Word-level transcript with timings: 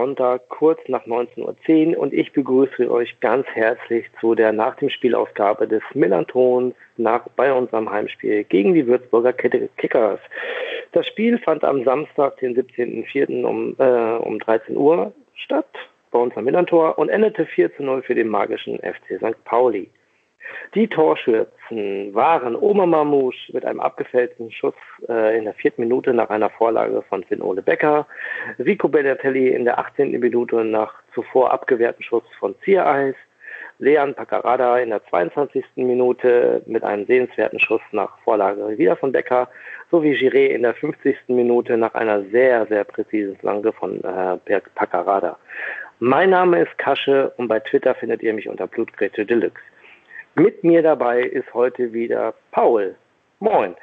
Sonntag, 0.00 0.48
kurz 0.48 0.80
nach 0.88 1.04
19.10 1.04 1.94
Uhr 1.94 1.98
und 1.98 2.14
ich 2.14 2.32
begrüße 2.32 2.90
euch 2.90 3.20
ganz 3.20 3.46
herzlich 3.48 4.06
zu 4.18 4.34
der 4.34 4.50
Nach 4.50 4.74
dem 4.76 4.88
Spielausgabe 4.88 5.68
des 5.68 5.82
Millantons 5.92 6.74
nach, 6.96 7.28
bei 7.36 7.52
unserem 7.52 7.90
Heimspiel 7.90 8.44
gegen 8.44 8.72
die 8.72 8.86
Würzburger 8.86 9.34
Kickers. 9.34 10.20
Das 10.92 11.06
Spiel 11.06 11.36
fand 11.38 11.64
am 11.64 11.84
Samstag, 11.84 12.38
den 12.38 12.56
17.04. 12.56 13.44
um, 13.44 13.76
äh, 13.78 14.24
um 14.24 14.38
13 14.38 14.74
Uhr 14.74 15.12
statt 15.34 15.68
bei 16.10 16.18
uns 16.18 16.34
am 16.34 16.44
Millantor 16.44 16.98
und 16.98 17.10
endete 17.10 17.44
4 17.44 17.76
zu 17.76 17.82
0 17.82 18.00
für 18.00 18.14
den 18.14 18.28
magischen 18.28 18.78
FC 18.78 19.18
St. 19.18 19.44
Pauli. 19.44 19.90
Die 20.74 20.88
Torschützen 20.88 22.14
waren 22.14 22.56
Oma 22.56 22.86
Mamouche 22.86 23.52
mit 23.52 23.64
einem 23.64 23.80
abgefällten 23.80 24.50
Schuss 24.50 24.74
äh, 25.08 25.36
in 25.36 25.44
der 25.44 25.54
vierten 25.54 25.82
Minute 25.82 26.14
nach 26.14 26.30
einer 26.30 26.50
Vorlage 26.50 27.02
von 27.08 27.24
Finn 27.24 27.42
Ole 27.42 27.62
Becker, 27.62 28.06
Rico 28.58 28.88
Bellatelli 28.88 29.48
in 29.48 29.64
der 29.64 29.78
18. 29.78 30.12
Minute 30.12 30.64
nach 30.64 30.94
zuvor 31.14 31.52
abgewehrten 31.52 32.02
Schuss 32.02 32.24
von 32.38 32.54
Ziereis, 32.64 33.14
Leon 33.80 34.14
Paccarada 34.14 34.78
in 34.78 34.90
der 34.90 35.04
22. 35.06 35.64
Minute 35.76 36.62
mit 36.66 36.84
einem 36.84 37.06
sehenswerten 37.06 37.58
Schuss 37.58 37.80
nach 37.92 38.18
Vorlage 38.24 38.76
wieder 38.76 38.94
von 38.96 39.10
Becker 39.10 39.48
sowie 39.90 40.12
Giré 40.12 40.48
in 40.48 40.62
der 40.62 40.74
50. 40.74 41.16
Minute 41.28 41.76
nach 41.78 41.94
einer 41.94 42.22
sehr, 42.24 42.66
sehr 42.66 42.84
präzisen 42.84 43.36
Flanke 43.38 43.72
von 43.72 44.04
äh, 44.04 44.60
Paccarada. 44.74 45.38
Mein 45.98 46.30
Name 46.30 46.60
ist 46.60 46.78
Kasche 46.78 47.32
und 47.36 47.48
bei 47.48 47.60
Twitter 47.60 47.94
findet 47.94 48.22
ihr 48.22 48.34
mich 48.34 48.48
unter 48.48 48.66
Blutgrätsche 48.66 49.24
Deluxe. 49.24 49.62
Mit 50.34 50.62
mir 50.62 50.82
dabei 50.82 51.22
ist 51.22 51.52
heute 51.54 51.92
wieder 51.92 52.34
Paul. 52.52 52.94
Moin. 53.40 53.74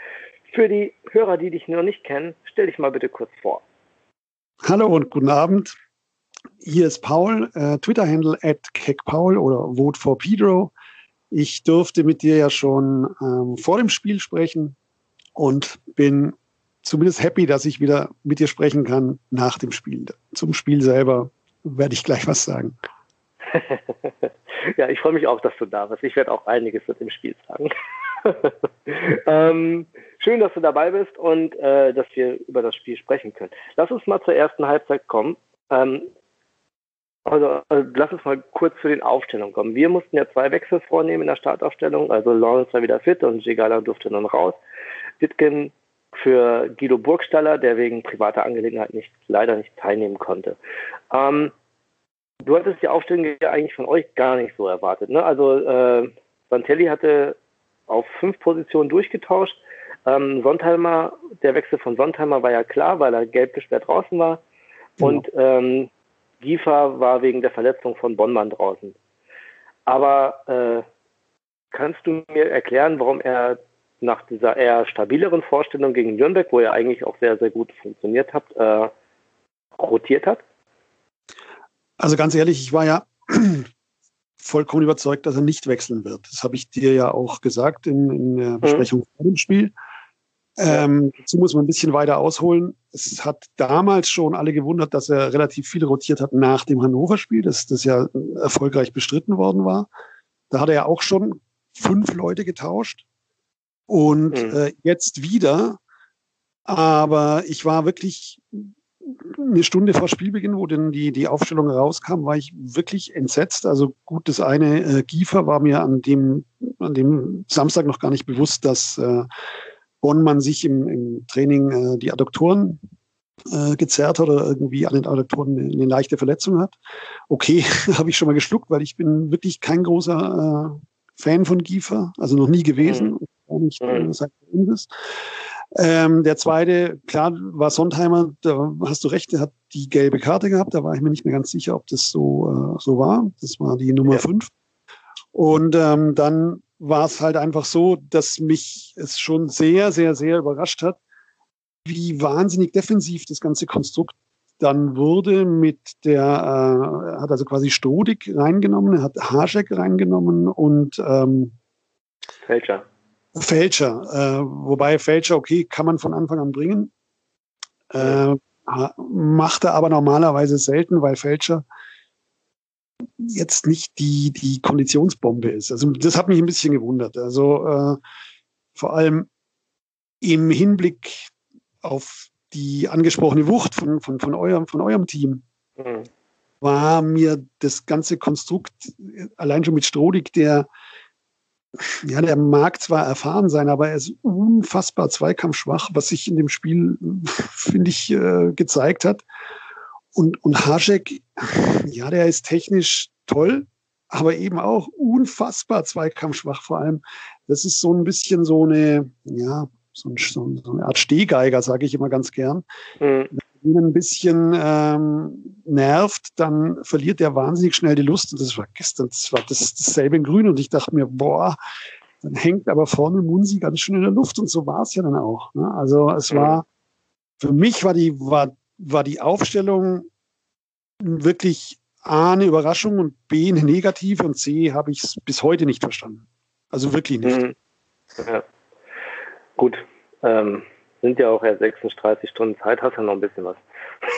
Für 0.54 0.70
die 0.70 0.94
Hörer, 1.12 1.38
die 1.38 1.52
dich 1.52 1.68
noch 1.68 1.84
nicht 1.84 2.04
kennen, 2.04 2.36
stell 2.46 2.68
dich 2.68 2.80
mal 2.80 2.92
bitte 2.92 3.10
kurz 3.10 3.30
vor. 3.42 3.62
Hallo 4.64 4.88
und 4.88 5.10
guten 5.10 5.30
Abend. 5.30 5.76
Hier 6.60 6.88
ist 6.88 7.02
Paul, 7.02 7.50
äh, 7.54 7.78
Twitter-Handle 7.80 8.38
at 8.42 8.74
KeckPaul 8.74 9.38
oder 9.38 9.76
Vote 9.76 10.00
for 10.00 10.18
Pedro. 10.18 10.72
Ich 11.30 11.64
durfte 11.64 12.04
mit 12.04 12.22
dir 12.22 12.38
ja 12.38 12.50
schon 12.50 13.14
ähm, 13.22 13.58
vor 13.58 13.78
dem 13.78 13.90
Spiel 13.90 14.20
sprechen 14.20 14.76
und 15.34 15.80
bin 15.96 16.34
zumindest 16.82 17.22
happy, 17.22 17.46
dass 17.46 17.66
ich 17.66 17.82
wieder 17.82 18.10
mit 18.24 18.40
dir 18.40 18.48
sprechen 18.48 18.86
kann 18.86 19.20
nach 19.30 19.58
dem 19.58 19.72
Spiel. 19.72 20.06
Zum 20.34 20.54
Spiel 20.54 20.82
selber 20.82 21.30
werde 21.64 21.94
ich 21.94 22.04
gleich 22.04 22.26
was 22.26 22.46
sagen. 22.46 22.78
ja, 24.78 24.90
ich 24.90 25.00
freue 25.00 25.14
mich 25.14 25.28
auch, 25.28 25.42
dass 25.42 25.56
du 25.58 25.66
da 25.66 25.86
bist. 25.86 26.04
Ich 26.04 26.16
werde 26.16 26.32
auch 26.32 26.48
einiges 26.48 26.88
mit 26.88 27.00
dem 27.00 27.10
Spiel 27.10 27.36
sagen. 27.48 27.70
ähm, 29.26 29.86
schön, 30.20 30.40
dass 30.40 30.54
du 30.54 30.60
dabei 30.60 30.92
bist 30.92 31.18
und 31.18 31.58
äh, 31.60 31.94
dass 31.94 32.08
wir 32.14 32.40
über 32.48 32.62
das 32.62 32.76
Spiel 32.76 32.98
sprechen 32.98 33.34
können. 33.34 33.52
Lass 33.76 33.92
uns 33.92 34.06
mal 34.08 34.22
zur 34.22 34.34
ersten 34.34 34.68
Halbzeit 34.68 35.08
kommen. 35.08 35.38
Ähm, 35.70 36.02
also, 37.24 37.62
also, 37.68 37.90
lass 37.94 38.12
uns 38.12 38.24
mal 38.24 38.42
kurz 38.52 38.74
zu 38.82 38.88
den 38.88 39.02
Aufstellungen 39.02 39.54
kommen. 39.54 39.76
Wir 39.76 39.90
mussten 39.90 40.16
ja 40.16 40.30
zwei 40.32 40.50
Wechsel 40.52 40.80
vornehmen 40.80 41.24
in 41.24 41.28
der 41.28 41.36
Startaufstellung. 41.36 42.10
Also 42.10 42.32
Lawrence 42.32 42.72
war 42.74 42.82
wieder 42.82 43.02
fit 43.02 43.22
und 43.24 43.44
Gigala 43.44 43.82
durfte 43.82 44.10
nun 44.10 44.26
raus. 44.26 44.54
Wittgen 45.20 45.74
für 46.24 46.70
Guido 46.70 46.98
Burgstaller, 46.98 47.58
der 47.58 47.76
wegen 47.76 48.02
privater 48.02 48.46
Angelegenheit 48.46 48.94
nicht, 48.94 49.12
leider 49.28 49.58
nicht 49.58 49.76
teilnehmen 49.76 50.18
konnte. 50.18 50.56
Ähm, 51.14 51.52
du 52.44 52.56
hattest 52.56 52.82
die 52.82 52.88
Aufstellung 52.88 53.36
ja 53.42 53.52
eigentlich 53.52 53.76
von 53.76 53.86
euch 53.86 54.14
gar 54.16 54.36
nicht 54.36 54.56
so 54.58 54.68
erwartet. 54.68 55.10
Ne? 55.10 55.24
Also 55.24 55.58
äh, 55.60 56.10
Santelli 56.50 56.86
hatte 56.86 57.36
auf 57.88 58.06
fünf 58.20 58.40
Positionen 58.40 58.90
durchgetauscht. 58.90 59.56
Ähm, 60.06 60.42
Sontheimer, 60.44 61.14
der 61.42 61.56
Wechsel 61.56 61.80
von 61.80 61.96
Sontheimer 61.96 62.42
war 62.44 62.52
ja 62.52 62.64
klar, 62.64 63.00
weil 63.00 63.14
er 63.14 63.26
gelb 63.26 63.54
gesperrt 63.54 63.88
draußen 63.88 64.18
war. 64.18 64.42
Genau. 64.98 65.10
Und 65.10 65.32
ähm, 65.36 65.90
Giefer 66.42 67.00
war 67.00 67.22
wegen 67.22 67.42
der 67.42 67.52
Verletzung 67.52 67.96
von 67.96 68.16
Bonnmann 68.16 68.52
draußen. 68.52 68.96
Aber 69.86 70.42
äh, 70.48 70.84
kannst 71.72 72.00
du 72.06 72.24
mir 72.32 72.50
erklären, 72.50 73.00
warum 73.00 73.22
er 73.22 73.60
nach 74.00 74.22
dieser 74.28 74.56
eher 74.56 74.86
stabileren 74.86 75.42
Vorstellung 75.42 75.94
gegen 75.94 76.16
Nürnberg, 76.16 76.48
wo 76.52 76.60
er 76.60 76.74
eigentlich 76.74 77.04
auch 77.04 77.18
sehr, 77.20 77.38
sehr 77.38 77.50
gut 77.50 77.72
funktioniert 77.82 78.34
hat, 78.34 78.44
äh, 78.56 78.90
rotiert 79.82 80.26
hat? 80.28 80.40
Also 81.98 82.16
ganz 82.16 82.36
ehrlich, 82.36 82.62
ich 82.62 82.74
war 82.74 82.86
ja 82.86 83.06
vollkommen 84.38 84.84
überzeugt, 84.84 85.26
dass 85.26 85.36
er 85.36 85.42
nicht 85.42 85.68
wechseln 85.68 86.06
wird. 86.06 86.28
Das 86.32 86.44
habe 86.44 86.56
ich 86.56 86.70
dir 86.70 86.94
ja 86.94 87.12
auch 87.12 87.42
gesagt 87.42 87.88
in, 87.88 88.10
in 88.10 88.38
der 88.38 88.50
mhm. 88.52 88.60
Besprechung 88.62 89.04
vor 89.16 89.26
dem 89.26 89.36
Spiel. 89.36 89.74
Ähm, 90.60 91.12
dazu 91.18 91.38
muss 91.38 91.54
man 91.54 91.64
ein 91.64 91.68
bisschen 91.68 91.94
weiter 91.94 92.18
ausholen. 92.18 92.76
Es 92.92 93.24
hat 93.24 93.46
damals 93.58 94.10
schon 94.10 94.36
alle 94.36 94.54
gewundert, 94.54 94.94
dass 94.94 95.10
er 95.10 95.32
relativ 95.32 95.68
viel 95.68 95.84
rotiert 95.84 96.20
hat 96.20 96.34
nach 96.34 96.66
dem 96.66 96.82
Hannover-Spiel, 96.82 97.44
dass 97.44 97.68
das 97.68 97.84
ja 97.84 98.08
erfolgreich 98.42 98.92
bestritten 98.92 99.38
worden 99.38 99.66
war. 99.66 99.88
Da 100.50 100.60
hat 100.60 100.70
er 100.70 100.76
ja 100.76 100.86
auch 100.86 101.04
schon 101.04 101.42
fünf 101.76 102.14
Leute 102.14 102.44
getauscht. 102.44 103.06
Und 103.86 104.32
mhm. 104.32 104.56
äh, 104.56 104.74
jetzt 104.84 105.22
wieder. 105.22 105.78
Aber 106.64 107.44
ich 107.48 107.64
war 107.64 107.86
wirklich 107.86 108.42
eine 109.38 109.64
Stunde 109.64 109.94
vor 109.94 110.08
Spielbeginn, 110.08 110.58
wo 110.58 110.66
denn 110.66 110.92
die, 110.92 111.12
die 111.12 111.28
Aufstellung 111.28 111.70
rauskam, 111.70 112.26
war 112.26 112.36
ich 112.36 112.54
wirklich 112.56 113.16
entsetzt. 113.16 113.66
Also 113.66 113.96
gut, 114.06 114.28
das 114.28 114.40
eine 114.40 114.84
äh, 114.84 115.04
Giefer 115.04 115.48
war 115.48 115.60
mir 115.60 115.82
an 115.82 116.02
dem, 116.02 116.46
an 116.80 116.94
dem 116.94 117.46
Samstag 117.48 117.86
noch 117.86 118.00
gar 118.00 118.12
nicht 118.12 118.26
bewusst, 118.26 118.66
dass 118.66 118.98
äh, 118.98 119.24
Bonnmann 120.02 120.42
sich 120.42 120.66
im, 120.66 120.88
im 120.88 121.28
Training 121.28 121.72
äh, 121.72 121.98
die 121.98 122.12
Adduktoren 122.12 122.80
äh, 123.52 123.76
gezerrt 123.76 124.20
hat 124.20 124.30
oder 124.30 124.46
irgendwie 124.46 124.86
an 124.86 124.94
den 124.94 125.08
Adduktoren 125.08 125.58
eine, 125.58 125.72
eine 125.72 125.86
leichte 125.86 126.18
Verletzung 126.18 126.60
hat. 126.60 126.76
Okay, 127.30 127.62
habe 127.94 128.10
ich 128.10 128.18
schon 128.18 128.28
mal 128.28 128.34
geschluckt, 128.34 128.70
weil 128.70 128.82
ich 128.82 128.98
bin 128.98 129.32
wirklich 129.32 129.62
kein 129.62 129.84
großer 129.84 130.76
äh, 130.76 130.88
Fan 131.20 131.46
von 131.46 131.60
Giefer, 131.60 132.14
also 132.18 132.36
noch 132.36 132.48
nie 132.48 132.64
gewesen. 132.64 133.12
Mhm 133.12 133.28
auch 133.48 133.60
nicht 133.60 133.82
mhm. 133.82 134.14
seit 134.14 134.32
ist. 134.52 134.90
Ähm, 135.76 136.24
der 136.24 136.38
zweite, 136.38 137.00
klar, 137.08 137.34
war 137.34 137.70
Sondheimer, 137.70 138.34
da 138.42 138.74
hast 138.86 139.04
du 139.04 139.10
recht, 139.10 139.34
der 139.34 139.42
hat 139.42 139.54
die 139.74 139.90
gelbe 139.90 140.20
Karte 140.20 140.50
gehabt, 140.50 140.74
da 140.74 140.84
war 140.84 140.94
ich 140.94 141.02
mir 141.02 141.10
nicht 141.10 141.26
mehr 141.26 141.34
ganz 141.34 141.52
sicher, 141.52 141.76
ob 141.76 141.88
das 141.88 142.10
so, 142.10 142.50
äh, 142.50 142.82
so 142.82 142.98
war. 142.98 143.30
Das 143.42 143.60
war 143.60 143.78
die 143.78 143.92
Nummer 143.92 144.18
5. 144.18 144.44
Ja. 144.44 144.50
Und 145.32 145.76
ähm, 145.76 146.16
dann 146.16 146.64
war 146.80 147.06
es 147.06 147.20
halt 147.20 147.36
einfach 147.36 147.66
so, 147.66 147.98
dass 148.10 148.40
mich 148.40 148.94
es 148.96 149.20
schon 149.20 149.50
sehr, 149.50 149.92
sehr, 149.92 150.16
sehr 150.16 150.38
überrascht 150.38 150.84
hat, 150.84 151.00
wie 151.86 152.22
wahnsinnig 152.22 152.72
defensiv 152.72 153.26
das 153.26 153.40
ganze 153.40 153.66
Konstrukt 153.66 154.16
dann 154.60 154.96
wurde 154.96 155.46
mit 155.46 156.04
der, 156.04 156.22
äh, 156.24 157.22
hat 157.22 157.32
also 157.32 157.46
quasi 157.46 157.70
Stodik 157.70 158.32
reingenommen, 158.36 158.94
er 158.94 159.04
hat 159.04 159.16
Haschek 159.18 159.72
reingenommen 159.72 160.48
und 160.48 161.00
ähm, 161.00 161.52
Fälscher. 162.46 162.84
Fälscher, 163.40 164.04
äh, 164.12 164.44
wobei 164.44 165.00
Fälscher, 165.00 165.36
okay, 165.36 165.66
kann 165.66 165.86
man 165.86 166.00
von 166.00 166.14
Anfang 166.14 166.40
an 166.40 166.52
bringen. 166.52 166.92
Äh, 167.90 168.36
macht 168.98 169.64
er 169.64 169.74
aber 169.74 169.90
normalerweise 169.90 170.58
selten, 170.58 171.02
weil 171.02 171.16
Fälscher 171.16 171.66
jetzt 173.18 173.66
nicht 173.68 173.98
die, 174.00 174.32
die 174.32 174.62
Konditionsbombe 174.62 175.50
ist. 175.50 175.72
Also 175.72 175.92
das 175.92 176.18
hat 176.18 176.28
mich 176.28 176.40
ein 176.40 176.46
bisschen 176.46 176.74
gewundert. 176.74 177.18
Also 177.18 177.66
äh, 177.66 177.96
vor 178.76 178.94
allem 178.94 179.30
im 180.20 180.50
Hinblick 180.50 181.28
auf 181.82 182.28
die 182.54 182.90
angesprochene 182.90 183.48
Wucht 183.48 183.76
von, 183.76 184.02
von, 184.02 184.20
von, 184.20 184.34
eurem, 184.34 184.68
von 184.68 184.82
eurem 184.82 185.06
Team 185.06 185.44
mhm. 185.78 186.04
war 186.60 187.02
mir 187.02 187.46
das 187.60 187.86
ganze 187.86 188.18
Konstrukt 188.18 188.74
allein 189.38 189.64
schon 189.64 189.74
mit 189.74 189.86
Strodig, 189.86 190.34
der 190.34 190.68
ja, 192.06 192.22
der 192.22 192.36
mag 192.36 192.82
zwar 192.82 193.06
erfahren 193.06 193.50
sein, 193.50 193.70
aber 193.70 193.90
er 193.90 193.96
ist 193.96 194.14
unfassbar 194.22 195.10
zweikampfschwach, 195.10 195.90
was 195.94 196.10
sich 196.10 196.28
in 196.28 196.38
dem 196.38 196.50
Spiel, 196.50 196.98
finde 197.26 197.90
ich, 197.90 198.12
äh, 198.12 198.52
gezeigt 198.56 199.06
hat. 199.06 199.24
Und, 200.14 200.44
und 200.44 200.66
Haschek, 200.66 201.22
ja, 201.86 202.10
der 202.10 202.28
ist 202.28 202.46
technisch 202.46 203.10
toll, 203.28 203.68
aber 204.08 204.36
eben 204.36 204.60
auch 204.60 204.88
unfassbar 204.98 205.84
zweikampfschwach 205.84 206.62
vor 206.62 206.80
allem. 206.80 207.02
Das 207.48 207.66
ist 207.66 207.80
so 207.80 207.94
ein 207.94 208.04
bisschen 208.04 208.46
so 208.46 208.66
eine, 208.66 209.10
ja, 209.26 209.68
so, 209.94 210.10
ein, 210.10 210.18
so 210.18 210.72
eine 210.72 210.86
Art 210.86 210.98
Stehgeiger, 210.98 211.62
sage 211.62 211.86
ich 211.86 211.94
immer 211.94 212.10
ganz 212.10 212.32
gern. 212.32 212.64
Mhm 213.00 213.28
ihn 213.64 213.78
ein 213.78 213.94
bisschen 213.94 214.54
ähm, 214.56 215.56
nervt, 215.66 216.40
dann 216.40 216.78
verliert 216.84 217.22
er 217.22 217.36
wahnsinnig 217.36 217.76
schnell 217.76 217.96
die 217.96 218.02
Lust. 218.02 218.32
Und 218.34 218.42
das 218.42 218.58
war 218.58 218.68
gestern, 218.74 219.10
das 219.10 219.32
war 219.32 219.42
das, 219.48 219.74
dasselbe 219.76 220.16
in 220.16 220.24
Grün. 220.24 220.48
Und 220.48 220.60
ich 220.60 220.70
dachte 220.70 220.94
mir, 220.94 221.06
boah, 221.06 221.56
dann 222.22 222.36
hängt 222.36 222.68
aber 222.68 222.88
vorne 222.88 223.22
Munsi 223.22 223.60
ganz 223.60 223.80
schön 223.80 223.96
in 223.96 224.02
der 224.02 224.12
Luft. 224.12 224.40
Und 224.40 224.50
so 224.50 224.66
war 224.66 224.82
es 224.82 224.96
ja 224.96 225.04
dann 225.04 225.16
auch. 225.16 225.54
Ne? 225.54 225.70
Also 225.76 226.10
es 226.12 226.34
war, 226.34 226.66
für 227.40 227.54
mich 227.54 227.84
war 227.84 227.94
die, 227.94 228.20
war, 228.20 228.56
war 228.78 229.04
die 229.04 229.22
Aufstellung 229.22 230.06
wirklich 231.02 231.78
A, 232.02 232.34
eine 232.34 232.46
Überraschung 232.46 233.00
und 233.00 233.28
B, 233.28 233.50
eine 233.50 233.64
negative 233.64 234.24
und 234.24 234.36
C, 234.36 234.74
habe 234.74 234.92
ich 234.92 235.04
es 235.04 235.16
bis 235.26 235.44
heute 235.44 235.66
nicht 235.66 235.84
verstanden. 235.84 236.28
Also 236.70 236.94
wirklich 236.94 237.20
nicht. 237.20 237.42
Mhm. 237.42 237.56
Ja. 238.26 238.44
Gut. 239.58 239.76
Ähm, 240.24 240.64
sind 241.02 241.20
ja 241.20 241.30
auch 241.30 241.44
erst 241.44 241.60
36 241.60 242.30
Stunden 242.30 242.58
Zeit, 242.60 242.82
hast 242.82 242.98
ja 242.98 243.04
noch 243.04 243.14
ein 243.14 243.22
bisschen 243.22 243.46
was. 243.46 243.58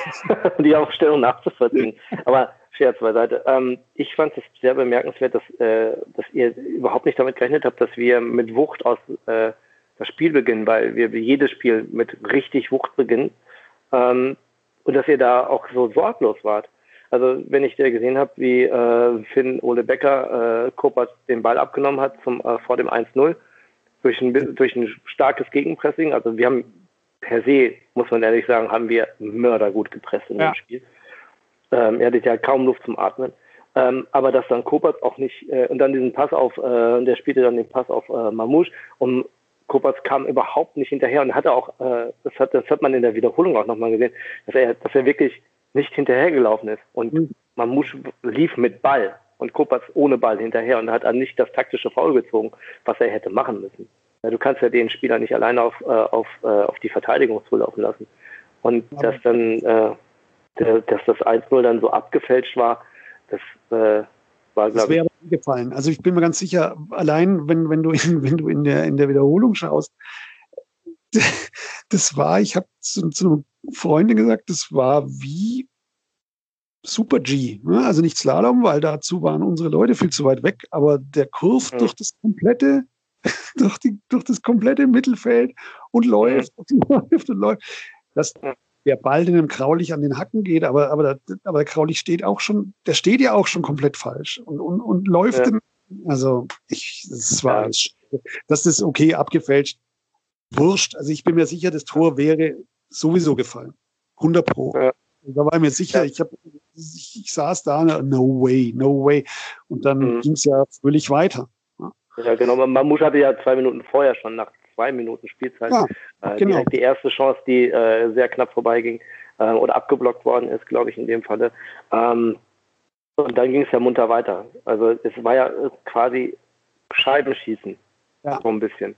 die 0.60 0.76
Aufstellung 0.76 1.22
nachzuvollziehen. 1.22 1.96
Aber 2.26 2.54
Scherz 2.80 2.98
beiseite. 3.00 3.44
Ähm, 3.46 3.78
ich 3.96 4.16
fand 4.16 4.38
es 4.38 4.44
sehr 4.62 4.74
bemerkenswert, 4.74 5.36
dass, 5.36 5.60
äh, 5.60 5.98
dass 6.16 6.26
ihr 6.32 6.56
überhaupt 6.56 7.06
nicht 7.06 7.20
damit 7.20 7.36
gerechnet 7.36 7.66
habt, 7.66 7.82
dass 7.82 7.90
wir 7.98 8.22
mit 8.22 8.56
Wucht 8.56 8.86
aus 8.86 8.98
äh, 9.26 9.52
das 9.98 10.08
Spiel 10.08 10.32
beginnen, 10.32 10.66
weil 10.66 10.96
wir 10.96 11.10
jedes 11.10 11.52
Spiel 11.52 11.86
mit 11.92 12.16
richtig 12.32 12.72
Wucht 12.72 12.96
beginnen. 12.96 13.32
Ähm, 13.92 14.38
und 14.84 14.94
dass 14.94 15.10
ihr 15.10 15.18
da 15.18 15.46
auch 15.46 15.68
so 15.74 15.92
sorglos 15.92 16.38
wart. 16.44 16.70
Also 17.12 17.44
wenn 17.50 17.66
ich 17.66 17.76
dir 17.76 17.92
gesehen 17.92 18.18
habe, 18.18 18.32
wie 18.38 18.64
äh, 18.64 19.24
Finn 19.34 19.60
Ole 19.62 19.84
Becker 19.84 20.68
äh, 20.68 20.72
Kopat 20.72 21.10
den 21.28 21.42
Ball 21.42 21.58
abgenommen 21.58 22.00
hat 22.00 22.16
zum, 22.24 22.40
äh, 22.42 22.60
vor 22.60 22.78
dem 22.78 22.90
1-0 22.90 23.36
durch 24.02 24.22
ein, 24.22 24.56
durch 24.56 24.76
ein 24.76 24.88
starkes 25.06 25.50
Gegenpressing. 25.52 26.14
Also 26.14 26.38
wir 26.38 26.46
haben 26.46 26.64
per 27.22 27.42
se, 27.44 27.74
muss 27.94 28.10
man 28.12 28.24
ehrlich 28.24 28.46
sagen, 28.46 28.72
haben 28.72 28.90
wir 28.90 29.08
mördergut 29.20 29.92
gepresst 29.92 30.30
in 30.30 30.40
ja. 30.40 30.52
dem 30.52 30.56
Spiel. 30.56 30.82
Ähm, 31.72 32.02
er 32.02 32.08
hatte 32.08 32.20
ja 32.20 32.38
kaum 32.38 32.66
Luft 32.66 32.84
zum 32.84 32.98
Atmen. 32.98 33.34
Ähm, 33.76 34.08
aber 34.12 34.32
dass 34.32 34.48
dann 34.48 34.64
Kopatz 34.64 35.02
auch 35.02 35.18
nicht, 35.18 35.48
äh, 35.50 35.68
und 35.68 35.78
dann 35.78 35.94
diesen 35.94 36.14
Pass 36.14 36.34
auf, 36.34 36.58
äh, 36.58 37.04
der 37.06 37.16
spielte 37.16 37.42
dann 37.42 37.58
den 37.58 37.70
Pass 37.70 37.90
auf 37.90 38.10
äh, 38.10 38.32
Mamouche 38.32 38.72
und 38.98 39.26
Kopatz 39.68 40.02
kam 40.04 40.26
überhaupt 40.26 40.76
nicht 40.78 40.90
hinterher 40.90 41.22
und 41.22 41.36
hatte 41.36 41.54
auch, 41.54 41.70
äh, 41.80 42.12
das, 42.24 42.34
hat, 42.40 42.54
das 42.54 42.68
hat 42.70 42.82
man 42.82 42.94
in 42.96 43.04
der 43.04 43.14
Wiederholung 43.14 43.56
auch 43.56 43.68
nochmal 43.68 43.92
gesehen, 43.92 44.12
dass 44.48 44.56
er, 44.56 44.74
dass 44.74 44.96
er 44.96 45.06
wirklich 45.06 45.40
nicht 45.74 45.94
hinterhergelaufen 45.94 46.70
ist. 46.70 46.82
Und 46.94 47.14
mhm. 47.14 47.30
Mamouche 47.56 48.00
lief 48.24 48.58
mit 48.58 48.82
Ball 48.82 49.16
und 49.40 49.54
Kopatz 49.54 49.84
ohne 49.96 50.18
Ball 50.18 50.38
hinterher 50.38 50.78
und 50.78 50.92
hat 50.92 51.04
dann 51.04 51.18
nicht 51.18 51.40
das 51.40 51.52
taktische 51.54 51.90
Foul 51.90 52.14
gezogen, 52.14 52.52
was 52.86 53.00
er 53.00 53.10
hätte 53.10 53.30
machen 53.30 53.62
müssen. 53.62 53.90
Du 54.22 54.38
kannst 54.38 54.62
ja 54.62 54.70
den 54.70 54.90
Spieler 54.90 55.18
nicht 55.18 55.34
alleine 55.34 55.62
auf, 55.62 55.74
äh, 55.82 55.86
auf, 55.86 56.28
äh, 56.44 56.48
auf 56.48 56.78
die 56.80 56.90
Verteidigung 56.90 57.42
zulaufen 57.48 57.82
lassen. 57.82 58.06
Und 58.62 58.84
dass 59.02 59.16
dann, 59.24 59.60
äh, 59.60 59.96
dass 60.56 61.02
das 61.06 61.18
1-0 61.22 61.62
dann 61.62 61.80
so 61.80 61.90
abgefälscht 61.90 62.58
war, 62.58 62.84
das 63.30 63.40
äh, 63.72 64.04
war, 64.56 64.72
glaube 64.72 64.94
ich. 64.94 65.02
Das 65.02 65.30
gefallen. 65.30 65.72
Also 65.72 65.90
ich 65.90 66.02
bin 66.02 66.16
mir 66.16 66.22
ganz 66.22 66.40
sicher, 66.40 66.76
allein 66.92 67.48
wenn, 67.48 67.70
wenn 67.70 67.82
du 67.82 67.92
in, 67.92 68.24
wenn 68.24 68.36
du 68.36 68.50
in 68.50 68.66
der, 68.66 68.84
in 68.84 68.98
der 68.98 69.08
Wiederholung 69.08 69.56
schaust, 69.56 69.94
das 71.90 72.18
war, 72.18 72.42
ich 72.42 72.58
habe 72.58 72.68
zu, 72.82 73.10
zu 73.10 73.26
einer 73.26 73.44
Freundin 73.74 74.18
gesagt, 74.18 74.50
das 74.50 74.68
war 74.72 75.08
wie 75.08 75.69
Super 76.84 77.20
G. 77.20 77.60
Ne? 77.64 77.86
Also 77.86 78.02
nicht 78.02 78.18
Slalom, 78.18 78.64
weil 78.64 78.80
dazu 78.80 79.22
waren 79.22 79.44
unsere 79.44 79.70
Leute 79.70 79.96
viel 79.96 80.10
zu 80.10 80.24
weit 80.26 80.44
weg, 80.44 80.66
aber 80.72 80.98
der 80.98 81.28
Kurve 81.28 81.76
mhm. 81.76 81.80
durch 81.80 81.94
das 81.94 82.14
komplette 82.22 82.86
durch, 83.56 83.78
die, 83.80 84.00
durch 84.10 84.24
das 84.24 84.42
komplette 84.42 84.88
Mittelfeld 84.88 85.54
und 85.92 86.06
läuft 86.06 86.54
und 86.56 86.72
läuft 86.90 87.30
und 87.30 87.38
läuft. 87.38 87.62
Dass 88.16 88.34
der 88.86 88.96
Ball 88.96 89.26
dem 89.26 89.48
Kraulich 89.48 89.94
an 89.94 90.02
den 90.02 90.18
Hacken 90.18 90.44
geht, 90.44 90.64
aber, 90.64 90.90
aber, 90.90 91.04
der, 91.04 91.38
aber 91.44 91.60
der 91.60 91.66
Kraulich 91.66 92.00
steht 92.00 92.24
auch 92.24 92.40
schon, 92.40 92.74
der 92.86 92.94
steht 92.94 93.22
ja 93.22 93.34
auch 93.34 93.48
schon 93.48 93.62
komplett 93.62 93.98
falsch 93.98 94.40
und, 94.46 94.60
und, 94.60 94.82
und 94.82 95.08
läuft. 95.08 95.40
Ja. 95.40 95.48
In, 95.48 95.60
also, 96.06 96.48
ich, 96.68 97.08
das 97.10 97.44
war, 97.44 97.70
ja. 97.70 98.20
das 98.48 98.66
ist 98.66 98.82
okay 98.82 99.14
abgefälscht. 99.16 99.80
Wurscht. 100.52 100.96
Also, 100.96 101.12
ich 101.12 101.24
bin 101.24 101.36
mir 101.36 101.46
sicher, 101.46 101.72
das 101.72 101.84
Tor 101.84 102.18
wäre 102.18 102.56
sowieso 102.90 103.36
gefallen. 103.36 103.74
100 104.18 104.46
Pro. 104.46 104.74
Ja. 104.76 104.92
Da 105.36 105.46
war 105.46 105.54
ich 105.54 105.60
mir 105.60 105.72
sicher, 105.72 106.04
ich, 106.06 106.20
hab, 106.20 106.30
ich, 106.76 107.22
ich 107.24 107.34
saß 107.34 107.64
da, 107.64 107.84
no 107.84 108.42
way, 108.42 108.74
no 108.76 109.06
way. 109.06 109.26
Und 109.68 109.86
dann 109.86 110.00
mhm. 110.00 110.22
ging 110.22 110.34
es 110.34 110.46
ja 110.46 110.64
fröhlich 110.82 111.10
weiter. 111.10 111.48
Ja, 112.24 112.36
genau. 112.36 112.56
Mamouche 112.68 113.06
hatte 113.06 113.18
ja 113.18 113.34
zwei 113.44 113.56
Minuten 113.56 113.84
vorher 113.84 114.16
schon 114.16 114.36
nach 114.36 114.52
zwei 114.76 114.92
Minuten 114.92 115.28
Spielzeit 115.28 115.72
ja, 115.72 115.86
äh, 116.22 116.38
genau. 116.38 116.52
direkt 116.52 116.74
die 116.74 116.80
erste 116.80 117.10
Chance, 117.10 117.40
die 117.48 117.70
äh, 117.70 118.12
sehr 118.14 118.30
knapp 118.30 118.54
vorbeiging 118.54 119.00
äh, 119.38 119.52
oder 119.52 119.76
abgeblockt 119.76 120.26
worden 120.26 120.50
ist, 120.50 120.66
glaube 120.66 120.90
ich, 120.90 120.98
in 120.98 121.08
dem 121.08 121.24
Falle. 121.24 121.52
Ähm, 121.92 122.38
und 123.16 123.38
dann 123.38 123.52
ging 123.52 123.64
es 123.64 123.72
ja 123.72 123.80
munter 123.80 124.08
weiter. 124.08 124.46
Also 124.66 124.92
es 125.04 125.12
war 125.24 125.36
ja 125.36 125.52
quasi 125.86 126.38
Scheibenschießen, 126.94 127.78
ja. 128.24 128.40
so 128.42 128.50
ein 128.50 128.60
bisschen. 128.60 128.96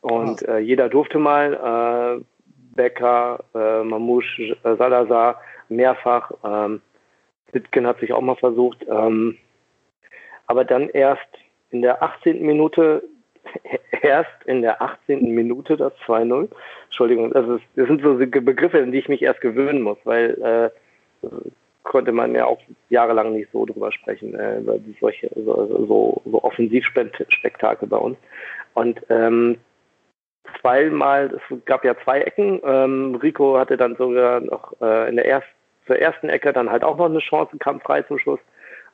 Und 0.00 0.40
ja. 0.42 0.56
äh, 0.56 0.58
jeder 0.58 0.88
durfte 0.88 1.18
mal, 1.18 1.52
äh, 1.54 2.24
Becker, 2.74 3.44
äh, 3.54 3.82
Mamouche, 3.82 4.56
Salazar, 4.62 5.40
mehrfach. 5.68 6.30
Ähm, 6.44 6.80
hat 7.84 8.00
sich 8.00 8.12
auch 8.12 8.20
mal 8.20 8.36
versucht. 8.36 8.84
Ähm, 8.88 9.36
aber 10.46 10.64
dann 10.64 10.88
erst 10.88 11.28
in 11.70 11.82
der 11.82 12.02
18. 12.02 12.42
Minute, 12.42 13.02
erst 14.02 14.30
in 14.46 14.62
der 14.62 14.80
18. 14.80 15.34
Minute 15.34 15.76
das 15.76 15.92
2-0. 16.06 16.48
Entschuldigung, 16.84 17.32
also 17.34 17.58
das 17.76 17.88
sind 17.88 18.02
so 18.02 18.16
Begriffe, 18.16 18.78
in 18.78 18.92
die 18.92 18.98
ich 18.98 19.08
mich 19.08 19.22
erst 19.22 19.40
gewöhnen 19.40 19.82
muss, 19.82 19.98
weil 20.04 20.70
äh, 21.22 21.28
konnte 21.82 22.12
man 22.12 22.34
ja 22.34 22.46
auch 22.46 22.60
jahrelang 22.90 23.32
nicht 23.32 23.50
so 23.52 23.66
drüber 23.66 23.92
sprechen, 23.92 24.34
äh, 24.34 24.58
über 24.58 24.78
solche 25.00 25.30
so, 25.34 25.86
so, 25.86 26.22
so 26.24 26.42
Offensivspektakel 26.42 27.88
bei 27.88 27.96
uns. 27.96 28.16
Und 28.74 29.00
ähm, 29.08 29.58
zweimal, 30.60 31.38
es 31.50 31.64
gab 31.64 31.84
ja 31.84 31.94
zwei 32.04 32.20
Ecken. 32.20 32.60
Ähm, 32.64 33.14
Rico 33.16 33.58
hatte 33.58 33.76
dann 33.76 33.96
sogar 33.96 34.40
noch 34.40 34.74
äh, 34.80 35.08
in 35.08 35.16
der 35.16 35.26
ersten 35.26 35.52
zur 35.86 35.98
ersten 35.98 36.28
Ecke 36.28 36.52
dann 36.52 36.70
halt 36.70 36.84
auch 36.84 36.96
noch 36.96 37.06
eine 37.06 37.18
Chance, 37.18 37.56
kam 37.58 37.80
frei 37.80 38.02
zum 38.02 38.18
Schluss. 38.18 38.40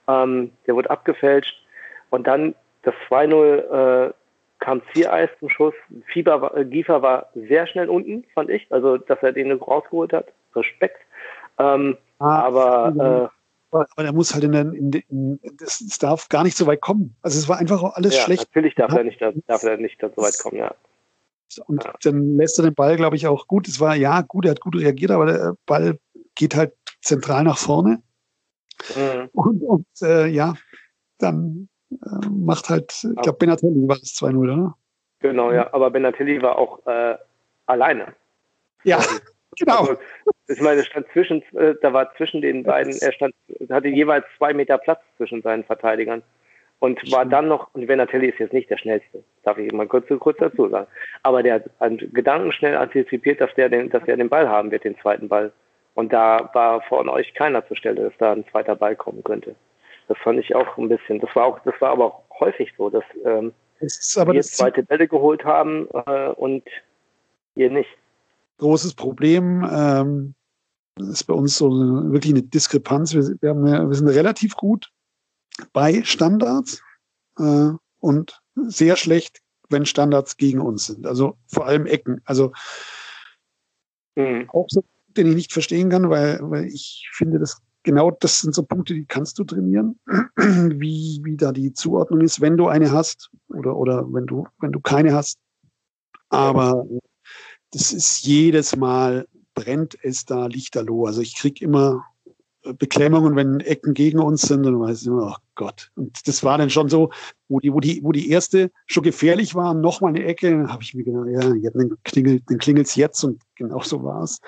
Ähm, 0.06 0.52
der 0.66 0.74
wurde 0.74 0.90
abgefälscht. 0.90 1.62
Und 2.10 2.26
dann 2.26 2.54
das 2.82 2.94
2-0 3.10 4.08
äh, 4.08 4.12
kam 4.58 4.82
Ziereis 4.92 5.28
zum 5.38 5.50
Schuss. 5.50 5.74
Fieber 6.06 6.40
war, 6.40 6.56
äh, 6.56 6.64
Giefer 6.64 7.02
war 7.02 7.28
sehr 7.34 7.66
schnell 7.66 7.88
unten, 7.88 8.24
fand 8.34 8.50
ich. 8.50 8.66
Also, 8.70 8.96
dass 8.96 9.22
er 9.22 9.32
den 9.32 9.52
rausgeholt 9.52 10.12
hat. 10.12 10.28
Respekt. 10.54 11.00
Ähm, 11.58 11.98
ah, 12.18 12.42
aber, 12.42 13.30
äh, 13.72 13.78
aber 13.94 14.04
er 14.04 14.12
muss 14.14 14.32
halt 14.32 14.44
in, 14.44 14.52
der, 14.52 14.62
in, 14.62 14.92
in 14.92 15.40
das, 15.58 15.84
das, 15.86 15.98
darf 15.98 16.28
gar 16.30 16.42
nicht 16.42 16.56
so 16.56 16.66
weit 16.66 16.80
kommen. 16.80 17.14
Also 17.20 17.38
es 17.38 17.49
war 17.49 17.58
einfach 17.58 17.82
alles 17.94 18.16
ja, 18.16 18.23
schlecht. 18.23 18.49
Natürlich 18.49 18.75
darf 18.75 18.94
er 18.94 19.04
nicht, 19.04 19.20
darf 19.20 19.62
er 19.62 19.76
nicht 19.76 20.00
so 20.00 20.23
weit 20.23 20.38
kommen, 20.42 20.56
ja. 20.56 20.75
Und 21.67 21.85
ja. 21.85 21.95
dann 22.02 22.37
lässt 22.37 22.59
er 22.59 22.64
den 22.64 22.75
Ball, 22.75 22.97
glaube 22.97 23.17
ich, 23.17 23.26
auch 23.26 23.47
gut. 23.47 23.69
Es 23.69 23.81
war 23.81 23.97
ja 23.97 24.21
gut, 24.21 24.45
er 24.45 24.52
hat 24.52 24.61
gut 24.61 24.76
reagiert, 24.76 25.11
aber 25.11 25.26
der 25.26 25.55
Ball 25.67 25.99
geht 26.35 26.55
halt 26.55 26.73
zentral 27.00 27.45
nach 27.45 27.59
vorne. 27.59 28.02
Mhm. 28.95 29.28
Und, 29.33 29.62
und 29.62 29.87
äh, 30.02 30.26
ja, 30.26 30.55
dann 31.19 31.69
äh, 31.90 32.28
macht 32.31 32.69
halt, 32.69 32.93
ich 32.93 33.23
glaube, 33.23 33.38
Benatelli 33.38 33.88
war 33.88 33.97
das 33.97 34.14
2-0, 34.14 34.38
oder? 34.38 34.75
Genau, 35.21 35.52
ja, 35.52 35.73
aber 35.73 35.90
Benatelli 35.90 36.40
war 36.43 36.57
auch 36.57 36.87
äh, 36.87 37.17
alleine. 37.67 38.14
Ja, 38.85 39.00
genau. 39.59 39.81
Also, 39.81 39.97
ich 40.47 40.61
meine, 40.61 40.85
stand 40.85 41.07
zwischen, 41.12 41.43
äh, 41.57 41.75
da 41.83 41.93
war 41.93 42.14
zwischen 42.17 42.40
den 42.40 42.62
beiden, 42.62 42.97
er 43.00 43.12
stand, 43.12 43.35
hatte 43.71 43.88
jeweils 43.88 44.25
zwei 44.37 44.55
Meter 44.55 44.78
Platz 44.78 45.00
zwischen 45.17 45.43
seinen 45.43 45.64
Verteidigern 45.64 46.23
und 46.80 47.11
war 47.11 47.25
dann 47.25 47.49
noch, 47.49 47.75
und 47.75 47.87
Benatelli 47.87 48.28
ist 48.28 48.38
jetzt 48.38 48.52
nicht 48.52 48.70
der 48.70 48.78
schnellste, 48.78 49.25
darf 49.42 49.58
ich 49.58 49.73
mal 49.73 49.87
kurz, 49.87 50.06
kurz 50.20 50.38
dazu 50.38 50.68
sagen, 50.68 50.87
aber 51.23 51.42
der 51.42 51.54
hat 51.54 51.64
gedankenschnell 51.80 52.76
antizipiert, 52.76 53.40
dass 53.40 53.52
der 53.54 53.68
den, 53.68 53.90
dass 53.90 54.06
er 54.06 54.16
den 54.16 54.28
Ball 54.28 54.49
haben 54.49 54.70
wird, 54.70 54.85
den 54.85 54.99
zweiten 54.99 55.28
Ball. 55.28 55.52
Und 55.94 56.12
da 56.12 56.49
war 56.52 56.80
von 56.82 57.08
euch 57.08 57.35
keiner 57.35 57.66
zur 57.66 57.76
Stelle, 57.76 58.04
dass 58.04 58.12
da 58.18 58.32
ein 58.32 58.44
zweiter 58.52 58.76
Ball 58.76 58.94
kommen 58.94 59.25
könnte. 59.25 59.56
Das 60.06 60.16
fand 60.18 60.38
ich 60.38 60.54
auch 60.54 60.78
ein 60.78 60.88
bisschen. 60.88 61.18
Das 61.18 61.35
war 61.35 61.44
auch, 61.44 61.58
das 61.64 61.75
war 61.80 61.90
aber 61.90 62.04
auch 62.06 62.40
häufig 62.40 62.73
so, 62.78 62.88
dass 62.88 63.04
ähm, 63.25 63.52
wir 63.80 64.42
zweite 64.42 64.85
Bälle 64.85 65.08
geholt 65.08 65.44
haben 65.44 65.88
äh, 66.06 66.28
und 66.28 66.62
ihr 67.56 67.70
nicht. 67.70 67.90
Großes 68.58 68.94
Problem 68.94 69.68
ähm, 69.70 70.35
ist 70.99 71.25
bei 71.25 71.35
uns 71.35 71.58
so 71.58 71.66
eine, 71.66 72.12
wirklich 72.12 72.32
eine 72.32 72.42
Diskrepanz. 72.42 73.14
Wir, 73.14 73.23
wir, 73.40 73.50
haben, 73.50 73.64
wir 73.64 73.94
sind 73.94 74.08
relativ 74.08 74.54
gut 74.54 74.90
bei 75.72 76.02
Standards 76.04 76.82
äh, 77.38 77.70
und 78.00 78.40
sehr 78.54 78.96
schlecht, 78.96 79.40
wenn 79.68 79.86
Standards 79.86 80.36
gegen 80.36 80.60
uns 80.60 80.86
sind. 80.86 81.06
Also 81.06 81.36
vor 81.46 81.66
allem 81.66 81.86
Ecken. 81.86 82.20
Also 82.24 82.52
mhm. 84.16 84.48
auch 84.50 84.66
so, 84.68 84.84
den 85.08 85.28
ich 85.28 85.34
nicht 85.34 85.52
verstehen 85.52 85.90
kann, 85.90 86.10
weil, 86.10 86.38
weil 86.42 86.66
ich 86.66 87.08
finde, 87.12 87.38
das 87.38 87.60
genau 87.82 88.10
das 88.10 88.40
sind 88.40 88.54
so 88.54 88.62
Punkte, 88.62 88.94
die 88.94 89.06
kannst 89.06 89.38
du 89.38 89.44
trainieren, 89.44 89.98
wie, 90.36 91.20
wie 91.24 91.36
da 91.36 91.52
die 91.52 91.72
Zuordnung 91.72 92.20
ist, 92.20 92.40
wenn 92.40 92.56
du 92.56 92.68
eine 92.68 92.92
hast 92.92 93.30
oder, 93.48 93.76
oder 93.76 94.06
wenn 94.12 94.26
du, 94.26 94.46
wenn 94.60 94.72
du 94.72 94.80
keine 94.80 95.14
hast. 95.14 95.38
Aber 96.28 96.84
das 97.72 97.92
ist 97.92 98.24
jedes 98.24 98.76
Mal 98.76 99.26
brennt 99.54 99.98
es 100.02 100.24
da 100.24 100.46
lichterloh. 100.46 101.06
Also 101.06 101.20
ich 101.20 101.36
krieg 101.36 101.60
immer 101.60 102.04
Beklemmungen, 102.75 103.37
wenn 103.37 103.60
Ecken 103.60 103.94
gegen 103.94 104.18
uns 104.18 104.42
sind 104.42 104.66
und 104.66 104.80
weiß 104.80 105.06
immer, 105.06 105.34
oh 105.34 105.42
Gott. 105.54 105.90
Und 105.96 106.26
das 106.26 106.44
war 106.44 106.58
dann 106.58 106.70
schon 106.70 106.88
so, 106.88 107.10
wo 107.48 107.60
die, 107.60 107.72
wo 107.72 107.80
die, 107.80 108.02
wo 108.02 108.12
die 108.12 108.30
erste 108.30 108.70
schon 108.87 109.02
gefährlich 109.02 109.54
war, 109.54 109.75
noch 109.75 110.00
mal 110.00 110.08
eine 110.08 110.25
Ecke, 110.25 110.68
habe 110.68 110.82
ich 110.82 110.94
mir 110.94 111.04
gedacht, 111.04 111.26
ja, 111.60 111.70
dann 111.70 111.96
klingelt, 112.04 112.44
dann 112.48 112.58
klingelt's 112.58 112.94
jetzt 112.96 113.22
und 113.25 113.40
genau 113.56 113.80
so 113.80 114.02
war 114.02 114.22
es. 114.22 114.40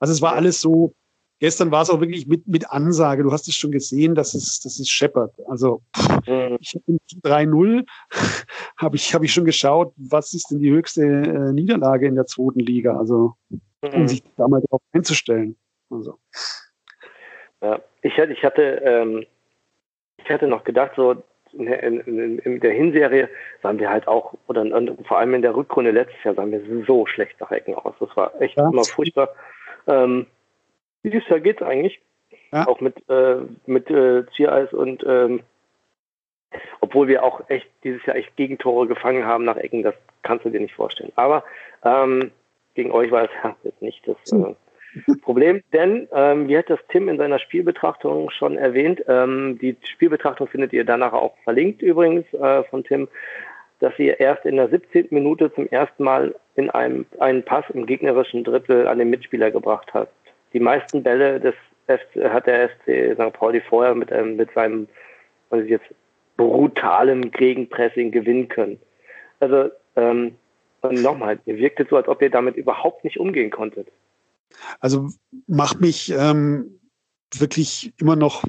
Also 0.00 0.12
es 0.12 0.22
war 0.22 0.34
alles 0.34 0.60
so, 0.60 0.94
gestern 1.40 1.70
war 1.70 1.82
es 1.82 1.90
auch 1.90 2.00
wirklich 2.00 2.26
mit, 2.26 2.46
mit 2.46 2.70
Ansage. 2.70 3.22
Du 3.22 3.32
hast 3.32 3.48
es 3.48 3.54
schon 3.54 3.70
gesehen, 3.70 4.14
dass 4.14 4.34
es, 4.34 4.60
dass 4.60 4.78
es 4.78 4.88
scheppert. 4.88 5.34
Also 5.48 5.82
mhm. 6.26 6.56
ich 6.60 6.74
habe 6.74 6.98
3-0, 7.24 7.84
habe 8.76 8.96
ich, 8.96 9.14
hab 9.14 9.22
ich 9.22 9.32
schon 9.32 9.44
geschaut, 9.44 9.92
was 9.96 10.32
ist 10.32 10.50
denn 10.50 10.58
die 10.58 10.70
höchste 10.70 11.02
äh, 11.02 11.52
Niederlage 11.52 12.06
in 12.06 12.14
der 12.14 12.26
zweiten 12.26 12.60
Liga? 12.60 12.96
Also 12.96 13.34
mhm. 13.82 13.88
um 13.92 14.08
sich 14.08 14.22
da 14.36 14.48
mal 14.48 14.60
darauf 14.62 14.82
einzustellen. 14.92 15.56
Also. 15.90 16.18
Ja, 17.64 17.80
ich, 18.02 18.18
ich 18.18 18.44
hatte 18.44 18.62
ähm, 18.84 19.26
ich 20.18 20.30
hatte 20.30 20.46
noch 20.46 20.64
gedacht, 20.64 20.92
so 20.96 21.22
in, 21.52 21.66
in, 21.66 22.38
in, 22.38 22.60
der 22.60 22.72
Hinserie 22.72 23.28
sahen 23.62 23.78
wir 23.78 23.88
halt 23.88 24.08
auch, 24.08 24.34
oder 24.48 24.64
vor 25.04 25.18
allem 25.18 25.34
in 25.34 25.42
der 25.42 25.54
Rückrunde 25.54 25.92
letztes 25.92 26.22
Jahr 26.24 26.34
sahen 26.34 26.50
wir 26.50 26.84
so 26.84 27.06
schlecht 27.06 27.40
nach 27.40 27.50
Ecken 27.50 27.74
aus. 27.74 27.94
Das 28.00 28.14
war 28.16 28.40
echt 28.40 28.56
ja. 28.56 28.68
immer 28.68 28.84
furchtbar. 28.84 29.30
Ähm, 29.86 30.26
dieses 31.04 31.26
Jahr 31.28 31.40
geht's 31.40 31.62
eigentlich. 31.62 32.00
Ja. 32.52 32.66
Auch 32.66 32.80
mit, 32.80 32.96
äh, 33.08 33.36
mit 33.66 33.90
äh, 33.90 34.24
Ziereis 34.36 34.72
und 34.72 35.04
ähm, 35.06 35.42
obwohl 36.80 37.08
wir 37.08 37.24
auch 37.24 37.48
echt 37.48 37.68
dieses 37.82 38.04
Jahr 38.06 38.16
echt 38.16 38.36
Gegentore 38.36 38.86
gefangen 38.86 39.24
haben 39.24 39.44
nach 39.44 39.56
Ecken, 39.56 39.82
das 39.82 39.94
kannst 40.22 40.44
du 40.44 40.50
dir 40.50 40.60
nicht 40.60 40.74
vorstellen. 40.74 41.12
Aber 41.16 41.44
ähm, 41.84 42.30
gegen 42.74 42.92
euch 42.92 43.10
war 43.10 43.24
es 43.24 43.30
ja 43.42 43.56
jetzt 43.64 43.82
nicht 43.82 44.06
das 44.06 44.16
äh, 44.32 44.54
Problem, 45.22 45.62
denn 45.72 46.08
ähm, 46.12 46.48
wie 46.48 46.56
hat 46.56 46.70
das 46.70 46.80
Tim 46.88 47.08
in 47.08 47.18
seiner 47.18 47.38
Spielbetrachtung 47.38 48.30
schon 48.30 48.56
erwähnt, 48.56 49.02
ähm, 49.08 49.58
die 49.60 49.76
Spielbetrachtung 49.82 50.46
findet 50.46 50.72
ihr 50.72 50.84
danach 50.84 51.12
auch 51.12 51.36
verlinkt 51.44 51.82
übrigens 51.82 52.32
äh, 52.34 52.62
von 52.64 52.84
Tim, 52.84 53.08
dass 53.80 53.98
ihr 53.98 54.20
erst 54.20 54.44
in 54.44 54.56
der 54.56 54.68
17. 54.68 55.08
Minute 55.10 55.52
zum 55.52 55.68
ersten 55.68 56.04
Mal 56.04 56.34
in 56.54 56.70
einem 56.70 57.06
einen 57.18 57.42
Pass 57.42 57.64
im 57.72 57.86
gegnerischen 57.86 58.44
Drittel 58.44 58.86
an 58.86 58.98
den 58.98 59.10
Mitspieler 59.10 59.50
gebracht 59.50 59.92
hat. 59.92 60.08
Die 60.52 60.60
meisten 60.60 61.02
Bälle 61.02 61.40
des 61.40 61.54
FC, 61.86 62.24
hat 62.32 62.46
der 62.46 62.70
FC 62.70 63.14
St. 63.14 63.32
Pauli 63.32 63.60
vorher 63.60 63.94
mit, 63.94 64.10
ähm, 64.12 64.36
mit 64.36 64.52
seinem 64.52 64.88
was 65.50 65.62
ich 65.62 65.70
jetzt 65.70 65.86
brutalem 66.36 67.30
Gegenpressing 67.30 68.10
gewinnen 68.10 68.48
können. 68.48 68.80
Also 69.40 69.70
ähm, 69.96 70.36
nochmal, 70.82 71.38
ihr 71.46 71.58
wirktet 71.58 71.90
so, 71.90 71.96
als 71.96 72.08
ob 72.08 72.22
ihr 72.22 72.30
damit 72.30 72.56
überhaupt 72.56 73.04
nicht 73.04 73.18
umgehen 73.18 73.50
konntet. 73.50 73.88
Also 74.80 75.08
macht 75.46 75.80
mich 75.80 76.10
ähm, 76.10 76.80
wirklich 77.34 77.92
immer 77.98 78.16
noch 78.16 78.44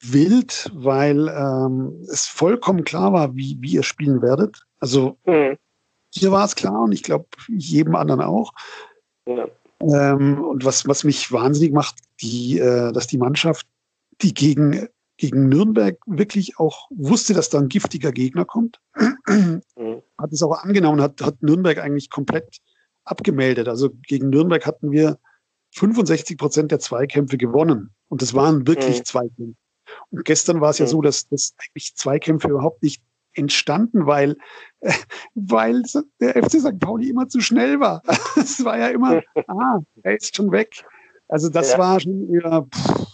wild, 0.00 0.70
weil 0.74 1.28
ähm, 1.28 2.06
es 2.10 2.26
vollkommen 2.26 2.84
klar 2.84 3.12
war, 3.12 3.34
wie, 3.34 3.56
wie 3.60 3.72
ihr 3.72 3.82
spielen 3.82 4.22
werdet. 4.22 4.62
Also 4.78 5.18
mhm. 5.24 5.56
hier 6.12 6.32
war 6.32 6.44
es 6.44 6.54
klar 6.54 6.82
und 6.82 6.92
ich 6.92 7.02
glaube 7.02 7.26
jedem 7.48 7.94
anderen 7.94 8.20
auch. 8.20 8.52
Ja. 9.26 9.46
Ähm, 9.80 10.42
und 10.42 10.64
was, 10.64 10.86
was 10.86 11.04
mich 11.04 11.30
wahnsinnig 11.32 11.72
macht, 11.72 11.96
die, 12.20 12.58
äh, 12.58 12.92
dass 12.92 13.06
die 13.06 13.18
Mannschaft, 13.18 13.66
die 14.22 14.32
gegen, 14.32 14.88
gegen 15.18 15.48
Nürnberg 15.48 15.98
wirklich 16.06 16.58
auch 16.58 16.88
wusste, 16.90 17.34
dass 17.34 17.50
da 17.50 17.58
ein 17.58 17.68
giftiger 17.68 18.12
Gegner 18.12 18.44
kommt, 18.44 18.80
mhm. 19.26 19.62
hat 20.18 20.32
es 20.32 20.42
auch 20.42 20.62
angenommen, 20.62 21.00
hat, 21.00 21.20
hat 21.20 21.42
Nürnberg 21.42 21.78
eigentlich 21.78 22.10
komplett 22.10 22.58
abgemeldet. 23.04 23.68
Also 23.68 23.90
gegen 24.06 24.30
Nürnberg 24.30 24.66
hatten 24.66 24.90
wir 24.90 25.18
65 25.76 26.38
Prozent 26.38 26.72
der 26.72 26.78
Zweikämpfe 26.78 27.36
gewonnen. 27.36 27.94
Und 28.08 28.22
das 28.22 28.34
waren 28.34 28.66
wirklich 28.66 29.00
mhm. 29.00 29.04
Zweikämpfe. 29.04 29.54
Und 30.10 30.24
gestern 30.24 30.60
war 30.60 30.70
es 30.70 30.78
ja 30.78 30.86
mhm. 30.86 30.90
so, 30.90 31.02
dass, 31.02 31.28
dass 31.28 31.54
eigentlich 31.58 31.94
Zweikämpfe 31.94 32.48
überhaupt 32.48 32.82
nicht 32.82 33.02
entstanden, 33.34 34.06
weil, 34.06 34.36
äh, 34.80 34.92
weil 35.34 35.82
der 36.20 36.42
FC 36.42 36.60
St. 36.60 36.80
Pauli 36.80 37.10
immer 37.10 37.28
zu 37.28 37.40
schnell 37.40 37.80
war. 37.80 38.02
Es 38.36 38.64
war 38.64 38.78
ja 38.78 38.88
immer, 38.88 39.22
ah, 39.48 39.80
er 40.02 40.16
ist 40.16 40.36
schon 40.36 40.52
weg. 40.52 40.84
Also 41.28 41.48
das 41.48 41.72
ja. 41.72 41.78
war 41.78 42.00
schon 42.00 42.32
eher. 42.32 42.66
Pff, 42.72 43.06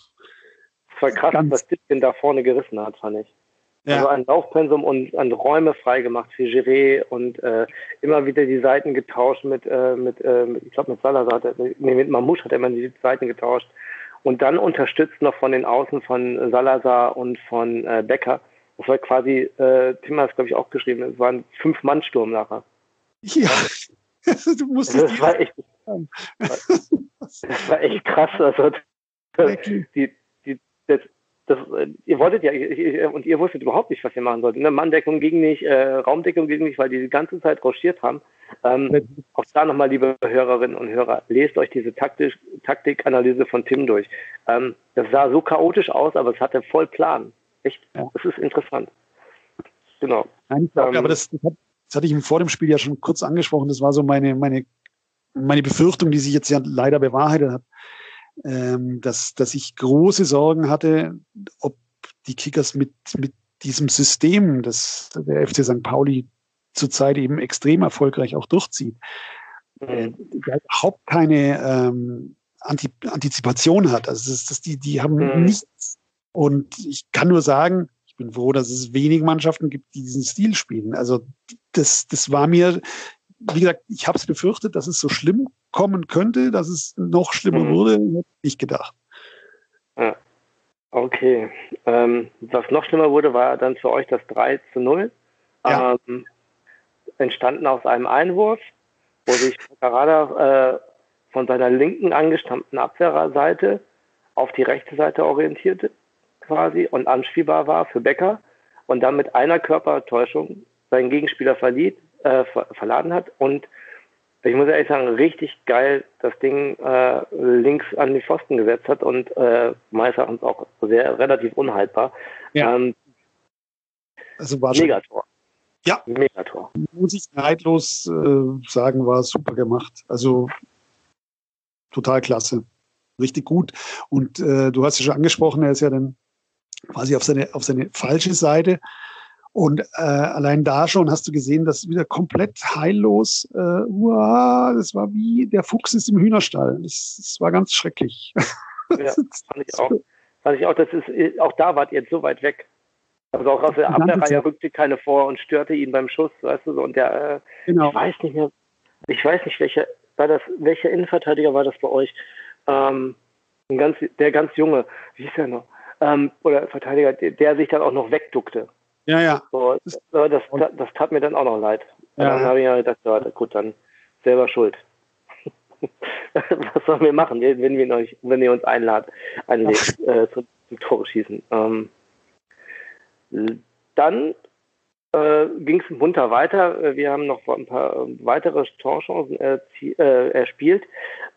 das 1.00 1.02
war 1.02 1.11
krass, 1.12 1.45
was 1.49 1.66
Dittgen 1.66 2.00
da 2.00 2.12
vorne 2.12 2.42
gerissen 2.42 2.78
hat, 2.78 2.97
fand 2.99 3.19
ich. 3.19 3.35
Ja. 3.84 3.96
Also 3.96 4.08
ein 4.08 4.24
Laufpensum 4.26 4.84
und 4.84 5.14
an 5.16 5.32
Räume 5.32 5.74
freigemacht 5.74 6.32
für 6.34 6.44
Giré 6.44 7.02
und 7.02 7.42
äh, 7.42 7.66
immer 8.00 8.24
wieder 8.26 8.46
die 8.46 8.60
Seiten 8.60 8.94
getauscht 8.94 9.44
mit, 9.44 9.66
äh, 9.66 9.96
mit 9.96 10.20
äh, 10.20 10.46
ich 10.58 10.72
glaube 10.72 10.92
mit 10.92 11.02
Salazar, 11.02 11.34
hat 11.34 11.44
er, 11.44 11.54
nee, 11.58 11.94
mit 11.94 12.08
Mamouche 12.08 12.44
hat 12.44 12.52
er 12.52 12.56
immer 12.56 12.70
die 12.70 12.92
Seiten 13.02 13.26
getauscht 13.26 13.68
und 14.22 14.40
dann 14.40 14.56
unterstützt 14.56 15.20
noch 15.20 15.34
von 15.34 15.50
den 15.50 15.64
Außen 15.64 16.00
von 16.02 16.52
Salazar 16.52 17.16
und 17.16 17.38
von 17.48 17.84
äh, 17.84 18.04
Becker. 18.06 18.40
Das 18.78 18.86
war 18.86 18.98
quasi, 18.98 19.50
äh, 19.58 19.94
Tim 20.06 20.20
hat 20.20 20.30
es 20.30 20.36
glaube 20.36 20.48
ich 20.48 20.54
auch 20.54 20.70
geschrieben, 20.70 21.02
es 21.02 21.18
war 21.18 21.32
ein 21.32 21.44
Fünf-Mann-Sturm 21.60 22.30
nachher. 22.30 22.62
Ja, 23.22 23.50
du 24.58 24.66
musst 24.66 24.94
das 24.94 25.20
war 25.20 25.40
echt, 25.40 25.54
das 26.38 27.68
war 27.68 27.80
echt 27.80 28.04
krass. 28.04 28.30
Also, 28.38 28.70
die, 29.66 29.86
die, 30.44 30.60
das, 30.86 31.00
das, 31.46 31.58
äh, 31.76 31.88
ihr 32.06 32.18
wolltet 32.18 32.44
ja, 32.44 32.52
ich, 32.52 33.04
und 33.12 33.26
ihr 33.26 33.38
wusstet 33.38 33.62
überhaupt 33.62 33.90
nicht, 33.90 34.04
was 34.04 34.14
ihr 34.14 34.22
machen 34.22 34.42
solltet. 34.42 34.62
Ne? 34.62 34.70
Manndeckung 34.70 35.20
ging 35.20 35.40
nicht, 35.40 35.62
äh, 35.62 35.94
Raumdeckung 35.94 36.46
ging 36.46 36.62
nicht, 36.62 36.78
weil 36.78 36.88
die 36.88 37.00
die 37.00 37.11
ganze 37.11 37.40
Zeit 37.40 37.62
rochiert 37.64 38.00
haben. 38.02 38.20
Ähm, 38.64 39.08
auch 39.32 39.44
da 39.52 39.64
nochmal, 39.64 39.88
liebe 39.88 40.16
Hörerinnen 40.22 40.76
und 40.76 40.88
Hörer, 40.88 41.22
lest 41.28 41.56
euch 41.56 41.70
diese 41.70 41.94
Taktik, 41.94 42.38
Taktikanalyse 42.64 43.46
von 43.46 43.64
Tim 43.64 43.87
durch. 43.87 44.06
Ähm, 44.46 44.75
das 44.94 45.06
sah 45.11 45.30
so 45.30 45.40
chaotisch 45.40 45.90
aus, 45.90 46.14
aber 46.14 46.34
es 46.34 46.40
hatte 46.40 46.62
voll 46.62 46.87
Plan. 46.87 47.32
Echt, 47.62 47.80
ja. 47.96 48.08
das 48.12 48.25
ist 48.25 48.38
interessant. 48.38 48.90
Genau. 50.00 50.26
Nein, 50.49 50.70
glaube, 50.72 50.90
ähm, 50.90 50.96
aber 50.96 51.08
das, 51.08 51.30
das, 51.30 51.52
hatte 51.94 52.06
ich 52.06 52.25
vor 52.25 52.38
dem 52.38 52.49
Spiel 52.49 52.68
ja 52.68 52.78
schon 52.78 53.00
kurz 53.00 53.22
angesprochen. 53.22 53.68
Das 53.68 53.80
war 53.80 53.92
so 53.92 54.02
meine, 54.02 54.34
meine, 54.34 54.64
meine 55.34 55.62
Befürchtung, 55.62 56.11
die 56.11 56.18
sich 56.18 56.34
jetzt 56.34 56.50
ja 56.50 56.61
leider 56.62 56.99
bewahrheitet 56.99 57.50
hat 57.50 57.62
ähm, 58.44 59.00
dass, 59.00 59.34
dass 59.34 59.54
ich 59.54 59.76
große 59.76 60.24
Sorgen 60.24 60.68
hatte, 60.68 61.18
ob 61.60 61.76
die 62.26 62.34
Kickers 62.34 62.74
mit, 62.74 62.92
mit 63.16 63.34
diesem 63.62 63.88
System, 63.88 64.62
das 64.62 65.10
der 65.14 65.46
FC 65.46 65.64
St. 65.64 65.82
Pauli 65.82 66.26
zurzeit 66.74 67.18
eben 67.18 67.38
extrem 67.38 67.82
erfolgreich 67.82 68.34
auch 68.34 68.46
durchzieht, 68.46 68.96
äh, 69.80 70.10
überhaupt 70.32 71.06
keine 71.06 71.60
ähm, 71.60 72.36
Antizipation 72.60 73.90
hat. 73.90 74.08
Also 74.08 74.30
das, 74.30 74.46
das, 74.46 74.60
die, 74.60 74.78
die 74.78 75.02
haben 75.02 75.16
mhm. 75.16 75.44
nichts. 75.44 75.98
Und 76.32 76.78
ich 76.78 77.04
kann 77.12 77.28
nur 77.28 77.42
sagen, 77.42 77.88
ich 78.06 78.16
bin 78.16 78.32
froh, 78.32 78.52
dass 78.52 78.70
es 78.70 78.92
wenig 78.92 79.22
Mannschaften 79.22 79.70
gibt, 79.70 79.94
die 79.94 80.02
diesen 80.02 80.22
Stil 80.22 80.54
spielen. 80.54 80.94
Also 80.94 81.26
das, 81.72 82.06
das 82.06 82.30
war 82.30 82.46
mir, 82.46 82.80
wie 83.52 83.61
gesagt, 83.61 83.82
ich 83.88 84.06
habe 84.06 84.18
es 84.18 84.26
befürchtet, 84.26 84.76
dass 84.76 84.87
es 84.87 85.00
so 85.00 85.08
schlimm 85.08 85.49
kommen 85.70 86.06
könnte, 86.06 86.50
dass 86.50 86.68
es 86.68 86.94
noch 86.96 87.32
schlimmer 87.32 87.61
mhm. 87.61 87.75
wurde, 87.75 87.92
hätte 87.92 88.18
ich 88.18 88.44
nicht 88.44 88.58
gedacht. 88.58 88.94
Ja. 89.96 90.16
Okay. 90.90 91.50
Ähm, 91.87 92.30
was 92.40 92.70
noch 92.70 92.84
schlimmer 92.84 93.11
wurde, 93.11 93.32
war 93.32 93.56
dann 93.56 93.76
für 93.76 93.90
euch 93.90 94.06
das 94.08 94.20
3 94.28 94.61
zu 94.72 94.80
0. 94.80 95.11
Ja. 95.66 95.96
Ähm, 96.06 96.26
entstanden 97.18 97.66
aus 97.66 97.84
einem 97.87 98.06
Einwurf, 98.06 98.61
wo 99.26 99.32
sich 99.32 99.56
Carrada 99.80 100.75
äh, 100.75 100.78
von 101.32 101.46
seiner 101.46 101.70
linken 101.70 102.12
angestammten 102.12 102.78
Abwehrseite 102.78 103.80
auf 104.34 104.52
die 104.52 104.62
rechte 104.62 104.96
Seite 104.96 105.25
orientierte 105.25 105.90
quasi 106.40 106.88
und 106.90 107.06
anspielbar 107.06 107.66
war 107.66 107.87
für 107.87 108.00
Becker 108.00 108.40
und 108.87 109.00
dann 109.00 109.16
mit 109.16 109.34
einer 109.34 109.58
Körpertäuschung 109.58 110.66
seinen 110.90 111.11
Gegenspieler 111.11 111.56
verliet, 111.56 111.96
äh, 112.24 112.44
ver 112.44 112.66
verladen 112.72 113.12
hat 113.12 113.30
und 113.38 113.66
ich 114.44 114.56
muss 114.56 114.68
ehrlich 114.68 114.88
sagen, 114.88 115.06
richtig 115.08 115.56
geil 115.66 116.04
das 116.20 116.36
Ding 116.40 116.76
äh, 116.78 117.22
links 117.30 117.86
an 117.96 118.12
die 118.14 118.22
Pfosten 118.22 118.56
gesetzt 118.56 118.88
hat 118.88 119.02
und 119.02 119.36
äh, 119.36 119.72
meines 119.92 120.16
Erachtens 120.16 120.42
auch 120.42 120.66
sehr 120.80 121.16
relativ 121.18 121.52
unhaltbar. 121.52 122.12
Ja. 122.52 122.74
Ähm, 122.74 122.94
also 124.38 124.60
war 124.60 124.72
Megator. 124.76 125.24
Ja. 125.86 126.02
Megator. 126.06 126.72
Muss 126.92 127.14
ich 127.14 127.24
neidlos 127.32 128.08
äh, 128.08 128.68
sagen, 128.68 129.06
war 129.06 129.22
super 129.22 129.54
gemacht. 129.54 130.04
Also 130.08 130.48
total 131.92 132.20
klasse. 132.20 132.64
Richtig 133.20 133.44
gut. 133.44 133.72
Und 134.08 134.40
äh, 134.40 134.72
du 134.72 134.84
hast 134.84 134.98
ja 134.98 135.04
schon 135.04 135.14
angesprochen, 135.14 135.62
er 135.62 135.70
ist 135.70 135.80
ja 135.80 135.90
dann 135.90 136.16
quasi 136.88 137.14
auf 137.14 137.22
seine, 137.22 137.48
auf 137.52 137.62
seine 137.62 137.90
falsche 137.92 138.34
Seite 138.34 138.80
und 139.52 139.80
äh, 139.80 140.02
allein 140.02 140.64
da 140.64 140.88
schon 140.88 141.11
hast 141.11 141.28
du 141.28 141.32
gesehen, 141.32 141.64
dass 141.66 141.88
wieder 141.88 142.06
komplett 142.06 142.59
heillos, 142.75 143.47
äh, 143.54 143.59
uah, 143.59 144.73
das 144.75 144.94
war 144.94 145.12
wie 145.12 145.47
der 145.47 145.62
Fuchs 145.62 145.92
ist 145.92 146.09
im 146.09 146.18
Hühnerstall. 146.18 146.78
Das, 146.82 147.16
das 147.18 147.37
war 147.38 147.52
ganz 147.52 147.73
schrecklich. 147.73 148.32
Ja, 148.90 149.12
fand 149.12 149.66
ich 149.66 149.75
auch. 149.78 149.90
Fand 150.42 150.59
ich 150.59 150.66
auch, 150.66 150.75
das 150.75 150.88
ist, 150.92 151.38
auch 151.38 151.52
da 151.52 151.76
wart 151.76 151.92
ihr 151.92 152.00
jetzt 152.00 152.11
so 152.11 152.23
weit 152.23 152.42
weg. 152.42 152.66
Also 153.32 153.50
auch 153.50 153.62
aus 153.62 153.75
der 153.75 153.90
Abwehrreihe 153.90 154.44
rückte 154.44 154.71
keine 154.71 154.99
vor 154.99 155.26
und 155.26 155.38
störte 155.38 155.75
ihn 155.75 155.92
beim 155.92 156.09
Schuss, 156.09 156.32
weißt 156.40 156.66
du 156.66 156.75
so. 156.75 156.82
Und 156.82 156.97
der, 156.97 157.35
äh, 157.35 157.40
genau. 157.66 157.88
ich 157.88 157.94
weiß 157.94 158.14
nicht 158.23 158.35
mehr, 158.35 158.50
ich 159.06 159.25
weiß 159.25 159.44
nicht, 159.47 159.61
welcher, 159.61 159.87
war 160.16 160.28
das, 160.28 160.42
welcher 160.59 160.90
Innenverteidiger 160.90 161.54
war 161.54 161.64
das 161.64 161.75
bei 161.80 161.88
euch? 161.88 162.12
Ähm, 162.66 163.14
ganz, 163.68 163.97
der 164.18 164.32
ganz 164.32 164.54
junge, 164.56 164.85
wie 165.16 165.25
hieß 165.25 165.32
der 165.37 165.47
noch? 165.47 165.64
Ähm, 166.00 166.30
oder 166.42 166.66
Verteidiger, 166.68 167.12
der, 167.12 167.30
der 167.30 167.56
sich 167.56 167.68
dann 167.68 167.82
auch 167.82 167.92
noch 167.92 168.11
wegduckte. 168.11 168.68
Ja, 169.06 169.21
ja. 169.21 169.42
So, 169.50 169.76
das, 169.85 170.00
das, 170.12 170.42
das, 170.76 170.88
tat 170.94 171.12
mir 171.12 171.21
dann 171.21 171.35
auch 171.35 171.44
noch 171.44 171.59
leid. 171.59 171.82
Ja, 172.16 172.30
dann 172.30 172.44
habe 172.44 172.61
ich 172.61 172.64
ja 172.64 172.76
gedacht, 172.76 172.99
ja, 173.04 173.18
gut, 173.18 173.54
dann 173.54 173.75
selber 174.23 174.49
schuld. 174.49 174.76
was 176.32 176.85
sollen 176.87 177.00
wir 177.00 177.12
machen, 177.12 177.40
wenn 177.40 177.76
wir, 177.76 177.94
euch, 177.94 178.16
wenn 178.23 178.42
ihr 178.42 178.52
uns 178.52 178.64
einladet, 178.64 179.12
einlädt, 179.49 179.99
äh, 180.06 180.28
zum, 180.32 180.47
zum 180.68 180.78
Tore 180.80 181.06
schießen? 181.06 181.42
Ähm, 181.50 181.88
dann 183.94 184.35
äh, 185.12 185.47
ging 185.59 185.82
es 185.82 185.90
munter 185.90 186.30
weiter. 186.30 186.94
Wir 186.97 187.11
haben 187.11 187.26
noch 187.26 187.47
ein 187.49 187.66
paar 187.66 188.06
weitere 188.21 188.64
Torchancen 188.78 189.38
äh, 189.40 190.28
erspielt. 190.30 190.85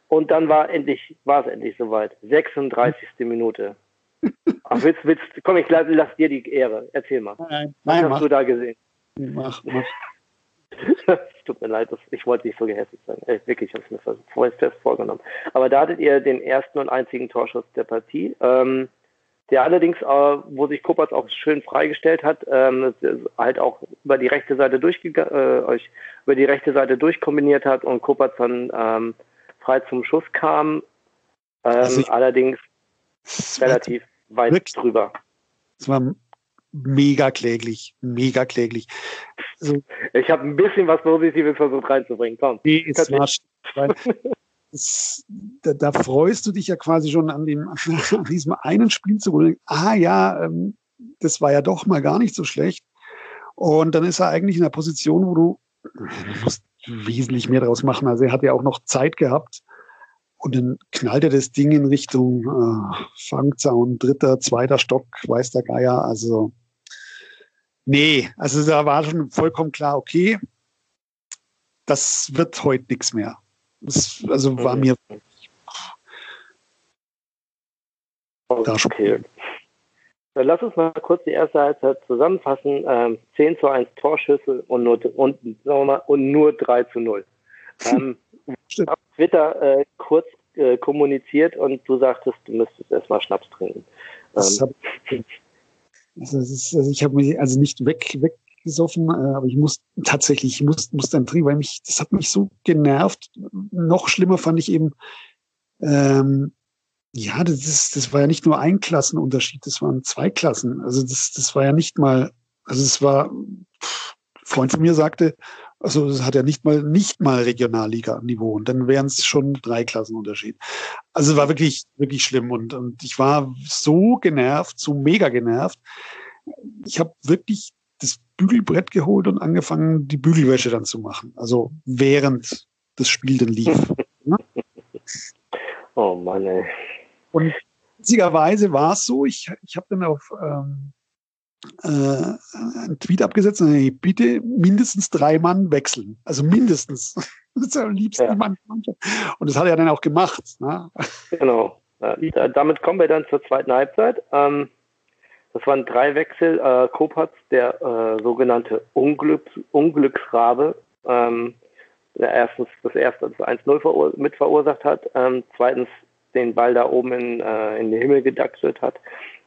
Und 0.08 0.30
dann 0.30 0.48
war 0.50 0.70
endlich, 0.70 1.16
war 1.26 1.46
es 1.46 1.52
endlich 1.52 1.76
soweit. 1.78 2.16
36. 2.22 3.08
Minute. 3.20 3.76
Ach, 4.70 4.82
willst, 4.82 5.00
willst, 5.04 5.24
komm, 5.44 5.58
ich 5.58 5.70
lass, 5.70 5.86
lass 5.88 6.16
dir 6.16 6.30
die 6.30 6.48
Ehre. 6.52 6.90
Erzähl 6.94 7.22
mal. 7.22 7.36
Nein, 7.50 7.76
Was 7.84 7.96
hast 7.96 8.10
mach. 8.10 8.20
du 8.20 8.30
da 8.30 8.44
gesehen? 8.44 8.76
Mach, 9.18 9.64
mach. 9.64 9.84
Tut 11.46 11.62
mir 11.62 11.68
leid, 11.68 11.90
ich 12.12 12.26
wollte 12.26 12.48
nicht 12.48 12.58
so 12.58 12.66
gehässig 12.66 13.00
sein. 13.06 13.18
Äh, 13.28 13.40
wirklich, 13.46 13.70
ich 13.70 13.74
habe 13.76 13.86
es 13.86 14.06
mir 14.42 14.52
fest 14.52 14.78
vorgenommen. 14.82 15.22
Aber 15.54 15.70
da 15.70 15.82
hattet 15.82 16.00
ihr 16.00 16.20
den 16.20 16.42
ersten 16.42 16.80
und 16.80 16.90
einzigen 16.90 17.30
Torschuss 17.30 17.64
der 17.76 17.84
Partie. 17.84 18.36
Ähm, 18.42 18.90
der 19.52 19.64
allerdings, 19.64 20.02
äh, 20.02 20.06
wo 20.06 20.66
sich 20.68 20.82
Kopatz 20.82 21.14
auch 21.14 21.30
schön 21.30 21.62
freigestellt 21.62 22.24
hat, 22.24 22.46
ähm, 22.50 22.96
halt 23.38 23.60
auch 23.60 23.80
über 24.04 24.18
die 24.18 24.28
rechte 24.28 24.56
Seite 24.56 24.80
durchgegangen, 24.80 25.32
äh, 25.32 25.64
euch 25.66 25.90
über 26.26 26.36
die 26.36 26.46
rechte 26.46 26.74
Seite 26.74 26.98
durchkombiniert 26.98 27.64
hat 27.64 27.84
und 27.84 28.02
Kopatz 28.02 28.34
dann 28.38 28.72
ähm, 28.76 29.14
frei 29.60 29.82
zum 29.82 30.04
Schuss 30.04 30.24
kam. 30.32 30.78
Ähm, 31.64 31.76
also 31.76 32.04
allerdings 32.08 32.58
relativ 33.60 34.04
weit 34.36 34.54
wirklich, 34.54 34.74
drüber. 34.74 35.12
Es 35.80 35.88
war 35.88 36.14
mega 36.72 37.32
kläglich, 37.32 37.96
mega 38.02 38.46
kläglich. 38.46 38.88
Also, 39.62 39.82
ich 40.14 40.30
habe 40.30 40.44
ein 40.44 40.56
bisschen 40.56 40.88
was 40.88 41.02
Positives 41.02 41.56
versucht 41.58 41.90
reinzubringen. 41.90 42.38
Komm. 42.40 42.60
Nee, 42.64 42.86
es 42.88 43.12
war, 43.12 43.28
es, 44.72 45.26
da, 45.62 45.74
da, 45.74 45.92
freust 45.92 46.46
du 46.46 46.52
dich 46.52 46.68
ja 46.68 46.76
quasi 46.76 47.10
schon 47.10 47.30
an, 47.30 47.46
dem, 47.46 47.68
an 47.68 48.24
diesem 48.26 48.56
einen 48.60 48.90
Spiel 48.90 49.18
zu 49.18 49.38
denken, 49.40 49.60
ah 49.66 49.94
ja, 49.94 50.44
ähm, 50.44 50.76
das 51.20 51.42
war 51.42 51.52
ja 51.52 51.62
doch 51.62 51.86
mal 51.86 52.02
gar 52.02 52.20
nicht 52.20 52.36
so 52.36 52.44
schlecht. 52.44 52.86
Und 53.56 53.96
dann 53.96 54.04
ist 54.04 54.20
er 54.20 54.30
eigentlich 54.30 54.58
in 54.58 54.64
einer 54.64 54.70
Position, 54.70 55.26
wo 55.26 55.34
du, 55.34 55.60
du 55.84 56.44
musst 56.44 56.64
wesentlich 56.88 57.50
mehr 57.50 57.62
draus 57.62 57.84
machen. 57.84 58.08
Also 58.08 58.26
er 58.26 58.32
hat 58.32 58.44
ja 58.44 58.54
auch 58.54 58.64
noch 58.64 58.84
Zeit 58.84 59.16
gehabt. 59.18 59.62
Und 60.46 60.56
dann 60.56 60.78
knallt 60.92 61.24
er 61.24 61.32
das 61.32 61.52
Ding 61.52 61.72
in 61.72 61.88
Richtung 61.88 62.44
äh, 62.44 63.06
Fangzaun, 63.18 63.98
dritter, 63.98 64.40
zweiter 64.40 64.78
Stock, 64.78 65.08
weiß 65.26 65.50
der 65.50 65.64
Geier. 65.64 66.06
Also, 66.06 66.52
nee, 67.86 68.30
also 68.38 68.64
da 68.64 68.86
war 68.86 69.04
schon 69.04 69.32
vollkommen 69.32 69.72
klar, 69.72 69.98
okay, 69.98 70.38
das 71.88 72.30
wird 72.36 72.64
heute 72.64 72.86
nichts 72.88 73.12
mehr. 73.12 73.40
Das, 73.82 74.24
also 74.30 74.56
war 74.64 74.76
mir. 74.76 74.94
Okay. 78.48 79.24
Dann 80.36 80.46
lass 80.46 80.62
uns 80.62 80.76
mal 80.76 80.92
kurz 80.92 81.24
die 81.24 81.32
erste 81.32 81.60
Halbzeit 81.60 81.98
zusammenfassen. 82.06 82.86
Ähm, 82.88 83.18
10 83.36 83.58
zu 83.58 83.68
1 83.68 83.90
Torschüsse 83.96 84.64
und 84.68 84.84
nur, 84.84 85.04
und, 85.18 85.42
sagen 85.42 85.80
wir 85.80 85.86
mal, 85.86 86.04
und 86.06 86.32
nur 86.32 86.54
3 86.54 86.84
zu 86.84 87.00
0. 87.00 87.26
Ähm, 87.88 88.18
auf 88.88 89.00
Twitter 89.16 89.62
äh, 89.62 89.86
kurz 89.98 90.26
äh, 90.58 90.78
kommuniziert 90.78 91.56
und 91.56 91.82
du 91.86 91.98
sagtest, 92.00 92.38
du 92.46 92.54
müsstest 92.54 92.92
erstmal 92.92 93.22
Schnaps 93.22 93.48
trinken. 93.50 93.84
Ähm. 94.36 95.24
Also, 96.18 96.40
ist, 96.40 96.76
also 96.76 96.90
ich 96.90 97.04
habe 97.04 97.16
mich 97.16 97.40
also 97.40 97.60
nicht 97.60 97.84
weg, 97.86 98.18
weggesoffen, 98.20 99.10
äh, 99.10 99.36
aber 99.36 99.48
ich 99.48 99.58
muss 99.58 99.82
tatsächlich, 100.04 100.54
ich 100.54 100.64
muss, 100.64 100.92
muss 100.94 101.10
dann 101.10 101.26
trinken, 101.26 101.48
weil 101.48 101.58
mich, 101.58 101.82
das 101.86 102.00
hat 102.00 102.12
mich 102.12 102.30
so 102.30 102.50
genervt. 102.64 103.32
Noch 103.72 104.08
schlimmer 104.08 104.38
fand 104.38 104.60
ich 104.60 104.72
eben, 104.72 104.92
ähm, 105.82 106.54
ja, 107.12 107.44
das, 107.44 107.66
ist, 107.66 107.96
das 107.96 108.12
war 108.12 108.22
ja 108.22 108.28
nicht 108.28 108.46
nur 108.46 108.60
ein 108.60 108.80
Klassenunterschied, 108.80 109.66
das 109.66 109.82
waren 109.82 110.04
zwei 110.04 110.30
Klassen. 110.30 110.82
Also 110.82 111.02
das, 111.02 111.32
das 111.36 111.56
war 111.56 111.64
ja 111.64 111.74
nicht 111.74 111.98
mal, 111.98 112.32
also 112.66 112.82
es 112.82 113.02
war, 113.02 113.30
pff, 113.84 114.16
Freund 114.44 114.72
von 114.72 114.82
mir 114.82 114.94
sagte, 114.94 115.36
also 115.86 116.08
es 116.08 116.24
hat 116.24 116.34
ja 116.34 116.42
nicht 116.42 116.66
mal 116.66 116.82
nicht 116.82 117.22
mal 117.22 117.44
Regionalliga-Niveau 117.44 118.54
und 118.54 118.68
dann 118.68 118.88
wären 118.88 119.06
es 119.06 119.24
schon 119.24 119.54
drei 119.54 119.84
Klassenunterschied. 119.84 120.58
Also 121.14 121.32
es 121.32 121.38
war 121.38 121.48
wirklich 121.48 121.84
wirklich 121.96 122.24
schlimm 122.24 122.50
und 122.52 122.74
und 122.74 123.04
ich 123.04 123.20
war 123.20 123.54
so 123.64 124.18
genervt, 124.18 124.80
so 124.80 124.96
mega 124.96 125.30
genervt. 125.30 125.80
Ich 126.86 127.00
habe 127.00 127.14
wirklich 127.24 127.72
das 128.00 128.18
Bügelbrett 128.36 128.90
geholt 128.90 129.28
und 129.28 129.38
angefangen, 129.38 130.08
die 130.08 130.18
Bügelwäsche 130.18 130.72
dann 130.72 130.86
zu 130.86 131.00
machen. 131.00 131.34
Also 131.36 131.72
während 131.86 132.68
das 132.96 133.08
Spiel 133.08 133.38
dann 133.38 133.50
lief. 133.50 133.78
oh 135.96 136.16
Mann, 136.16 136.48
ey. 136.48 136.66
Und 137.32 137.54
witzigerweise 138.00 138.72
war 138.72 138.94
es 138.94 139.06
so, 139.06 139.26
ich, 139.26 139.52
ich 139.62 139.78
habe 139.78 139.86
dann 139.90 140.04
auf 140.04 140.32
ähm, 140.42 140.94
äh, 141.84 141.88
einen 141.88 143.00
Tweet 143.00 143.22
abgesetzt 143.22 143.62
und 143.62 143.74
hey, 143.74 143.92
bitte 143.92 144.42
mindestens 144.42 145.10
drei 145.10 145.40
Mann 145.40 145.72
wechseln. 145.72 146.18
Also 146.26 146.44
mindestens. 146.44 147.16
Das 147.58 147.68
ist 147.68 147.76
ja 147.76 147.84
am 147.84 147.94
liebsten 147.94 148.26
ja. 148.26 148.36
Mann. 148.36 148.58
Und 148.68 148.86
das 149.40 149.58
hat 149.58 149.66
er 149.66 149.78
dann 149.78 149.88
auch 149.88 150.02
gemacht. 150.02 150.44
Ne? 150.60 150.92
Genau. 151.30 151.80
Ja, 152.02 152.50
damit 152.50 152.82
kommen 152.82 153.00
wir 153.00 153.08
dann 153.08 153.26
zur 153.30 153.42
zweiten 153.44 153.72
Halbzeit. 153.72 154.22
Ähm, 154.34 154.70
das 155.54 155.66
waren 155.66 155.86
drei 155.86 156.14
Wechsel. 156.16 156.60
Äh, 156.60 156.90
Kopatz, 156.90 157.32
der 157.52 157.82
äh, 157.82 158.22
sogenannte 158.22 158.84
Unglücks 158.92 159.50
Unglücksrabe, 159.72 160.76
ähm, 161.08 161.56
der 162.16 162.34
erstens 162.34 162.68
das 162.84 162.94
erste 162.94 163.30
das 163.30 163.48
1-0 163.48 163.80
verur 163.80 164.12
mit 164.18 164.36
verursacht 164.36 164.84
hat, 164.84 165.10
ähm, 165.16 165.46
zweitens 165.56 165.88
den 166.34 166.54
Ball 166.54 166.74
da 166.74 166.90
oben 166.90 167.14
in, 167.14 167.40
äh, 167.40 167.80
in 167.80 167.92
den 167.92 168.02
Himmel 168.02 168.22
gedachselt 168.22 168.82
hat, 168.82 169.00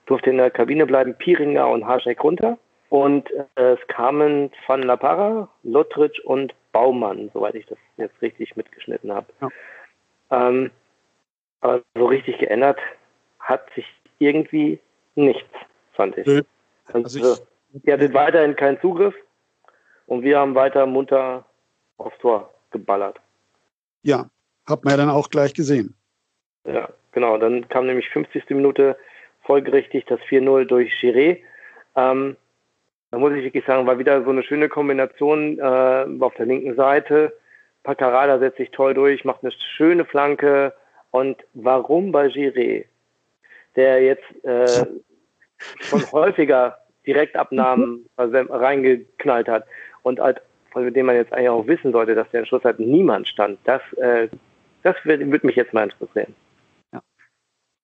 durfte 0.09 0.31
in 0.31 0.38
der 0.38 0.51
Kabine 0.51 0.87
bleiben, 0.87 1.14
Piringer 1.14 1.68
und 1.68 1.87
Haschek 1.87 2.23
runter. 2.25 2.59
Und 2.88 3.31
äh, 3.57 3.73
es 3.75 3.87
kamen 3.88 4.51
Van 4.66 4.83
La 4.83 4.97
Parra, 4.97 5.49
Lottridge 5.62 6.23
und 6.25 6.55
Baumann, 6.73 7.31
soweit 7.35 7.55
ich 7.55 7.66
das 7.66 7.79
jetzt 7.99 8.21
richtig 8.23 8.57
mitgeschnitten 8.57 9.12
habe. 9.12 9.27
Ja. 9.40 9.49
Ähm, 10.31 10.71
aber 11.61 11.83
so 11.94 12.07
richtig 12.07 12.38
geändert 12.38 12.79
hat 13.40 13.66
sich 13.75 13.85
irgendwie 14.18 14.81
nichts, 15.14 15.51
fand 15.92 16.16
ich. 16.16 16.27
Nö. 16.27 16.42
Also, 16.92 17.37
ich, 17.75 17.85
ihr 17.85 17.92
hattet 17.92 18.14
weiterhin 18.14 18.57
keinen 18.57 18.81
Zugriff 18.81 19.14
und 20.07 20.23
wir 20.23 20.38
haben 20.38 20.55
weiter 20.55 20.87
munter 20.87 21.44
aufs 21.99 22.16
Tor 22.18 22.55
geballert. 22.71 23.21
Ja, 24.03 24.31
hat 24.66 24.85
man 24.85 24.92
ja 24.92 24.97
dann 24.97 25.11
auch 25.11 25.29
gleich 25.29 25.53
gesehen. 25.53 25.94
Ja, 26.64 26.88
genau. 27.12 27.37
Dann 27.37 27.68
kam 27.68 27.87
nämlich 27.87 28.09
50. 28.11 28.49
Minute 28.51 28.97
folgerichtig 29.49 30.05
das 30.05 30.21
4-0 30.21 30.67
durch 30.67 30.93
Giré. 31.01 31.39
Ähm, 31.97 32.37
da 33.11 33.19
muss 33.19 33.33
ich 33.33 33.43
wirklich 33.43 33.65
sagen, 33.65 33.87
war 33.87 33.99
wieder 33.99 34.23
so 34.23 34.31
eine 34.31 34.43
schöne 34.43 34.69
Kombination 34.69 35.59
äh, 35.59 36.07
auf 36.21 36.35
der 36.35 36.47
linken 36.47 36.77
Seite. 36.77 37.33
Paccarada 37.83 38.39
setzt 38.39 38.59
sich 38.59 38.71
toll 38.71 38.93
durch, 38.93 39.25
macht 39.25 39.43
eine 39.43 39.53
schöne 39.77 40.05
Flanke. 40.05 40.75
Und 41.11 41.39
warum 41.55 42.13
bei 42.13 42.27
Giré, 42.27 42.85
der 43.75 44.03
jetzt 44.03 44.45
äh, 44.45 44.85
schon 45.81 46.03
häufiger 46.13 46.77
Direktabnahmen 47.07 48.05
reingeknallt 48.19 49.49
hat 49.49 49.65
und 50.03 50.21
halt, 50.21 50.43
von 50.73 50.93
dem 50.93 51.07
man 51.07 51.17
jetzt 51.17 51.33
eigentlich 51.33 51.49
auch 51.49 51.67
wissen 51.67 51.93
sollte, 51.93 52.15
dass 52.15 52.31
der 52.33 52.45
Schluss 52.45 52.65
halt 52.65 52.79
niemand 52.79 53.27
stand, 53.27 53.59
das, 53.65 53.81
äh, 53.95 54.29
das 54.83 54.97
würde 55.05 55.31
würd 55.33 55.45
mich 55.45 55.57
jetzt 55.57 55.73
mal 55.73 55.85
interessieren. 55.85 56.35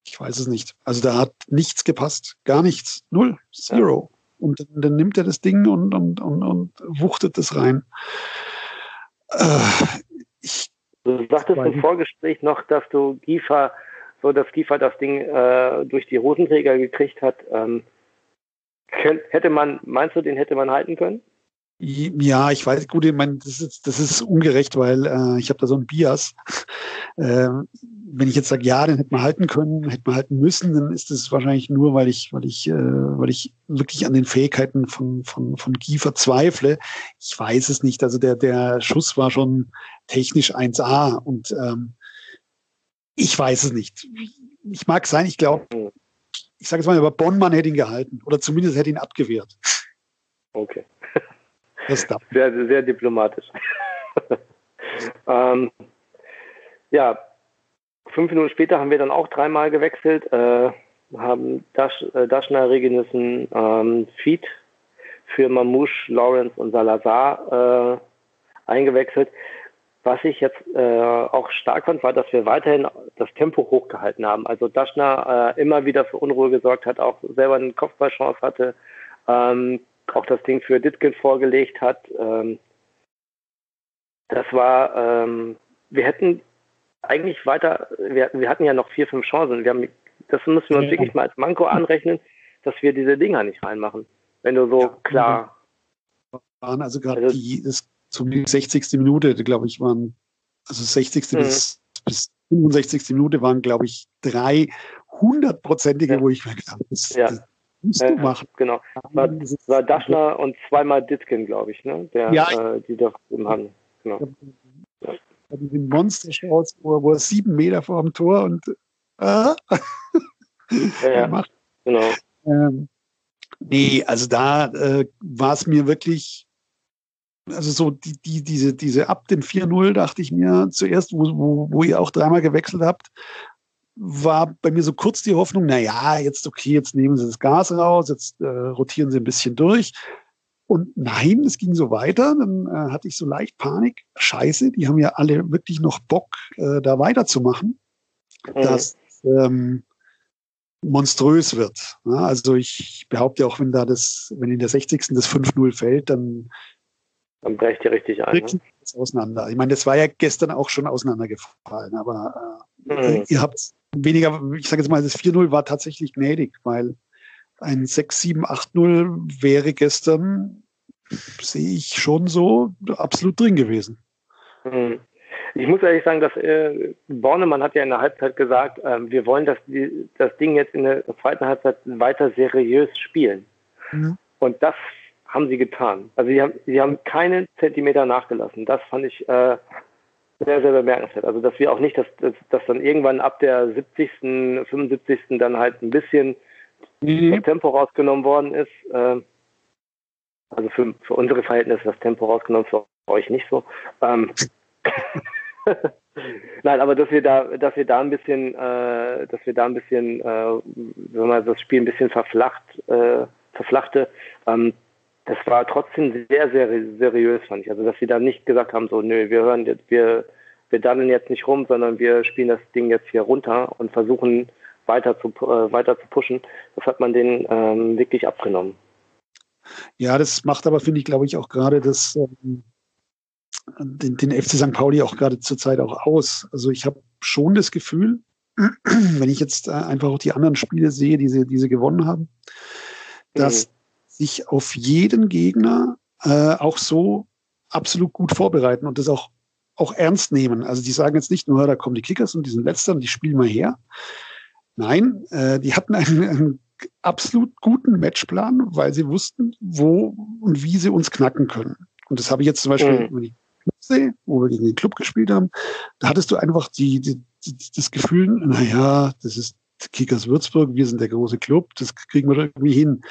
Ich 0.04 0.20
weiß 0.20 0.38
es 0.38 0.46
nicht. 0.46 0.74
Also 0.84 1.02
da 1.02 1.18
hat 1.18 1.32
nichts 1.48 1.84
gepasst. 1.84 2.36
Gar 2.44 2.62
nichts. 2.62 3.04
Null. 3.10 3.38
Zero. 3.52 4.10
Ja. 4.10 4.18
Und 4.38 4.60
dann, 4.60 4.80
dann, 4.82 4.96
nimmt 4.96 5.16
er 5.16 5.24
das 5.24 5.40
Ding 5.40 5.66
und, 5.66 5.94
und, 5.94 6.20
und, 6.20 6.42
und 6.42 6.72
wuchtet 7.00 7.38
es 7.38 7.56
rein. 7.56 7.82
Äh, 9.30 10.00
ich, 10.42 10.70
du 11.04 11.26
sagtest 11.30 11.58
im 11.58 11.80
Vorgespräch 11.80 12.42
noch, 12.42 12.62
dass 12.66 12.84
du 12.90 13.14
Giefer, 13.22 13.72
so 14.20 14.32
dass 14.32 14.50
Giefer 14.52 14.78
das 14.78 14.96
Ding 14.98 15.20
äh, 15.20 15.86
durch 15.86 16.06
die 16.06 16.18
Hosenträger 16.18 16.76
gekriegt 16.76 17.22
hat. 17.22 17.36
Ähm, 17.50 17.84
hätte 18.88 19.50
man, 19.50 19.80
meinst 19.84 20.16
du, 20.16 20.20
den 20.20 20.36
hätte 20.36 20.54
man 20.54 20.70
halten 20.70 20.96
können? 20.96 21.22
Ja, 21.78 22.50
ich 22.52 22.64
weiß, 22.64 22.86
gut, 22.86 23.04
ich 23.04 23.12
meine, 23.12 23.36
das 23.36 23.60
ist, 23.60 23.86
das 23.86 23.98
ist 23.98 24.22
ungerecht, 24.22 24.76
weil 24.76 25.06
äh, 25.06 25.38
ich 25.38 25.50
habe 25.50 25.58
da 25.58 25.66
so 25.66 25.76
ein 25.76 25.86
Bias. 25.86 26.34
Äh, 27.16 27.48
wenn 28.16 28.28
ich 28.28 28.36
jetzt 28.36 28.48
sage, 28.48 28.64
ja, 28.64 28.86
den 28.86 28.96
hätte 28.96 29.12
man 29.12 29.22
halten 29.22 29.46
können, 29.46 29.88
hätte 29.88 30.02
man 30.06 30.16
halten 30.16 30.38
müssen, 30.40 30.72
dann 30.72 30.92
ist 30.92 31.10
es 31.10 31.30
wahrscheinlich 31.30 31.70
nur, 31.70 31.94
weil 31.94 32.08
ich, 32.08 32.32
weil 32.32 32.44
ich, 32.44 32.68
äh, 32.68 32.72
weil 32.72 33.30
ich 33.30 33.52
wirklich 33.68 34.06
an 34.06 34.12
den 34.12 34.24
Fähigkeiten 34.24 34.88
von, 34.88 35.24
von, 35.24 35.56
von 35.56 35.78
Kiefer 35.78 36.14
zweifle. 36.14 36.78
Ich 37.20 37.38
weiß 37.38 37.68
es 37.68 37.82
nicht. 37.82 38.02
Also 38.02 38.18
der, 38.18 38.36
der 38.36 38.80
Schuss 38.80 39.16
war 39.16 39.30
schon 39.30 39.70
technisch 40.06 40.54
1A 40.54 41.16
und 41.16 41.52
ähm, 41.52 41.94
ich 43.16 43.38
weiß 43.38 43.64
es 43.64 43.72
nicht. 43.72 44.06
Ich 44.62 44.86
mag 44.86 45.06
sein, 45.06 45.26
ich 45.26 45.36
glaube, 45.36 45.92
ich 46.58 46.68
sage 46.68 46.80
es 46.80 46.86
mal, 46.86 46.98
aber 46.98 47.10
Bonnmann 47.10 47.52
hätte 47.52 47.68
ihn 47.68 47.74
gehalten 47.74 48.20
oder 48.24 48.40
zumindest 48.40 48.76
hätte 48.76 48.90
ihn 48.90 48.98
abgewehrt. 48.98 49.56
Okay. 50.52 50.84
Sehr, 52.30 52.52
sehr 52.66 52.82
diplomatisch. 52.82 53.46
ähm, 55.26 55.70
ja, 56.90 57.18
fünf 58.08 58.30
Minuten 58.30 58.50
später 58.50 58.78
haben 58.78 58.90
wir 58.90 58.98
dann 58.98 59.10
auch 59.10 59.28
dreimal 59.28 59.70
gewechselt, 59.70 60.30
äh, 60.32 60.70
haben 61.16 61.64
Dasch, 61.74 62.04
äh, 62.14 62.26
Daschner, 62.26 62.70
Regenissen, 62.70 63.48
ähm, 63.52 64.08
Feed 64.22 64.44
für 65.34 65.48
Mamouche, 65.48 66.12
Lawrence 66.12 66.54
und 66.56 66.72
Salazar 66.72 67.98
äh, 68.68 68.70
eingewechselt. 68.70 69.28
Was 70.04 70.22
ich 70.22 70.40
jetzt 70.40 70.62
äh, 70.74 71.02
auch 71.02 71.50
stark 71.50 71.86
fand, 71.86 72.02
war, 72.02 72.12
dass 72.12 72.30
wir 72.30 72.44
weiterhin 72.44 72.86
das 73.16 73.32
Tempo 73.34 73.66
hochgehalten 73.70 74.26
haben. 74.26 74.46
Also 74.46 74.68
Daschner 74.68 75.54
äh, 75.56 75.60
immer 75.60 75.86
wieder 75.86 76.04
für 76.04 76.18
Unruhe 76.18 76.50
gesorgt 76.50 76.84
hat, 76.84 77.00
auch 77.00 77.16
selber 77.34 77.54
eine 77.54 77.72
Kopfballchance 77.72 78.38
hatte, 78.42 78.74
ähm, 79.26 79.80
auch 80.12 80.26
das 80.26 80.42
Ding 80.42 80.60
für 80.60 80.80
Ditkin 80.80 81.14
vorgelegt 81.14 81.80
hat. 81.80 82.08
Ähm, 82.18 82.58
das 84.28 84.46
war, 84.52 84.94
ähm, 84.96 85.56
wir 85.90 86.04
hätten 86.04 86.40
eigentlich 87.02 87.44
weiter, 87.46 87.88
wir, 87.98 88.30
wir 88.32 88.48
hatten 88.48 88.64
ja 88.64 88.74
noch 88.74 88.90
vier, 88.90 89.06
fünf 89.06 89.26
Chancen. 89.26 89.64
Wir 89.64 89.70
haben, 89.70 89.88
das 90.28 90.40
müssen 90.46 90.70
wir 90.70 90.78
uns 90.78 90.86
ja. 90.86 90.92
wirklich 90.92 91.14
mal 91.14 91.28
als 91.28 91.36
Manko 91.36 91.64
anrechnen, 91.64 92.20
dass 92.62 92.74
wir 92.80 92.92
diese 92.92 93.18
Dinger 93.18 93.42
nicht 93.42 93.62
reinmachen. 93.62 94.06
Wenn 94.42 94.54
du 94.54 94.68
so 94.68 94.80
ja, 94.80 94.98
klar. 95.04 95.56
Also 96.60 97.00
gerade 97.00 97.22
also, 97.22 97.36
die, 97.36 97.62
das 97.62 97.88
zum 98.10 98.30
60. 98.30 98.98
Minute, 98.98 99.34
glaube 99.34 99.66
ich, 99.66 99.80
waren, 99.80 100.14
also 100.66 100.82
60. 100.82 101.32
Mhm. 101.32 101.38
Bis, 101.38 101.82
bis 102.04 102.30
65. 102.48 103.10
Minute 103.10 103.42
waren, 103.42 103.62
glaube 103.62 103.84
ich, 103.86 104.06
drei 104.22 104.68
hundertprozentige, 105.20 106.14
ja. 106.14 106.20
wo 106.20 106.28
ich 106.28 106.44
mir 106.44 106.54
gedacht 106.54 106.72
habe, 106.72 106.84
das, 106.90 107.10
ja. 107.10 107.28
das 107.28 107.42
musst 107.84 108.02
du 108.02 108.16
machen. 108.16 108.48
Genau. 108.56 108.80
War, 109.12 109.28
war 109.30 109.82
Daschner 109.82 110.38
und 110.38 110.56
zweimal 110.68 111.02
Ditkin, 111.04 111.46
glaube 111.46 111.72
ich, 111.72 111.84
ne? 111.84 112.08
Der, 112.12 112.32
ja, 112.32 112.74
äh, 112.74 112.80
die 112.80 112.96
doch 112.96 113.14
im 113.30 113.48
haben. 113.48 113.70
Genau. 114.02 114.20
Ja. 115.00 115.14
Diese 115.50 115.78
Monster-Shows, 115.78 116.76
wo, 116.82 117.02
wo 117.02 117.12
er 117.12 117.18
sieben 117.18 117.54
Meter 117.54 117.82
vor 117.82 118.02
dem 118.02 118.12
Tor 118.12 118.42
und 118.42 118.66
äh, 119.20 119.24
ja, 119.24 119.56
ja. 121.02 121.26
macht. 121.28 121.50
Genau. 121.84 122.10
Ähm, 122.46 122.88
nee, 123.60 124.02
also 124.04 124.26
da 124.26 124.66
äh, 124.66 125.06
war 125.20 125.52
es 125.52 125.66
mir 125.66 125.86
wirklich 125.86 126.46
also 127.50 127.70
so 127.70 127.90
die, 127.90 128.16
die, 128.24 128.42
diese, 128.42 128.74
diese 128.74 129.08
ab 129.08 129.28
dem 129.28 129.40
4-0 129.40 129.92
dachte 129.92 130.22
ich 130.22 130.32
mir 130.32 130.68
zuerst, 130.70 131.12
wo, 131.12 131.24
wo, 131.36 131.68
wo 131.70 131.82
ihr 131.82 132.00
auch 132.00 132.10
dreimal 132.10 132.40
gewechselt 132.40 132.82
habt, 132.82 133.08
war 133.96 134.56
bei 134.60 134.70
mir 134.70 134.82
so 134.82 134.92
kurz 134.92 135.22
die 135.22 135.34
Hoffnung, 135.34 135.66
na 135.66 135.78
ja, 135.78 136.18
jetzt 136.18 136.46
okay, 136.46 136.72
jetzt 136.72 136.94
nehmen 136.94 137.16
sie 137.16 137.26
das 137.26 137.38
Gas 137.38 137.72
raus, 137.72 138.08
jetzt 138.08 138.40
äh, 138.40 138.46
rotieren 138.46 139.10
sie 139.10 139.18
ein 139.18 139.24
bisschen 139.24 139.54
durch. 139.54 139.92
Und 140.66 140.96
nein, 140.96 141.40
es 141.44 141.58
ging 141.58 141.74
so 141.74 141.90
weiter. 141.90 142.34
Dann 142.38 142.66
äh, 142.66 142.90
hatte 142.90 143.08
ich 143.08 143.16
so 143.16 143.26
leicht 143.26 143.58
Panik. 143.58 144.02
Scheiße, 144.16 144.72
die 144.72 144.88
haben 144.88 144.98
ja 144.98 145.10
alle 145.10 145.50
wirklich 145.50 145.80
noch 145.80 146.00
Bock, 146.00 146.34
äh, 146.56 146.80
da 146.80 146.98
weiterzumachen. 146.98 147.78
Mhm. 148.46 148.62
Das 148.62 148.96
ähm, 149.24 149.84
monströs 150.82 151.56
wird. 151.56 151.96
Ja, 152.04 152.26
also 152.26 152.54
ich 152.54 153.06
behaupte 153.08 153.46
auch, 153.46 153.60
wenn 153.60 153.72
da 153.72 153.84
das, 153.84 154.34
wenn 154.38 154.50
in 154.50 154.58
der 154.58 154.68
60. 154.68 155.08
das 155.10 155.28
5-0 155.28 155.76
fällt, 155.76 156.10
dann 156.10 156.50
dann 157.42 157.58
brecht 157.58 157.84
ihr 157.84 157.92
richtig 157.92 158.24
ein. 158.24 158.42
Ne? 158.42 158.60
auseinander. 158.94 159.48
Ich 159.50 159.56
meine, 159.56 159.70
das 159.70 159.86
war 159.86 159.96
ja 159.96 160.06
gestern 160.06 160.50
auch 160.50 160.68
schon 160.68 160.86
auseinandergefallen, 160.86 161.94
aber 161.94 162.64
äh, 162.88 163.18
mhm. 163.18 163.24
ihr 163.28 163.40
habt 163.40 163.72
weniger, 163.96 164.40
ich 164.56 164.68
sage 164.68 164.82
jetzt 164.82 164.90
mal, 164.90 165.02
das 165.02 165.18
4-0 165.18 165.50
war 165.50 165.64
tatsächlich 165.64 166.12
gnädig, 166.12 166.54
weil 166.62 166.94
ein 167.60 167.84
6-7-8-0 167.84 169.42
wäre 169.42 169.72
gestern, 169.72 170.62
sehe 171.08 171.76
ich 171.76 171.94
schon 171.94 172.26
so, 172.26 172.74
absolut 172.96 173.38
drin 173.38 173.56
gewesen. 173.56 173.98
Mhm. 174.64 175.00
Ich 175.56 175.68
muss 175.68 175.82
ehrlich 175.82 176.02
sagen, 176.04 176.20
dass 176.20 176.36
äh, 176.36 176.94
Bornemann 177.06 177.62
hat 177.62 177.74
ja 177.74 177.84
in 177.84 177.90
der 177.90 178.00
Halbzeit 178.00 178.36
gesagt, 178.36 178.78
äh, 178.80 179.08
wir 179.08 179.24
wollen 179.24 179.46
das, 179.46 179.58
die, 179.66 180.08
das 180.18 180.36
Ding 180.38 180.56
jetzt 180.56 180.74
in 180.74 180.82
der 180.82 181.04
zweiten 181.20 181.46
Halbzeit 181.46 181.76
weiter 181.84 182.32
seriös 182.34 182.90
spielen. 182.98 183.46
Mhm. 183.92 184.18
Und 184.40 184.60
das 184.62 184.74
haben 185.28 185.48
sie 185.48 185.56
getan. 185.56 186.10
Also 186.16 186.30
sie 186.30 186.42
haben, 186.42 186.52
sie 186.66 186.80
haben 186.80 186.98
keinen 187.04 187.46
Zentimeter 187.58 188.04
nachgelassen. 188.04 188.66
Das 188.66 188.80
fand 188.90 189.04
ich 189.04 189.28
äh, 189.28 189.56
sehr, 190.40 190.60
sehr 190.62 190.72
bemerkenswert. 190.72 191.24
Also 191.24 191.40
dass 191.40 191.58
wir 191.58 191.72
auch 191.72 191.78
nicht, 191.78 191.96
dass, 191.96 192.06
dass, 192.20 192.34
dass 192.50 192.62
dann 192.66 192.80
irgendwann 192.80 193.20
ab 193.20 193.38
der 193.40 193.72
70., 193.72 194.10
75. 194.68 195.20
dann 195.38 195.56
halt 195.56 195.80
ein 195.82 195.90
bisschen 195.90 196.36
mhm. 197.00 197.32
das 197.32 197.42
Tempo 197.42 197.68
rausgenommen 197.68 198.24
worden 198.24 198.54
ist. 198.54 198.70
Äh, 198.92 199.20
also 200.50 200.68
für, 200.70 200.94
für 201.02 201.14
unsere 201.14 201.42
Verhältnisse 201.42 201.84
das 201.84 201.98
Tempo 202.00 202.26
rausgenommen, 202.26 202.66
für 202.68 202.84
euch 203.06 203.28
nicht 203.30 203.46
so. 203.50 203.64
Ähm, 204.00 204.32
Nein, 206.62 206.80
aber 206.80 206.94
dass 206.94 207.10
wir 207.10 207.22
da, 207.22 207.44
dass 207.56 207.74
wir 207.76 207.84
da 207.84 208.00
ein 208.00 208.10
bisschen, 208.10 208.54
äh, 208.54 209.26
dass 209.26 209.40
wir 209.44 209.54
da 209.54 209.66
ein 209.66 209.74
bisschen, 209.74 210.20
äh, 210.20 210.60
wenn 210.64 211.26
man 211.26 211.44
das 211.44 211.60
Spiel 211.60 211.80
ein 211.80 211.86
bisschen 211.86 212.10
verflacht, 212.10 212.62
äh, 212.86 213.26
verflachte, 213.52 214.08
ähm, 214.46 214.74
das 215.26 215.38
war 215.46 215.66
trotzdem 215.66 216.26
sehr, 216.28 216.50
sehr 216.50 216.68
seriös, 216.98 217.40
fand 217.48 217.62
ich. 217.62 217.70
Also, 217.70 217.84
dass 217.84 217.96
sie 217.98 218.06
da 218.06 218.18
nicht 218.18 218.44
gesagt 218.44 218.72
haben, 218.72 218.88
so, 218.88 219.00
nö, 219.00 219.30
wir 219.30 219.42
hören 219.42 219.64
jetzt, 219.64 219.90
wir, 219.90 220.26
wir 220.70 220.80
daddeln 220.80 221.08
jetzt 221.08 221.30
nicht 221.30 221.46
rum, 221.46 221.64
sondern 221.66 221.98
wir 221.98 222.24
spielen 222.24 222.48
das 222.48 222.60
Ding 222.74 222.90
jetzt 222.90 223.08
hier 223.10 223.22
runter 223.22 223.74
und 223.78 223.90
versuchen 223.92 224.48
weiter 224.86 225.18
zu, 225.18 225.28
äh, 225.28 225.72
weiter 225.72 225.98
zu 225.98 226.06
pushen. 226.08 226.42
Das 226.76 226.84
hat 226.84 227.00
man 227.00 227.14
denen 227.14 227.46
ähm, 227.48 227.96
wirklich 227.96 228.26
abgenommen. 228.26 228.74
Ja, 229.96 230.18
das 230.18 230.44
macht 230.44 230.66
aber, 230.66 230.78
finde 230.78 230.98
ich, 230.98 231.06
glaube 231.06 231.24
ich, 231.24 231.38
auch 231.38 231.48
gerade 231.48 231.80
das, 231.80 232.16
ähm, 232.16 232.64
den, 233.78 234.18
den 234.18 234.30
FC 234.30 234.56
St. 234.56 234.72
Pauli 234.74 235.00
auch 235.00 235.16
gerade 235.16 235.40
zurzeit 235.40 235.80
auch 235.80 236.06
aus. 236.06 236.46
Also 236.52 236.70
ich 236.70 236.84
habe 236.84 237.02
schon 237.22 237.54
das 237.54 237.70
Gefühl, 237.70 238.20
wenn 238.56 239.30
ich 239.30 239.40
jetzt 239.40 239.68
äh, 239.68 239.72
einfach 239.72 240.10
auch 240.10 240.18
die 240.18 240.32
anderen 240.32 240.54
Spiele 240.54 240.90
sehe, 240.90 241.16
die 241.16 241.28
sie, 241.28 241.46
die 241.46 241.56
sie 241.56 241.70
gewonnen 241.70 242.06
haben, 242.06 242.28
dass 243.32 243.68
mhm 243.68 243.73
sich 244.16 244.48
auf 244.48 244.76
jeden 244.76 245.28
Gegner 245.28 245.96
äh, 246.22 246.54
auch 246.54 246.78
so 246.78 247.26
absolut 247.68 248.12
gut 248.12 248.34
vorbereiten 248.34 248.86
und 248.86 248.98
das 248.98 249.08
auch, 249.08 249.30
auch 249.76 249.92
ernst 249.92 250.32
nehmen. 250.32 250.62
Also 250.62 250.82
die 250.82 250.92
sagen 250.92 251.16
jetzt 251.16 251.30
nicht 251.30 251.48
nur, 251.48 251.66
da 251.66 251.76
kommen 251.76 251.94
die 251.94 252.02
Kickers 252.02 252.34
und 252.34 252.46
die 252.46 252.50
sind 252.50 252.64
letzter 252.64 252.92
und 252.92 253.00
die 253.00 253.08
spielen 253.08 253.36
mal 253.36 253.48
her. 253.48 253.78
Nein, 254.76 255.24
äh, 255.30 255.58
die 255.58 255.74
hatten 255.74 255.94
einen, 255.94 256.22
einen 256.28 256.60
absolut 257.02 257.54
guten 257.60 257.98
Matchplan, 257.98 258.62
weil 258.66 258.94
sie 258.94 259.06
wussten, 259.06 259.54
wo 259.60 260.14
und 260.40 260.62
wie 260.62 260.78
sie 260.78 260.90
uns 260.90 261.10
knacken 261.10 261.48
können. 261.48 261.76
Und 262.08 262.20
das 262.20 262.30
habe 262.30 262.42
ich 262.42 262.46
jetzt 262.46 262.62
zum 262.62 262.70
Beispiel, 262.70 263.08
mhm. 263.08 263.16
wenn 263.16 263.22
ich 263.24 263.34
sehe, 263.80 264.14
wo 264.26 264.42
wir 264.42 264.48
gegen 264.48 264.64
den 264.64 264.74
Club 264.74 264.94
gespielt 264.94 265.30
haben, 265.30 265.50
da 265.98 266.08
hattest 266.08 266.30
du 266.30 266.36
einfach 266.36 266.68
die, 266.68 267.00
die, 267.00 267.20
die 267.44 267.56
das 267.74 267.90
Gefühl, 267.90 268.28
naja, 268.28 269.12
das 269.22 269.36
ist 269.36 269.56
Kickers 269.92 270.26
Würzburg, 270.26 270.70
wir 270.72 270.86
sind 270.86 271.00
der 271.00 271.08
große 271.08 271.38
Club, 271.38 271.74
das 271.76 271.94
kriegen 271.94 272.30
wir 272.30 272.38
irgendwie 272.38 272.72
hin. 272.72 273.02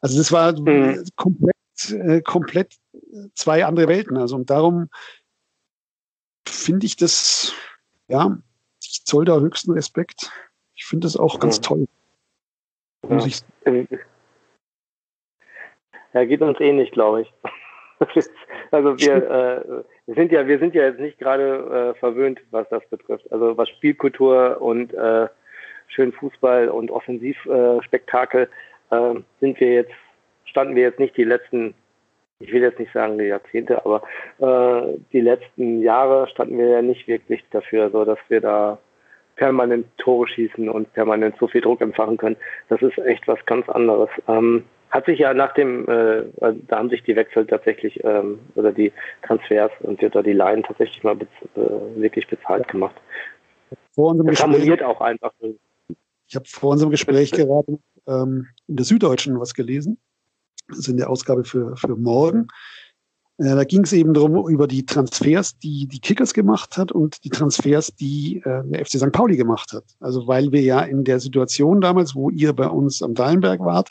Also 0.00 0.18
das 0.18 0.32
war 0.32 0.58
mhm. 0.58 1.04
komplett, 1.16 1.56
äh, 1.90 2.20
komplett 2.22 2.76
zwei 3.34 3.64
andere 3.64 3.88
Welten. 3.88 4.16
Also 4.16 4.36
und 4.36 4.50
darum 4.50 4.88
finde 6.46 6.86
ich 6.86 6.96
das, 6.96 7.54
ja, 8.08 8.38
ich 8.82 9.04
zoll 9.04 9.24
da 9.24 9.38
höchsten 9.38 9.72
Respekt. 9.72 10.30
Ich 10.74 10.84
finde 10.84 11.06
das 11.06 11.16
auch 11.16 11.38
ganz 11.40 11.58
mhm. 11.58 11.62
toll. 11.62 11.86
Ja. 13.08 13.26
Ich 13.26 13.42
ja, 16.16 16.24
geht 16.24 16.40
uns 16.40 16.58
ähnlich, 16.60 16.92
glaube 16.92 17.22
ich. 17.22 17.34
also 18.70 18.98
wir, 18.98 19.16
äh, 19.30 19.84
wir 20.06 20.14
sind 20.14 20.32
ja, 20.32 20.46
wir 20.46 20.58
sind 20.58 20.74
ja 20.74 20.84
jetzt 20.84 21.00
nicht 21.00 21.18
gerade 21.18 21.92
äh, 21.94 21.98
verwöhnt, 21.98 22.40
was 22.50 22.66
das 22.70 22.88
betrifft. 22.88 23.30
Also 23.30 23.56
was 23.58 23.68
Spielkultur 23.68 24.62
und 24.62 24.94
äh, 24.94 25.28
schönen 25.88 26.12
Fußball 26.12 26.68
und 26.68 26.90
Offensivspektakel 26.90 28.48
äh, 28.90 29.14
sind 29.40 29.60
wir 29.60 29.72
jetzt, 29.72 29.94
standen 30.44 30.74
wir 30.76 30.82
jetzt 30.82 30.98
nicht 30.98 31.16
die 31.16 31.24
letzten, 31.24 31.74
ich 32.40 32.52
will 32.52 32.62
jetzt 32.62 32.78
nicht 32.78 32.92
sagen 32.92 33.18
die 33.18 33.24
Jahrzehnte, 33.24 33.84
aber 33.84 34.02
äh, 34.38 34.98
die 35.12 35.20
letzten 35.20 35.80
Jahre 35.82 36.28
standen 36.28 36.58
wir 36.58 36.68
ja 36.68 36.82
nicht 36.82 37.08
wirklich 37.08 37.44
dafür, 37.50 37.90
so 37.90 38.04
dass 38.04 38.18
wir 38.28 38.40
da 38.40 38.78
permanent 39.36 39.86
Tore 39.98 40.26
schießen 40.28 40.68
und 40.68 40.92
permanent 40.94 41.36
so 41.38 41.46
viel 41.46 41.60
Druck 41.60 41.80
empfangen 41.80 42.16
können. 42.16 42.36
Das 42.68 42.80
ist 42.82 42.98
echt 42.98 43.28
was 43.28 43.44
ganz 43.46 43.68
anderes. 43.68 44.08
Ähm, 44.28 44.64
hat 44.90 45.06
sich 45.06 45.18
ja 45.18 45.34
nach 45.34 45.52
dem, 45.52 45.86
äh, 45.88 46.24
also 46.40 46.58
da 46.68 46.78
haben 46.78 46.90
sich 46.90 47.02
die 47.02 47.16
Wechsel 47.16 47.46
tatsächlich 47.46 48.02
ähm, 48.04 48.38
oder 48.54 48.72
die 48.72 48.92
Transfers 49.22 49.70
und 49.80 50.02
oder 50.02 50.22
die 50.22 50.32
Laien 50.32 50.62
tatsächlich 50.62 51.02
mal 51.04 51.16
bez 51.16 51.28
äh, 51.54 52.00
wirklich 52.00 52.26
bezahlt 52.26 52.66
gemacht. 52.68 52.94
Vor 53.94 54.10
unserem 54.10 54.28
das 54.28 54.42
harmoniert 54.42 54.82
auch 54.82 55.00
einfach. 55.00 55.32
Ich 56.28 56.36
habe 56.36 56.46
vor 56.48 56.70
unserem 56.70 56.90
Gespräch 56.90 57.30
gerade 57.32 57.78
ähm, 58.06 58.48
in 58.66 58.76
der 58.76 58.84
Süddeutschen 58.84 59.38
was 59.38 59.54
gelesen. 59.54 59.98
Das 60.68 60.78
ist 60.78 60.88
in 60.88 60.96
der 60.96 61.10
Ausgabe 61.10 61.44
für, 61.44 61.76
für 61.76 61.96
morgen. 61.96 62.48
Äh, 63.38 63.54
da 63.54 63.64
ging 63.64 63.82
es 63.82 63.92
eben 63.92 64.14
darum, 64.14 64.48
über 64.48 64.66
die 64.66 64.86
Transfers, 64.86 65.58
die 65.58 65.86
die 65.86 66.00
Kickers 66.00 66.32
gemacht 66.32 66.76
hat 66.76 66.90
und 66.90 67.22
die 67.24 67.30
Transfers, 67.30 67.94
die 67.94 68.38
äh, 68.44 68.62
der 68.64 68.84
FC 68.84 68.92
St. 68.92 69.12
Pauli 69.12 69.36
gemacht 69.36 69.72
hat. 69.72 69.84
Also 70.00 70.26
weil 70.26 70.52
wir 70.52 70.62
ja 70.62 70.80
in 70.80 71.04
der 71.04 71.20
Situation 71.20 71.80
damals, 71.80 72.14
wo 72.14 72.30
ihr 72.30 72.52
bei 72.52 72.68
uns 72.68 73.02
am 73.02 73.14
Dallenberg 73.14 73.60
wart, 73.60 73.90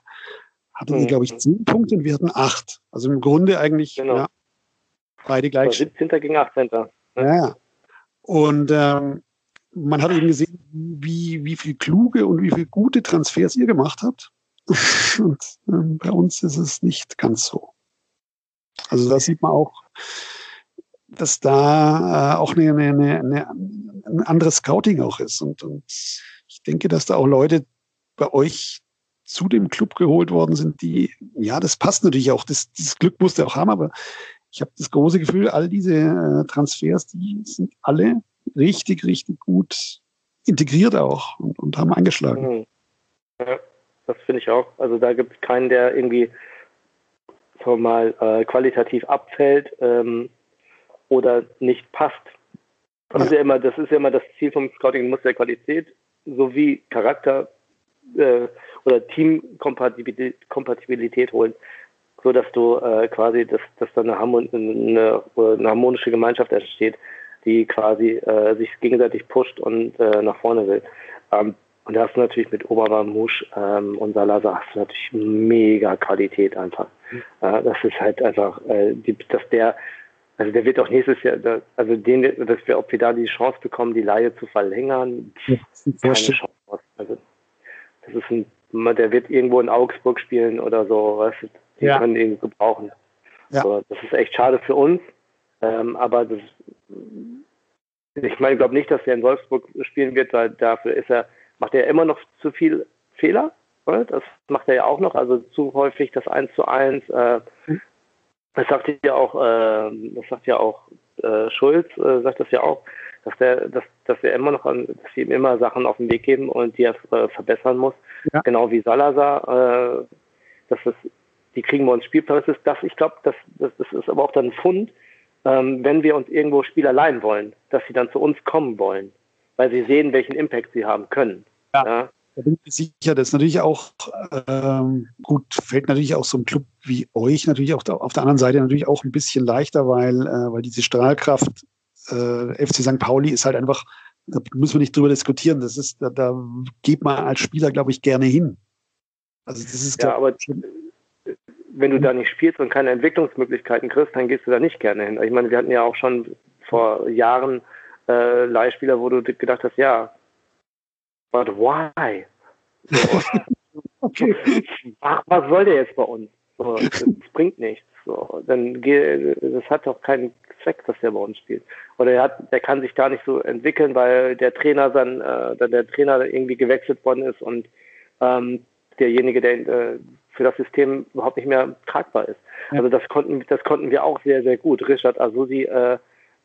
hatten 0.74 0.96
mhm. 0.96 1.02
ihr, 1.02 1.08
glaube 1.08 1.26
ich, 1.26 1.38
zehn 1.38 1.64
Punkte 1.64 1.96
und 1.96 2.04
wir 2.04 2.14
hatten 2.14 2.32
acht. 2.34 2.82
Also 2.92 3.12
im 3.12 3.22
Grunde 3.22 3.60
eigentlich 3.60 3.96
genau. 3.96 4.18
ja, 4.18 4.28
beide 5.28 5.50
gleich. 5.50 5.78
17. 5.78 6.08
gegen 6.20 6.36
18. 6.36 6.70
Ja. 7.18 7.56
Und 8.24 8.72
ähm, 8.74 9.22
man 9.76 10.02
hat 10.02 10.12
eben 10.12 10.28
gesehen, 10.28 10.60
wie, 10.72 11.44
wie 11.44 11.56
viel 11.56 11.76
kluge 11.76 12.26
und 12.26 12.42
wie 12.42 12.52
viel 12.52 12.66
gute 12.66 13.04
Transfers 13.04 13.56
ihr 13.56 13.68
gemacht 13.68 14.02
habt. 14.02 14.32
Und 15.20 15.44
ähm, 15.68 15.98
bei 15.98 16.10
uns 16.10 16.42
ist 16.42 16.58
es 16.58 16.82
nicht 16.82 17.18
ganz 17.18 17.46
so. 17.46 17.74
Also 18.90 19.10
da 19.10 19.20
sieht 19.20 19.42
man 19.42 19.52
auch, 19.52 19.84
dass 21.08 21.40
da 21.40 22.34
äh, 22.34 22.38
auch 22.38 22.56
eine, 22.56 22.74
eine, 22.74 23.20
eine, 23.20 23.50
ein 23.50 24.22
anderes 24.22 24.58
Scouting 24.58 25.02
auch 25.02 25.20
ist. 25.20 25.42
Und, 25.42 25.62
und 25.62 25.84
ich 25.88 26.62
denke, 26.66 26.88
dass 26.88 27.06
da 27.06 27.16
auch 27.16 27.28
Leute 27.28 27.66
bei 28.16 28.32
euch 28.34 28.80
zu 29.24 29.48
dem 29.48 29.70
Club 29.70 29.96
geholt 29.96 30.32
worden 30.32 30.56
sind, 30.56 30.82
die, 30.82 31.12
ja, 31.36 31.60
das 31.60 31.78
passt 31.78 32.04
natürlich 32.04 32.32
auch. 32.32 32.44
Das, 32.44 32.72
das 32.74 32.98
Glück 32.98 33.20
musste 33.20 33.46
auch 33.46 33.56
haben, 33.56 33.70
aber 33.70 33.92
ich 34.52 34.62
habe 34.62 34.72
das 34.78 34.90
große 34.90 35.20
Gefühl, 35.20 35.50
all 35.50 35.68
diese 35.68 35.96
äh, 35.96 36.48
Transfers, 36.48 37.08
die 37.08 37.42
sind 37.44 37.74
alle 37.82 38.22
richtig, 38.56 39.06
richtig 39.06 39.40
gut 39.40 40.00
integriert 40.46 40.96
auch 40.96 41.40
und, 41.40 41.58
und 41.60 41.78
haben 41.78 41.94
eingeschlagen. 41.94 42.60
Mhm. 42.60 42.66
Ja, 43.40 43.60
das 44.08 44.18
finde 44.26 44.42
ich 44.42 44.50
auch. 44.50 44.68
Also 44.78 44.98
da 44.98 45.14
gibt 45.14 45.34
es 45.34 45.42
keinen, 45.42 45.70
der 45.70 45.96
irgendwie 45.96 46.30
so 47.64 47.76
mal 47.76 48.14
äh, 48.20 48.46
qualitativ 48.46 49.04
abfällt 49.06 49.72
ähm, 49.80 50.30
oder 51.10 51.44
nicht 51.60 51.92
passt. 51.92 52.16
Das, 53.10 53.22
ja. 53.22 53.26
ist 53.26 53.32
ja 53.34 53.40
immer, 53.40 53.60
das 53.60 53.78
ist 53.78 53.92
ja 53.92 53.98
immer 53.98 54.12
das 54.12 54.24
Ziel 54.38 54.52
vom 54.52 54.70
Scouting, 54.76 55.10
muss 55.10 55.24
ja 55.24 55.34
Qualität 55.34 55.88
sowie 56.26 56.84
Charakter 56.90 57.50
äh, 58.18 58.48
oder 58.84 59.06
Teamkompatibilität 59.08 61.32
holen, 61.32 61.54
so 62.24 62.32
dass 62.32 62.46
du 62.54 62.78
äh, 62.78 63.08
quasi, 63.08 63.46
dass, 63.46 63.62
dass 63.80 63.90
da 63.96 64.02
eine, 64.02 64.18
Harmon 64.18 64.50
eine, 64.52 65.24
eine, 65.36 65.70
harmonische 65.70 66.12
Gemeinschaft 66.12 66.52
entsteht, 66.52 66.96
die 67.46 67.66
quasi 67.66 68.18
äh, 68.18 68.56
sich 68.56 68.70
gegenseitig 68.82 69.28
pusht 69.28 69.60
und 69.60 70.00
äh, 70.00 70.22
nach 70.22 70.38
vorne 70.38 70.68
will. 70.68 70.82
Ähm, 71.32 71.56
und 71.86 71.94
da 71.94 72.08
hast 72.08 72.16
du 72.16 72.22
natürlich 72.22 72.52
mit 72.52 72.70
Oberwarmusch 72.70 73.46
ähm, 73.56 73.98
und 74.00 74.14
Salazar 74.14 74.60
hast 74.60 74.74
du 74.74 74.80
natürlich 74.80 75.12
mega 75.14 75.96
Qualität 75.96 76.58
einfach. 76.58 76.88
Äh, 77.42 77.62
das 77.64 77.78
ist 77.84 78.00
halt 78.00 78.22
einfach, 78.24 78.60
äh, 78.68 78.94
die, 78.94 79.16
dass 79.30 79.48
der, 79.52 79.76
also 80.38 80.52
der 80.52 80.66
wird 80.66 80.80
auch 80.80 80.90
nächstes 80.90 81.22
Jahr, 81.22 81.38
da, 81.38 81.62
also 81.76 81.96
den, 81.96 82.24
dass 82.24 82.58
wir, 82.66 82.80
ob 82.80 82.92
wir 82.92 83.00
da 83.00 83.14
die 83.14 83.26
Chance 83.26 83.60
bekommen, 83.62 83.94
die 83.94 84.02
Laie 84.02 84.36
zu 84.36 84.48
verlängern, 84.48 85.32
ja, 85.46 85.58
keine 86.02 86.14
Chance. 86.16 86.50
Also 86.98 87.18
das 88.08 88.16
ist 88.16 88.32
ein, 88.32 88.46
der 88.96 89.12
wird 89.12 89.30
irgendwo 89.30 89.62
in 89.62 89.70
Augsburg 89.70 90.20
spielen 90.20 90.60
oder 90.60 90.86
so, 90.88 91.20
weißt 91.20 91.44
du, 91.44 91.48
die 91.80 91.86
ja. 91.86 92.00
können 92.00 92.16
ihn 92.16 92.40
gebrauchen. 92.40 92.92
Ja. 93.52 93.62
So, 93.62 93.84
das 93.88 93.98
ist 94.04 94.14
echt 94.14 94.34
schade 94.34 94.60
für 94.66 94.74
uns, 94.74 95.02
ähm, 95.62 95.96
aber 95.96 96.26
das, 96.26 96.40
ich 98.16 98.40
meine, 98.40 98.54
ich 98.54 98.60
glaube 98.60 98.74
nicht, 98.74 98.90
dass 98.92 99.02
er 99.06 99.14
in 99.14 99.24
Wolfsburg 99.24 99.68
spielen 99.82 100.16
wird, 100.16 100.34
weil 100.34 100.50
dafür 100.50 100.94
ist 100.94 101.10
er, 101.10 101.28
macht 101.60 101.74
er 101.74 101.88
immer 101.88 102.06
noch 102.06 102.20
zu 102.42 102.52
viel 102.52 102.86
Fehler. 103.16 103.52
Oder? 103.86 104.06
Das 104.06 104.24
macht 104.48 104.68
er 104.68 104.76
ja 104.76 104.86
auch 104.86 105.00
noch, 105.00 105.16
also 105.16 105.38
zu 105.38 105.74
häufig 105.74 106.12
das 106.12 106.28
1 106.28 106.54
zu 106.56 106.66
1. 106.66 107.08
Äh, 107.10 107.42
das 108.56 108.68
sagt 108.68 108.90
ja 109.04 109.14
auch, 109.14 109.36
äh, 109.36 109.92
das 110.16 110.26
sagt 110.30 110.48
ja 110.48 110.58
auch 110.58 110.88
äh, 111.22 111.50
Schulz, 111.52 111.88
äh, 111.98 112.22
sagt 112.22 112.40
das 112.40 112.50
ja 112.52 112.62
auch, 112.62 112.84
dass 113.26 113.38
der, 113.38 113.70
dass, 113.70 113.84
dass 114.06 114.22
wir 114.24 114.34
immer 114.34 114.52
noch 114.52 114.66
an, 114.66 114.88
dass 114.88 115.16
wir 115.16 115.26
ihm 115.26 115.32
immer 115.32 115.58
Sachen 115.58 115.86
auf 115.86 115.98
den 115.98 116.12
Weg 116.12 116.24
geben 116.24 116.50
und 116.50 116.78
die 116.78 116.84
er 116.84 116.96
äh, 117.12 117.28
verbessern 117.30 117.78
muss. 117.78 117.94
Ja. 118.32 118.42
Genau 118.42 118.72
wie 118.72 118.82
Salazar, 118.82 119.44
äh, 119.48 120.06
dass 120.70 120.80
das, 120.84 120.96
die 121.56 121.62
kriegen 121.62 121.86
wir 121.86 121.94
uns 121.94 122.06
Spielplatz 122.06 122.48
ist. 122.48 122.60
Das, 122.64 122.78
ich 122.82 122.96
glaube, 122.96 123.16
das, 123.24 123.36
das, 123.60 123.72
das 123.78 123.88
ist 123.92 124.10
aber 124.10 124.24
auch 124.24 124.32
dann 124.32 124.46
ein 124.46 124.54
Fund, 124.54 124.92
ähm, 125.46 125.84
wenn 125.84 126.04
wir 126.04 126.16
uns 126.16 126.28
irgendwo 126.28 126.64
Spieler 126.64 126.92
leihen 126.92 127.22
wollen, 127.22 127.54
dass 127.70 127.84
sie 127.88 127.94
dann 127.94 128.12
zu 128.12 128.20
uns 128.20 128.38
kommen 128.44 128.78
wollen, 128.78 129.12
weil 129.56 129.72
sie 129.72 129.86
sehen, 129.86 130.12
welchen 130.12 130.34
Impact 130.34 130.70
sie 130.74 130.86
haben 130.86 131.10
können. 131.10 131.46
Ja. 131.74 131.86
ja. 131.86 132.10
Da 132.36 132.42
bin 132.42 132.58
ich 132.66 132.74
sicher, 132.74 133.16
das 133.16 133.30
ist 133.30 133.34
natürlich 133.34 133.62
auch 133.62 133.94
ähm, 134.48 135.08
gut, 135.24 135.46
fällt 135.54 135.88
natürlich 135.88 136.16
auch 136.16 136.26
so 136.26 136.38
ein 136.38 136.44
Club 136.44 136.66
wie 136.84 137.08
euch 137.14 137.48
natürlich 137.48 137.74
auch 137.74 137.84
da, 137.84 137.94
auf 137.94 138.12
der 138.12 138.24
anderen 138.24 138.38
Seite 138.38 138.60
natürlich 138.60 138.88
auch 138.90 139.06
ein 139.06 139.12
bisschen 139.12 139.46
leichter, 139.46 139.88
weil, 139.88 140.22
äh, 140.28 140.52
weil 140.52 140.62
diese 140.62 140.82
Strahlkraft 140.82 141.66
äh, 142.10 142.66
FC 142.66 142.76
St. 142.82 143.00
Pauli 143.00 143.30
ist 143.30 143.46
halt 143.46 143.56
einfach, 143.56 143.86
da 144.28 144.42
müssen 144.54 144.74
wir 144.74 144.80
nicht 144.80 144.98
drüber 144.98 145.08
diskutieren. 145.08 145.62
Das 145.62 145.78
ist, 145.78 146.02
da, 146.02 146.10
da 146.10 146.34
geht 146.82 147.04
man 147.04 147.24
als 147.26 147.40
Spieler, 147.40 147.72
glaube 147.72 147.92
ich, 147.92 148.02
gerne 148.02 148.26
hin. 148.26 148.58
Also 149.46 149.64
das 149.64 149.74
ist 149.74 150.04
ja, 150.04 150.16
aber 150.16 150.36
wenn 151.78 151.92
du 151.92 152.00
da 152.00 152.14
nicht 152.14 152.30
spielst 152.30 152.60
und 152.60 152.70
keine 152.70 152.92
Entwicklungsmöglichkeiten 152.92 153.90
kriegst, 153.90 154.16
dann 154.16 154.28
gehst 154.28 154.48
du 154.48 154.52
da 154.52 154.60
nicht 154.60 154.80
gerne 154.80 155.06
hin. 155.06 155.22
Ich 155.22 155.32
meine, 155.32 155.50
wir 155.50 155.58
hatten 155.58 155.72
ja 155.72 155.84
auch 155.84 155.96
schon 155.96 156.36
vor 156.70 157.10
Jahren 157.10 157.62
äh, 158.08 158.46
Leihspieler, 158.46 159.00
wo 159.00 159.10
du 159.10 159.22
gedacht 159.22 159.64
hast, 159.64 159.78
ja, 159.78 160.14
but 161.32 161.48
why? 161.50 162.26
So. 162.86 163.20
okay. 164.02 164.36
Ach, 165.02 165.22
was 165.26 165.50
soll 165.50 165.66
der 165.66 165.76
jetzt 165.76 165.96
bei 165.96 166.04
uns? 166.04 166.30
So, 166.58 166.76
das 166.76 167.04
bringt 167.34 167.60
nichts. 167.60 167.86
So, 168.06 168.42
dann 168.46 168.82
das 168.82 169.64
hat 169.70 169.86
doch 169.86 170.02
keinen 170.02 170.32
Zweck, 170.64 170.86
dass 170.86 170.96
der 171.02 171.12
bei 171.12 171.20
uns 171.20 171.38
spielt. 171.40 171.64
Oder 171.98 172.12
er 172.14 172.24
hat, 172.24 172.52
der 172.52 172.60
kann 172.60 172.82
sich 172.82 172.94
da 172.94 173.10
nicht 173.10 173.24
so 173.26 173.42
entwickeln, 173.42 173.96
weil 173.96 174.36
der 174.36 174.54
Trainer 174.54 174.90
dann, 174.90 175.22
äh, 175.22 175.68
der 175.68 175.88
Trainer 175.88 176.24
irgendwie 176.26 176.56
gewechselt 176.56 177.04
worden 177.04 177.24
ist 177.24 177.42
und 177.42 177.68
ähm, 178.22 178.64
derjenige, 179.00 179.42
der 179.42 179.68
äh, 179.68 180.00
für 180.36 180.44
das 180.44 180.56
System 180.58 181.06
überhaupt 181.14 181.38
nicht 181.38 181.48
mehr 181.48 181.76
tragbar 181.88 182.28
ist. 182.28 182.40
Ja. 182.72 182.78
Also 182.78 182.90
das 182.90 183.08
konnten, 183.10 183.44
das 183.48 183.64
konnten 183.64 183.92
wir 183.92 184.04
auch 184.04 184.22
sehr, 184.24 184.44
sehr 184.44 184.58
gut. 184.58 184.88
Richard 184.88 185.20
Asusi 185.20 185.64
äh, 185.64 185.98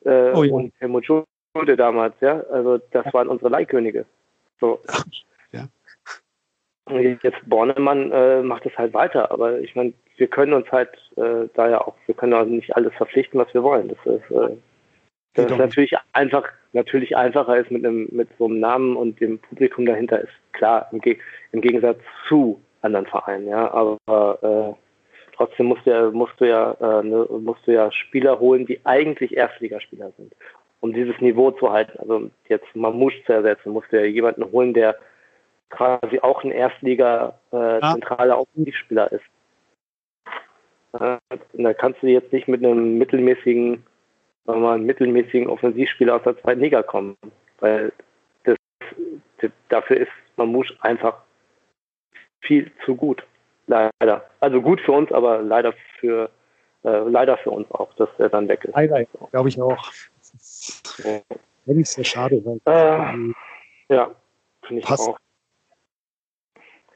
äh, 0.04 0.32
oh, 0.34 0.44
ja. 0.44 0.52
und 0.52 0.72
Helmut 0.78 1.06
Schulde 1.06 1.76
damals, 1.76 2.14
ja. 2.20 2.42
Also 2.50 2.78
das 2.92 3.04
ja. 3.06 3.12
waren 3.12 3.28
unsere 3.28 3.50
Leihkönige. 3.50 4.06
So. 4.60 4.80
Ja. 5.52 5.66
Jetzt 7.22 7.38
Bornemann 7.46 8.10
äh, 8.10 8.42
macht 8.42 8.66
es 8.66 8.76
halt 8.76 8.94
weiter, 8.94 9.30
aber 9.30 9.60
ich 9.60 9.74
meine, 9.76 9.92
wir 10.16 10.26
können 10.26 10.52
uns 10.52 10.70
halt 10.70 10.90
äh, 11.16 11.48
da 11.54 11.68
ja 11.70 11.80
auch, 11.80 11.94
wir 12.06 12.14
können 12.14 12.34
also 12.34 12.50
nicht 12.50 12.74
alles 12.76 12.92
verpflichten, 12.94 13.40
was 13.40 13.52
wir 13.54 13.62
wollen. 13.62 13.88
Das 13.88 14.14
ist, 14.14 14.30
äh, 14.30 14.56
das 15.34 15.50
ist 15.50 15.58
natürlich 15.58 15.94
einfach, 16.12 16.48
natürlich 16.72 17.16
einfacher 17.16 17.56
ist 17.56 17.70
mit 17.70 17.84
einem, 17.84 18.08
mit 18.10 18.28
so 18.38 18.46
einem 18.46 18.60
Namen 18.60 18.96
und 18.96 19.20
dem 19.20 19.38
Publikum 19.38 19.86
dahinter 19.86 20.20
ist 20.20 20.32
klar, 20.52 20.88
im, 20.92 21.00
Ge 21.00 21.18
im 21.52 21.60
Gegensatz 21.60 21.98
zu 22.28 22.60
anderen 22.82 23.06
Vereinen, 23.06 23.48
ja, 23.48 23.70
aber 23.72 24.38
äh, 24.42 24.74
trotzdem 25.36 25.66
musst 25.66 25.86
du 25.86 25.90
ja, 25.90 26.10
musst 26.10 26.40
du 26.40 26.48
ja, 26.48 26.72
äh, 26.80 27.02
ne, 27.02 27.26
musst 27.30 27.66
du 27.66 27.72
ja 27.72 27.90
Spieler 27.92 28.38
holen, 28.38 28.66
die 28.66 28.80
eigentlich 28.84 29.36
Erstligaspieler 29.36 30.12
sind, 30.16 30.34
um 30.80 30.92
dieses 30.92 31.18
Niveau 31.20 31.50
zu 31.50 31.70
halten. 31.70 31.98
Also 31.98 32.30
jetzt 32.48 32.74
Mamouche 32.74 33.22
zu 33.24 33.32
ersetzen, 33.32 33.72
musst 33.72 33.92
du 33.92 34.00
ja 34.00 34.06
jemanden 34.06 34.44
holen, 34.52 34.74
der 34.74 34.96
quasi 35.70 36.18
auch 36.20 36.44
ein 36.44 36.50
Erstliga 36.50 37.38
äh, 37.52 37.80
zentraler 37.80 38.40
Offensivspieler 38.40 39.10
ist. 39.12 39.24
Da 40.92 41.74
kannst 41.74 42.02
du 42.02 42.08
jetzt 42.08 42.32
nicht 42.32 42.48
mit 42.48 42.64
einem 42.64 42.98
mittelmäßigen, 42.98 43.84
sagen 44.44 44.60
wir 44.60 44.68
mal, 44.70 44.78
mittelmäßigen 44.78 45.48
Offensivspieler 45.48 46.16
aus 46.16 46.22
der 46.24 46.36
zweiten 46.42 46.60
Liga 46.60 46.82
kommen, 46.82 47.16
weil 47.60 47.92
das, 48.42 48.56
das, 49.38 49.50
dafür 49.68 49.98
ist 49.98 50.10
Mamouche 50.36 50.74
einfach 50.80 51.22
viel 52.40 52.70
zu 52.84 52.94
gut. 52.96 53.24
Leider. 53.66 54.24
Also 54.40 54.60
gut 54.60 54.80
für 54.80 54.92
uns, 54.92 55.12
aber 55.12 55.42
leider 55.42 55.74
für 56.00 56.30
äh, 56.84 57.08
leider 57.08 57.36
für 57.38 57.50
uns 57.50 57.70
auch, 57.72 57.92
dass 57.94 58.08
er 58.18 58.28
dann 58.28 58.48
weg 58.48 58.64
ist. 58.64 58.74
Leider, 58.74 59.04
glaube 59.30 59.48
ich 59.48 59.60
auch. 59.60 59.76
Das 60.18 60.34
ist, 60.34 61.04
ja. 61.04 61.84
sehr 61.84 62.04
schade. 62.04 62.42
Weil 62.44 62.60
äh, 62.64 63.94
ja, 63.94 64.10
finde 64.66 64.80
ich 64.80 64.86
passt. 64.86 65.08
auch. 65.08 65.18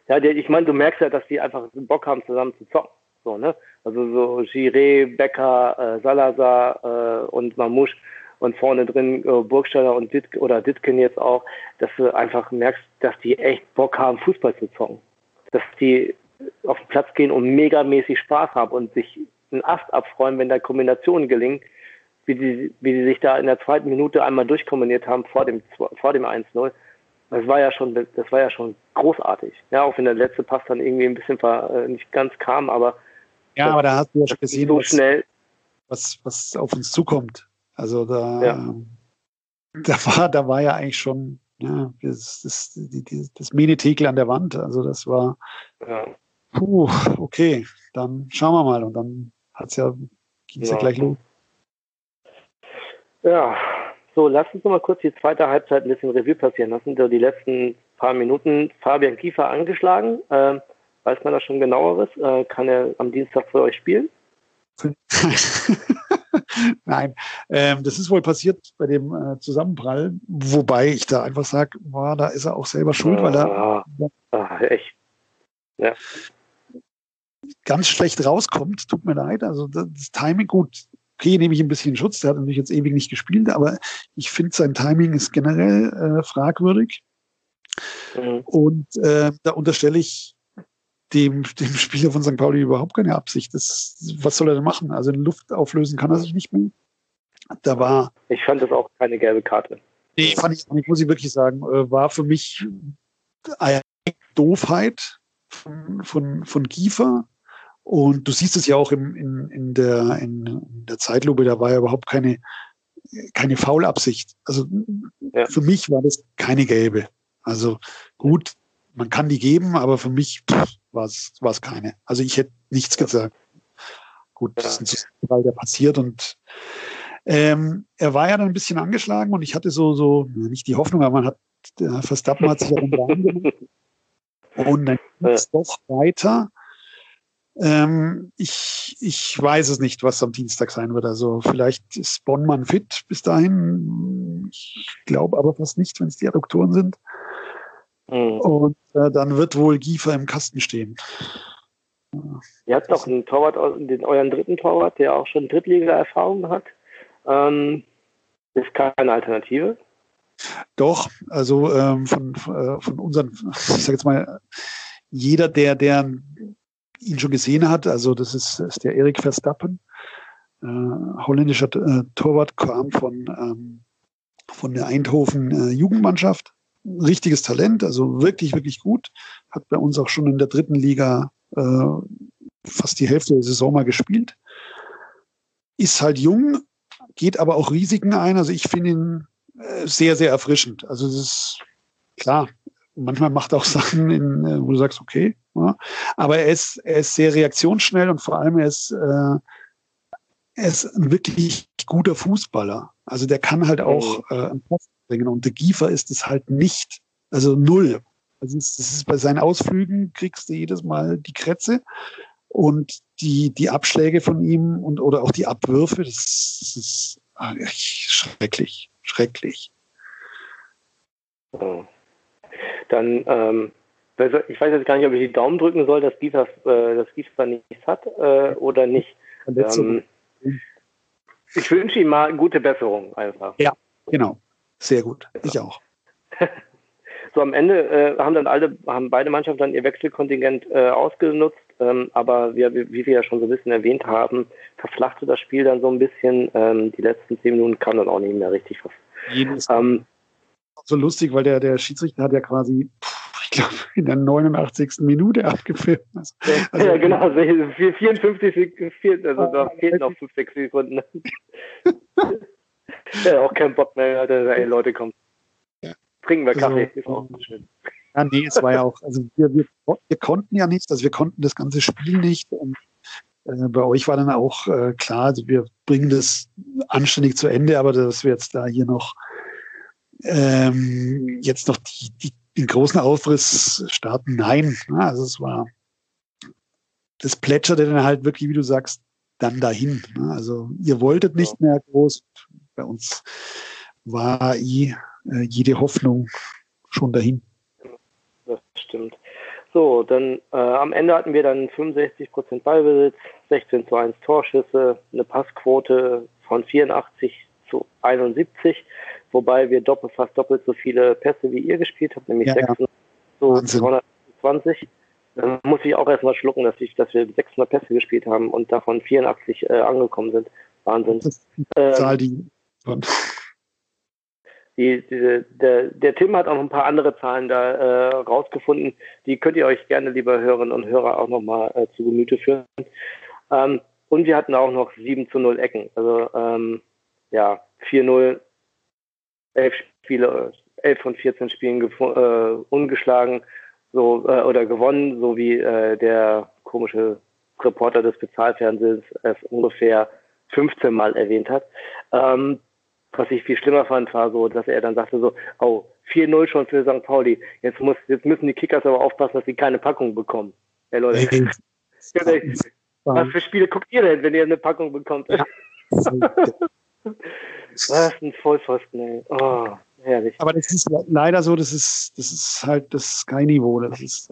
Ja, 0.08 0.18
ich 0.18 0.48
meine, 0.48 0.66
du 0.66 0.72
merkst 0.72 1.00
ja, 1.00 1.08
dass 1.08 1.26
die 1.28 1.40
einfach 1.40 1.68
Bock 1.72 2.06
haben, 2.06 2.22
zusammen 2.26 2.54
zu 2.58 2.68
zocken. 2.70 2.90
So, 3.24 3.38
ne? 3.38 3.54
Also 3.84 4.12
so 4.12 4.38
Giré, 4.40 5.16
Becker, 5.16 5.78
äh, 5.78 6.00
Salazar 6.02 6.80
äh, 6.84 7.26
und 7.28 7.56
Mamouche 7.56 7.96
und 8.38 8.56
vorne 8.56 8.84
drin 8.84 9.24
äh, 9.24 9.42
Burgstaller 9.42 9.94
und 9.94 10.12
Dit 10.12 10.36
oder 10.36 10.60
Ditken 10.60 10.98
jetzt 10.98 11.18
auch, 11.18 11.42
dass 11.78 11.90
du 11.96 12.14
einfach 12.14 12.50
merkst, 12.50 12.82
dass 13.00 13.14
die 13.22 13.38
echt 13.38 13.62
Bock 13.74 13.98
haben, 13.98 14.18
Fußball 14.18 14.54
zu 14.56 14.70
zocken. 14.72 15.00
Dass 15.54 15.62
die 15.80 16.14
auf 16.64 16.76
den 16.78 16.88
Platz 16.88 17.06
gehen 17.14 17.30
und 17.30 17.44
megamäßig 17.54 18.18
Spaß 18.18 18.50
haben 18.50 18.72
und 18.72 18.92
sich 18.92 19.18
einen 19.50 19.64
Ast 19.64 19.92
abfreuen, 19.94 20.38
wenn 20.38 20.48
da 20.48 20.58
Kombinationen 20.58 21.28
gelingen, 21.28 21.60
wie 22.26 22.34
die, 22.34 22.74
wie 22.80 22.92
die 22.92 23.04
sich 23.04 23.20
da 23.20 23.38
in 23.38 23.46
der 23.46 23.60
zweiten 23.60 23.88
Minute 23.88 24.22
einmal 24.22 24.46
durchkombiniert 24.46 25.06
haben 25.06 25.24
vor 25.24 25.44
dem, 25.46 25.62
vor 25.76 26.12
dem 26.12 26.24
1-0. 26.24 26.72
Das 27.30 27.46
war 27.46 27.60
ja 27.60 27.72
schon, 27.72 27.94
das 27.94 28.32
war 28.32 28.40
ja 28.40 28.50
schon 28.50 28.74
großartig. 28.94 29.54
Ja, 29.70 29.84
auch 29.84 29.96
wenn 29.96 30.04
der 30.04 30.14
letzte 30.14 30.42
Pass 30.42 30.62
dann 30.68 30.80
irgendwie 30.80 31.06
ein 31.06 31.14
bisschen 31.14 31.38
äh, 31.40 31.88
nicht 31.88 32.10
ganz 32.12 32.32
kam, 32.38 32.68
aber 32.68 32.96
ja, 33.56 33.70
aber 33.70 33.82
da 33.82 33.96
hast 33.96 34.14
du 34.14 34.20
ja 34.20 34.26
schon 34.26 34.38
gesehen, 34.40 34.68
so 34.68 34.82
schnell. 34.82 35.24
Was, 35.88 36.18
was 36.24 36.56
auf 36.56 36.72
uns 36.72 36.90
zukommt. 36.90 37.48
Also 37.74 38.04
da, 38.04 38.42
ja. 38.42 38.74
da 39.84 39.94
war, 40.06 40.28
da 40.28 40.48
war 40.48 40.60
ja 40.60 40.74
eigentlich 40.74 40.98
schon 40.98 41.38
ja, 41.58 41.92
das, 42.02 42.40
das, 42.42 42.72
die, 42.74 43.28
das 43.34 43.52
Mini-Tekel 43.52 44.06
an 44.06 44.16
der 44.16 44.28
Wand. 44.28 44.56
Also 44.56 44.82
das 44.82 45.06
war, 45.06 45.36
ja. 45.86 46.06
puh, 46.52 46.88
okay, 47.18 47.66
dann 47.92 48.28
schauen 48.30 48.54
wir 48.54 48.64
mal. 48.64 48.84
Und 48.84 48.94
dann 48.94 49.32
hat's 49.54 49.76
ja, 49.76 49.94
ging 50.48 50.62
es 50.62 50.70
ja. 50.70 50.76
ja. 50.76 50.80
gleich 50.80 50.98
los. 50.98 51.16
Ja, 53.22 53.56
So, 54.14 54.28
lass 54.28 54.46
uns 54.52 54.62
noch 54.64 54.70
mal 54.70 54.80
kurz 54.80 55.00
die 55.00 55.14
zweite 55.14 55.48
Halbzeit 55.48 55.84
ein 55.84 55.88
bisschen 55.88 56.10
Revue 56.10 56.34
passieren 56.34 56.70
lassen. 56.70 56.96
So 56.96 57.08
die 57.08 57.18
letzten 57.18 57.74
paar 57.96 58.14
Minuten 58.14 58.70
Fabian 58.80 59.16
Kiefer 59.16 59.48
angeschlagen. 59.48 60.20
Ähm, 60.30 60.60
weiß 61.04 61.18
man 61.24 61.32
da 61.32 61.40
schon 61.40 61.60
genaueres? 61.60 62.08
Äh, 62.16 62.44
kann 62.44 62.68
er 62.68 62.94
am 62.98 63.12
Dienstag 63.12 63.48
für 63.50 63.62
euch 63.62 63.76
spielen? 63.76 64.08
Nein, 66.84 67.14
ähm, 67.48 67.82
das 67.82 67.98
ist 67.98 68.10
wohl 68.10 68.22
passiert 68.22 68.72
bei 68.78 68.86
dem 68.86 69.14
äh, 69.14 69.38
Zusammenprall, 69.40 70.14
wobei 70.26 70.88
ich 70.88 71.06
da 71.06 71.22
einfach 71.22 71.44
sage, 71.44 71.78
da 71.82 72.28
ist 72.28 72.44
er 72.44 72.56
auch 72.56 72.66
selber 72.66 72.94
schuld, 72.94 73.22
weil 73.22 73.34
er 73.34 73.46
ah, 73.46 73.84
ah, 74.32 74.60
echt. 74.60 74.94
Ja. 75.76 75.94
ganz 77.64 77.88
schlecht 77.88 78.24
rauskommt. 78.24 78.88
Tut 78.88 79.04
mir 79.04 79.14
leid. 79.14 79.42
Also 79.42 79.66
das, 79.66 79.86
das 79.92 80.10
Timing 80.12 80.46
gut. 80.46 80.84
Okay, 81.18 81.38
nehme 81.38 81.54
ich 81.54 81.60
ein 81.60 81.68
bisschen 81.68 81.96
Schutz. 81.96 82.20
Der 82.20 82.30
hat 82.30 82.36
natürlich 82.36 82.56
jetzt 82.56 82.70
ewig 82.70 82.92
nicht 82.92 83.10
gespielt, 83.10 83.48
aber 83.48 83.78
ich 84.16 84.30
finde, 84.30 84.54
sein 84.54 84.74
Timing 84.74 85.12
ist 85.12 85.32
generell 85.32 85.92
äh, 85.92 86.22
fragwürdig. 86.22 87.02
Mhm. 88.16 88.40
Und 88.44 88.96
äh, 88.96 89.32
da 89.42 89.52
unterstelle 89.52 89.98
ich 89.98 90.33
dem, 91.12 91.42
dem 91.42 91.68
Spieler 91.74 92.10
von 92.10 92.22
St. 92.22 92.36
Pauli 92.36 92.60
überhaupt 92.60 92.94
keine 92.94 93.14
Absicht. 93.14 93.54
Das, 93.54 94.14
was 94.18 94.36
soll 94.36 94.48
er 94.48 94.54
denn 94.54 94.64
machen? 94.64 94.90
Also 94.90 95.10
in 95.10 95.20
Luft 95.20 95.52
auflösen 95.52 95.98
kann 95.98 96.10
er 96.10 96.18
sich 96.18 96.34
nicht 96.34 96.52
mehr. 96.52 96.70
Da 97.62 97.78
war. 97.78 98.12
Ich 98.28 98.42
fand 98.44 98.62
das 98.62 98.70
auch 98.70 98.88
keine 98.98 99.18
gelbe 99.18 99.42
Karte. 99.42 99.78
Nee, 100.16 100.34
fand 100.36 100.54
ich 100.54 100.66
nicht, 100.68 100.88
muss 100.88 101.00
ich 101.00 101.08
wirklich 101.08 101.32
sagen. 101.32 101.58
Äh, 101.58 101.90
war 101.90 102.08
für 102.08 102.22
mich 102.22 102.66
eine 103.58 103.80
Doofheit 104.34 105.18
von, 105.48 106.02
von, 106.02 106.44
von 106.44 106.64
Giefer. 106.64 107.26
Und 107.82 108.26
du 108.26 108.32
siehst 108.32 108.56
es 108.56 108.66
ja 108.66 108.76
auch 108.76 108.92
im, 108.92 109.14
in, 109.14 109.50
in, 109.50 109.74
der, 109.74 110.18
in, 110.20 110.62
der 110.86 110.98
Zeitlupe, 110.98 111.44
da 111.44 111.60
war 111.60 111.70
ja 111.70 111.78
überhaupt 111.78 112.06
keine, 112.06 112.38
keine 113.34 113.58
Faulabsicht. 113.58 114.32
Also 114.44 114.66
ja. 115.20 115.44
für 115.46 115.60
mich 115.60 115.90
war 115.90 116.00
das 116.00 116.24
keine 116.36 116.64
gelbe. 116.64 117.08
Also 117.42 117.78
gut, 118.16 118.54
man 118.94 119.10
kann 119.10 119.28
die 119.28 119.38
geben, 119.38 119.76
aber 119.76 119.98
für 119.98 120.10
mich 120.10 120.42
war 120.92 121.04
es 121.04 121.60
keine. 121.60 121.94
Also 122.04 122.22
ich 122.22 122.36
hätte 122.36 122.52
nichts 122.70 122.96
gesagt. 122.96 123.34
Gut, 124.34 124.52
das 124.56 124.80
ist 124.80 125.08
ein 125.22 125.28
Fall, 125.28 125.42
der 125.42 125.52
passiert 125.52 125.98
und 125.98 126.36
ähm, 127.26 127.86
er 127.96 128.12
war 128.14 128.28
ja 128.28 128.36
dann 128.36 128.48
ein 128.48 128.52
bisschen 128.52 128.78
angeschlagen 128.78 129.32
und 129.32 129.42
ich 129.42 129.54
hatte 129.54 129.70
so, 129.70 129.94
so, 129.94 130.28
nicht 130.34 130.66
die 130.66 130.76
Hoffnung, 130.76 131.02
aber 131.02 131.20
man 131.20 131.26
hat, 131.26 131.38
der 131.78 132.02
Verstappen 132.02 132.48
hat 132.48 132.60
sich 132.60 132.70
ja 132.70 132.76
dann 132.76 132.90
gemacht. 133.22 133.54
Und 134.56 134.86
dann 134.86 134.98
ging 135.18 135.30
es 135.30 135.50
doch 135.50 135.78
weiter. 135.88 136.50
Ähm, 137.56 138.32
ich, 138.36 138.96
ich 139.00 139.40
weiß 139.40 139.68
es 139.68 139.78
nicht, 139.78 140.02
was 140.02 140.22
am 140.22 140.32
Dienstag 140.32 140.70
sein 140.70 140.94
wird. 140.94 141.04
Also 141.04 141.40
vielleicht 141.40 141.96
ist 141.96 142.24
Bonnmann 142.24 142.64
fit 142.64 143.02
bis 143.08 143.22
dahin. 143.22 144.48
Ich 144.50 144.86
glaube 145.06 145.38
aber 145.38 145.54
fast 145.54 145.78
nicht, 145.78 145.98
wenn 146.00 146.08
es 146.08 146.16
die 146.16 146.28
Adduktoren 146.28 146.72
sind. 146.72 146.96
Mhm. 148.08 148.40
Und 148.40 148.76
äh, 148.94 149.10
dann 149.10 149.36
wird 149.36 149.56
wohl 149.56 149.78
Giefer 149.78 150.14
im 150.14 150.26
Kasten 150.26 150.60
stehen. 150.60 150.96
Ihr 152.66 152.76
habt 152.76 152.90
doch 152.90 153.06
einen 153.06 153.24
Torwart, 153.26 153.56
den, 153.78 154.04
euren 154.04 154.30
dritten 154.30 154.56
Torwart, 154.56 154.98
der 154.98 155.14
auch 155.14 155.26
schon 155.26 155.48
Drittliga-Erfahrung 155.48 156.48
hat. 156.48 156.64
Ähm, 157.26 157.82
ist 158.54 158.72
keine 158.74 159.12
Alternative. 159.12 159.76
Doch, 160.76 161.08
also 161.30 161.72
ähm, 161.74 162.06
von, 162.06 162.34
äh, 162.34 162.80
von 162.80 162.98
unseren, 162.98 163.32
ich 163.52 163.58
sage 163.58 163.92
jetzt 163.92 164.04
mal, 164.04 164.40
jeder, 165.10 165.48
der, 165.48 165.74
der 165.74 166.10
ihn 167.00 167.18
schon 167.18 167.30
gesehen 167.30 167.68
hat, 167.68 167.86
also 167.86 168.14
das 168.14 168.34
ist, 168.34 168.60
ist 168.60 168.84
der 168.84 168.94
Erik 168.94 169.20
Verstappen, 169.20 169.78
äh, 170.62 170.66
holländischer 170.66 171.68
äh, 171.74 172.02
Torwart, 172.14 172.56
kam 172.56 172.90
von, 172.90 173.26
ähm, 173.38 173.84
von 174.50 174.74
der 174.74 174.86
Eindhoven 174.86 175.50
äh, 175.50 175.72
Jugendmannschaft 175.72 176.53
richtiges 176.84 177.42
Talent, 177.42 177.82
also 177.82 178.20
wirklich, 178.20 178.52
wirklich 178.52 178.80
gut. 178.80 179.08
Hat 179.50 179.68
bei 179.68 179.76
uns 179.76 179.98
auch 179.98 180.08
schon 180.08 180.26
in 180.26 180.38
der 180.38 180.48
dritten 180.48 180.74
Liga 180.74 181.32
äh, 181.56 181.86
fast 182.66 183.00
die 183.00 183.08
Hälfte 183.08 183.34
der 183.34 183.42
Saison 183.42 183.72
mal 183.72 183.84
gespielt. 183.84 184.36
Ist 185.76 186.00
halt 186.02 186.18
jung, 186.18 186.60
geht 187.16 187.38
aber 187.38 187.56
auch 187.56 187.70
Risiken 187.70 188.14
ein. 188.14 188.36
Also 188.36 188.52
ich 188.52 188.64
finde 188.64 188.90
ihn 188.90 189.26
äh, 189.58 189.86
sehr, 189.86 190.16
sehr 190.16 190.30
erfrischend. 190.30 190.84
Also 190.88 191.06
es 191.06 191.14
ist 191.14 191.58
klar, 192.16 192.48
manchmal 192.94 193.30
macht 193.30 193.52
er 193.52 193.58
auch 193.58 193.64
Sachen, 193.64 194.10
in, 194.10 194.44
äh, 194.44 194.60
wo 194.60 194.72
du 194.72 194.76
sagst, 194.76 195.00
okay. 195.00 195.36
Ja. 195.54 195.76
Aber 196.16 196.38
er 196.38 196.46
ist, 196.46 196.78
er 196.78 196.98
ist 196.98 197.14
sehr 197.14 197.34
reaktionsschnell 197.34 198.10
und 198.10 198.20
vor 198.20 198.38
allem 198.38 198.58
er 198.58 198.66
ist, 198.66 198.90
äh, 198.90 199.38
er 200.56 200.68
ist 200.68 200.84
ein 200.84 201.10
wirklich 201.10 201.68
guter 201.86 202.14
Fußballer. 202.14 202.90
Also 203.06 203.26
der 203.26 203.38
kann 203.38 203.66
halt 203.68 203.80
auch 203.80 204.18
mhm. 204.30 204.36
äh, 204.36 204.46
einen 204.50 204.62
Post 204.62 204.88
bringen. 205.08 205.28
Und 205.28 205.44
der 205.44 205.52
Giefer 205.52 205.90
ist 205.90 206.10
es 206.10 206.26
halt 206.26 206.50
nicht. 206.50 207.00
Also 207.30 207.56
null. 207.56 208.00
Also 208.40 208.58
es 208.58 208.78
ist 208.78 209.06
bei 209.06 209.16
seinen 209.16 209.38
Ausflügen 209.38 210.12
kriegst 210.12 210.48
du 210.48 210.52
jedes 210.52 210.82
Mal 210.82 211.16
die 211.18 211.32
Krätze 211.32 211.82
und 212.48 213.00
die, 213.20 213.52
die 213.54 213.70
Abschläge 213.70 214.20
von 214.20 214.44
ihm 214.44 214.84
und 214.84 215.00
oder 215.00 215.22
auch 215.22 215.32
die 215.32 215.46
Abwürfe, 215.46 216.04
das, 216.04 216.58
das 216.60 216.76
ist 216.76 217.20
ah, 217.34 217.54
schrecklich, 217.66 218.90
schrecklich. 219.02 219.70
Oh. 221.52 221.84
Dann, 222.88 223.24
ähm, 223.26 223.72
ich 224.48 224.60
weiß 224.60 224.72
jetzt 224.72 224.86
gar 224.86 224.98
nicht, 224.98 225.06
ob 225.06 225.12
ich 225.14 225.20
die 225.20 225.32
Daumen 225.32 225.58
drücken 225.58 225.86
soll, 225.86 226.00
dass 226.00 226.18
Giefer, 226.20 226.46
äh, 226.64 226.96
dass 226.96 227.08
Giefer 227.14 227.46
nichts 227.46 227.86
hat 227.86 228.06
äh, 228.18 228.54
oder 228.54 228.86
nicht. 228.86 229.16
Ähm, 229.48 230.04
ich 231.54 231.70
wünsche 231.70 232.00
ihm 232.00 232.08
mal 232.08 232.36
gute 232.36 232.60
Besserung 232.60 233.14
einfach. 233.16 233.54
Ja, 233.58 233.72
genau. 234.06 234.38
Sehr 234.84 235.02
gut. 235.02 235.28
Ich 235.42 235.58
auch. 235.58 235.80
So 237.34 237.40
am 237.40 237.52
Ende 237.52 237.88
äh, 237.88 238.16
haben 238.16 238.36
dann 238.36 238.46
alle, 238.46 238.76
haben 238.86 239.10
beide 239.10 239.28
Mannschaften 239.28 239.58
dann 239.58 239.74
ihr 239.74 239.82
Wechselkontingent 239.82 240.70
äh, 240.70 240.90
ausgenutzt, 240.90 241.58
ähm, 241.80 242.08
aber 242.12 242.54
wie, 242.54 242.62
wie, 242.92 243.06
wir 243.06 243.14
ja 243.14 243.22
schon 243.24 243.40
so 243.40 243.46
ein 243.46 243.50
bisschen 243.50 243.72
erwähnt 243.72 244.04
haben, 244.04 244.46
verflachte 244.76 245.26
das 245.26 245.40
Spiel 245.40 245.64
dann 245.64 245.80
so 245.80 245.90
ein 245.90 245.98
bisschen. 245.98 246.48
Ähm, 246.54 246.92
die 246.92 247.02
letzten 247.02 247.40
zehn 247.40 247.54
Minuten 247.54 247.76
kam 247.80 247.96
dann 247.96 248.08
auch 248.08 248.20
nicht 248.20 248.36
mehr 248.36 248.52
richtig 248.52 248.78
was. 248.84 248.92
Ähm, 249.68 250.04
so 250.84 250.94
lustig, 250.94 251.32
weil 251.32 251.42
der, 251.42 251.58
der 251.58 251.76
Schiedsrichter 251.76 252.22
hat 252.22 252.32
ja 252.32 252.40
quasi, 252.40 252.88
ich 253.42 253.50
glaube, 253.50 253.74
in 253.96 254.04
der 254.04 254.16
89. 254.16 255.00
Minute 255.00 255.44
abgefilmt. 255.44 256.02
Also, 256.14 256.34
also, 256.70 256.86
ja, 256.86 256.96
genau, 256.98 257.30
54, 257.30 259.26
also 259.26 259.46
da 259.52 259.70
fehlten 259.80 259.98
noch 259.98 260.16
5, 260.16 260.32
6 260.34 260.54
Sekunden. 260.54 261.00
Ja, 263.24 263.40
auch 263.40 263.54
keinen 263.54 263.74
Bock 263.74 263.94
mehr. 263.96 264.20
Alter. 264.20 264.56
Ey, 264.56 264.64
Leute, 264.64 264.92
kommt. 264.92 265.14
Ja. 265.82 265.92
Trinken 266.22 266.46
wir 266.46 266.54
Kaffee. 266.54 266.90
Also, 266.94 267.00
ist 267.00 267.06
auch 267.06 267.28
schön. 267.40 267.68
Ja, 268.16 268.24
nee, 268.24 268.46
es 268.46 268.62
war 268.62 268.72
ja 268.72 268.82
auch, 268.82 269.02
also 269.02 269.24
wir, 269.36 269.52
wir, 269.54 269.66
wir 269.86 270.16
konnten 270.18 270.54
ja 270.54 270.66
nicht, 270.66 270.90
also 270.90 271.02
wir 271.02 271.10
konnten 271.10 271.42
das 271.42 271.54
ganze 271.54 271.80
Spiel 271.80 272.18
nicht. 272.18 272.50
Und 272.52 272.76
äh, 273.44 273.68
bei 273.68 273.82
euch 273.82 274.06
war 274.06 274.16
dann 274.16 274.30
auch 274.30 274.68
äh, 274.68 274.92
klar, 274.94 275.26
also 275.26 275.46
wir 275.46 275.64
bringen 275.84 276.10
das 276.10 276.48
anständig 276.88 277.36
zu 277.36 277.48
Ende, 277.48 277.78
aber 277.78 277.92
dass 277.92 278.22
wir 278.22 278.30
jetzt 278.30 278.54
da 278.54 278.66
hier 278.66 278.84
noch 278.84 279.14
ähm, 280.22 281.40
jetzt 281.42 281.68
noch 281.68 281.76
die, 281.76 282.10
die, 282.22 282.32
den 282.56 282.66
großen 282.66 283.00
Aufriss 283.00 283.84
starten, 283.88 284.36
nein. 284.36 284.76
Also 284.96 285.24
es 285.24 285.40
war, 285.40 285.66
das 287.18 287.36
plätscherte 287.36 287.86
dann 287.86 288.04
halt 288.04 288.24
wirklich, 288.24 288.48
wie 288.48 288.54
du 288.54 288.62
sagst, 288.62 289.00
dann 289.38 289.60
dahin. 289.60 290.02
Also 290.30 290.70
ihr 290.80 291.00
wolltet 291.00 291.34
nicht 291.34 291.60
mehr 291.60 291.80
groß, 291.90 292.22
bei 292.74 292.84
uns 292.84 293.22
war 294.04 294.54
eh, 294.56 294.94
äh, 295.30 295.42
jede 295.48 295.80
Hoffnung 295.80 296.28
schon 296.90 297.12
dahin. 297.12 297.42
Das 298.46 298.60
stimmt. 298.76 299.16
So, 299.72 300.04
dann 300.04 300.40
äh, 300.52 300.56
am 300.56 300.92
Ende 300.92 301.14
hatten 301.14 301.32
wir 301.32 301.42
dann 301.42 301.68
65 301.70 302.30
Prozent 302.30 302.62
Ballbesitz, 302.62 303.16
16 303.48 303.88
zu 303.88 303.96
1 303.96 304.14
Torschüsse, 304.24 304.98
eine 305.12 305.24
Passquote 305.24 306.28
von 306.46 306.62
84 306.62 307.32
zu 307.68 307.84
71, 308.02 308.84
wobei 309.32 309.68
wir 309.70 309.80
doppelt, 309.80 310.12
fast 310.14 310.36
doppelt 310.38 310.62
so 310.64 310.72
viele 310.72 311.16
Pässe 311.16 311.50
wie 311.50 311.58
ihr 311.58 311.78
gespielt 311.78 312.14
habt, 312.14 312.28
nämlich 312.28 312.48
ja, 312.48 312.54
600 312.54 312.80
ja. 312.80 312.86
zu 313.40 313.78
220. 314.42 314.88
Dann 315.34 315.58
muss 315.64 315.80
ich 315.82 315.96
auch 315.96 316.08
erstmal 316.08 316.36
schlucken, 316.36 316.62
dass, 316.62 316.76
ich, 316.78 316.94
dass 316.94 317.12
wir 317.12 317.26
600 317.26 317.68
Pässe 317.68 317.94
gespielt 317.94 318.26
haben 318.26 318.50
und 318.50 318.70
davon 318.70 319.00
84 319.00 319.68
äh, 319.68 319.80
angekommen 319.80 320.30
sind. 320.30 320.48
Wahnsinn. 320.84 321.18
Das 321.18 321.26
ist 321.26 321.48
die 321.56 321.92
Zahl, 321.92 322.16
die 322.16 322.46
die, 324.76 325.02
die, 325.06 325.44
der, 325.50 325.88
der 325.88 326.14
Tim 326.14 326.36
hat 326.36 326.46
auch 326.46 326.54
noch 326.54 326.62
ein 326.62 326.68
paar 326.68 326.84
andere 326.84 327.16
Zahlen 327.18 327.48
da 327.48 327.72
äh, 327.72 328.14
rausgefunden. 328.16 328.94
Die 329.26 329.38
könnt 329.38 329.56
ihr 329.56 329.66
euch 329.66 329.86
gerne, 329.88 330.10
lieber 330.10 330.40
Hörerinnen 330.40 330.72
und 330.72 330.86
Hörer, 330.86 331.18
auch 331.18 331.28
nochmal 331.28 331.70
äh, 331.74 331.86
zu 331.96 332.04
Gemüte 332.04 332.38
führen. 332.38 332.64
Ähm, 333.50 333.80
und 334.08 334.26
wir 334.26 334.36
hatten 334.36 334.54
auch 334.54 334.70
noch 334.70 334.92
7 334.96 335.28
zu 335.30 335.38
0 335.38 335.58
Ecken. 335.58 335.90
Also 335.94 336.30
ähm, 336.34 336.82
ja, 337.30 337.60
4-0, 337.90 338.40
11 339.54 339.74
Spiele, 340.04 340.52
11 340.76 341.00
von 341.00 341.14
14 341.14 341.50
Spielen 341.50 341.82
äh, 341.82 342.64
ungeschlagen 342.68 343.42
so 343.92 344.24
äh, 344.28 344.42
oder 344.42 344.66
gewonnen, 344.66 345.20
so 345.20 345.36
wie 345.36 345.58
äh, 345.58 345.96
der 345.96 346.50
komische 346.64 347.20
Reporter 347.60 348.02
des 348.02 348.18
Bezahlfernsehens 348.18 349.04
es 349.22 349.36
ungefähr 349.44 350.08
15 350.48 350.92
Mal 350.92 351.16
erwähnt 351.16 351.48
hat. 351.48 351.64
Ähm, 352.12 352.60
was 353.18 353.30
ich 353.30 353.42
viel 353.42 353.56
schlimmer 353.56 353.84
fand, 353.84 354.12
war 354.14 354.30
so, 354.30 354.48
dass 354.48 354.66
er 354.68 354.80
dann 354.80 354.94
sagte 354.94 355.20
so, 355.20 355.34
oh, 355.60 355.84
4-0 356.12 356.46
schon 356.48 356.66
für 356.66 356.82
St. 356.82 357.02
Pauli. 357.04 357.40
Jetzt 357.62 357.80
muss, 357.80 357.96
jetzt 358.08 358.24
müssen 358.24 358.46
die 358.46 358.52
Kickers 358.52 358.84
aber 358.84 359.00
aufpassen, 359.00 359.34
dass 359.34 359.44
sie 359.44 359.54
keine 359.54 359.78
Packung 359.78 360.14
bekommen. 360.14 360.52
Ey 360.90 361.00
Leute. 361.00 361.48
was 363.04 363.28
für 363.28 363.40
Spiele 363.40 363.68
guckt 363.68 363.88
ihr 363.90 364.02
denn, 364.02 364.22
wenn 364.22 364.34
ihr 364.34 364.42
eine 364.42 364.56
Packung 364.56 364.92
bekommt? 364.92 365.28
Ja. 365.28 365.44
Was 367.74 368.14
ein 368.22 368.32
Vollpfosten, 368.40 369.00
ey. 369.00 369.24
Oh, 369.28 369.68
herrlich. 370.02 370.34
Aber 370.38 370.52
das 370.52 370.70
ist 370.72 370.88
leider 371.08 371.42
so, 371.42 371.56
das 371.56 371.72
ist, 371.72 372.16
das 372.16 372.32
ist 372.32 372.64
halt 372.64 372.92
das 372.94 373.20
Sky-Niveau. 373.20 373.80
Das 373.80 374.00
ist 374.00 374.30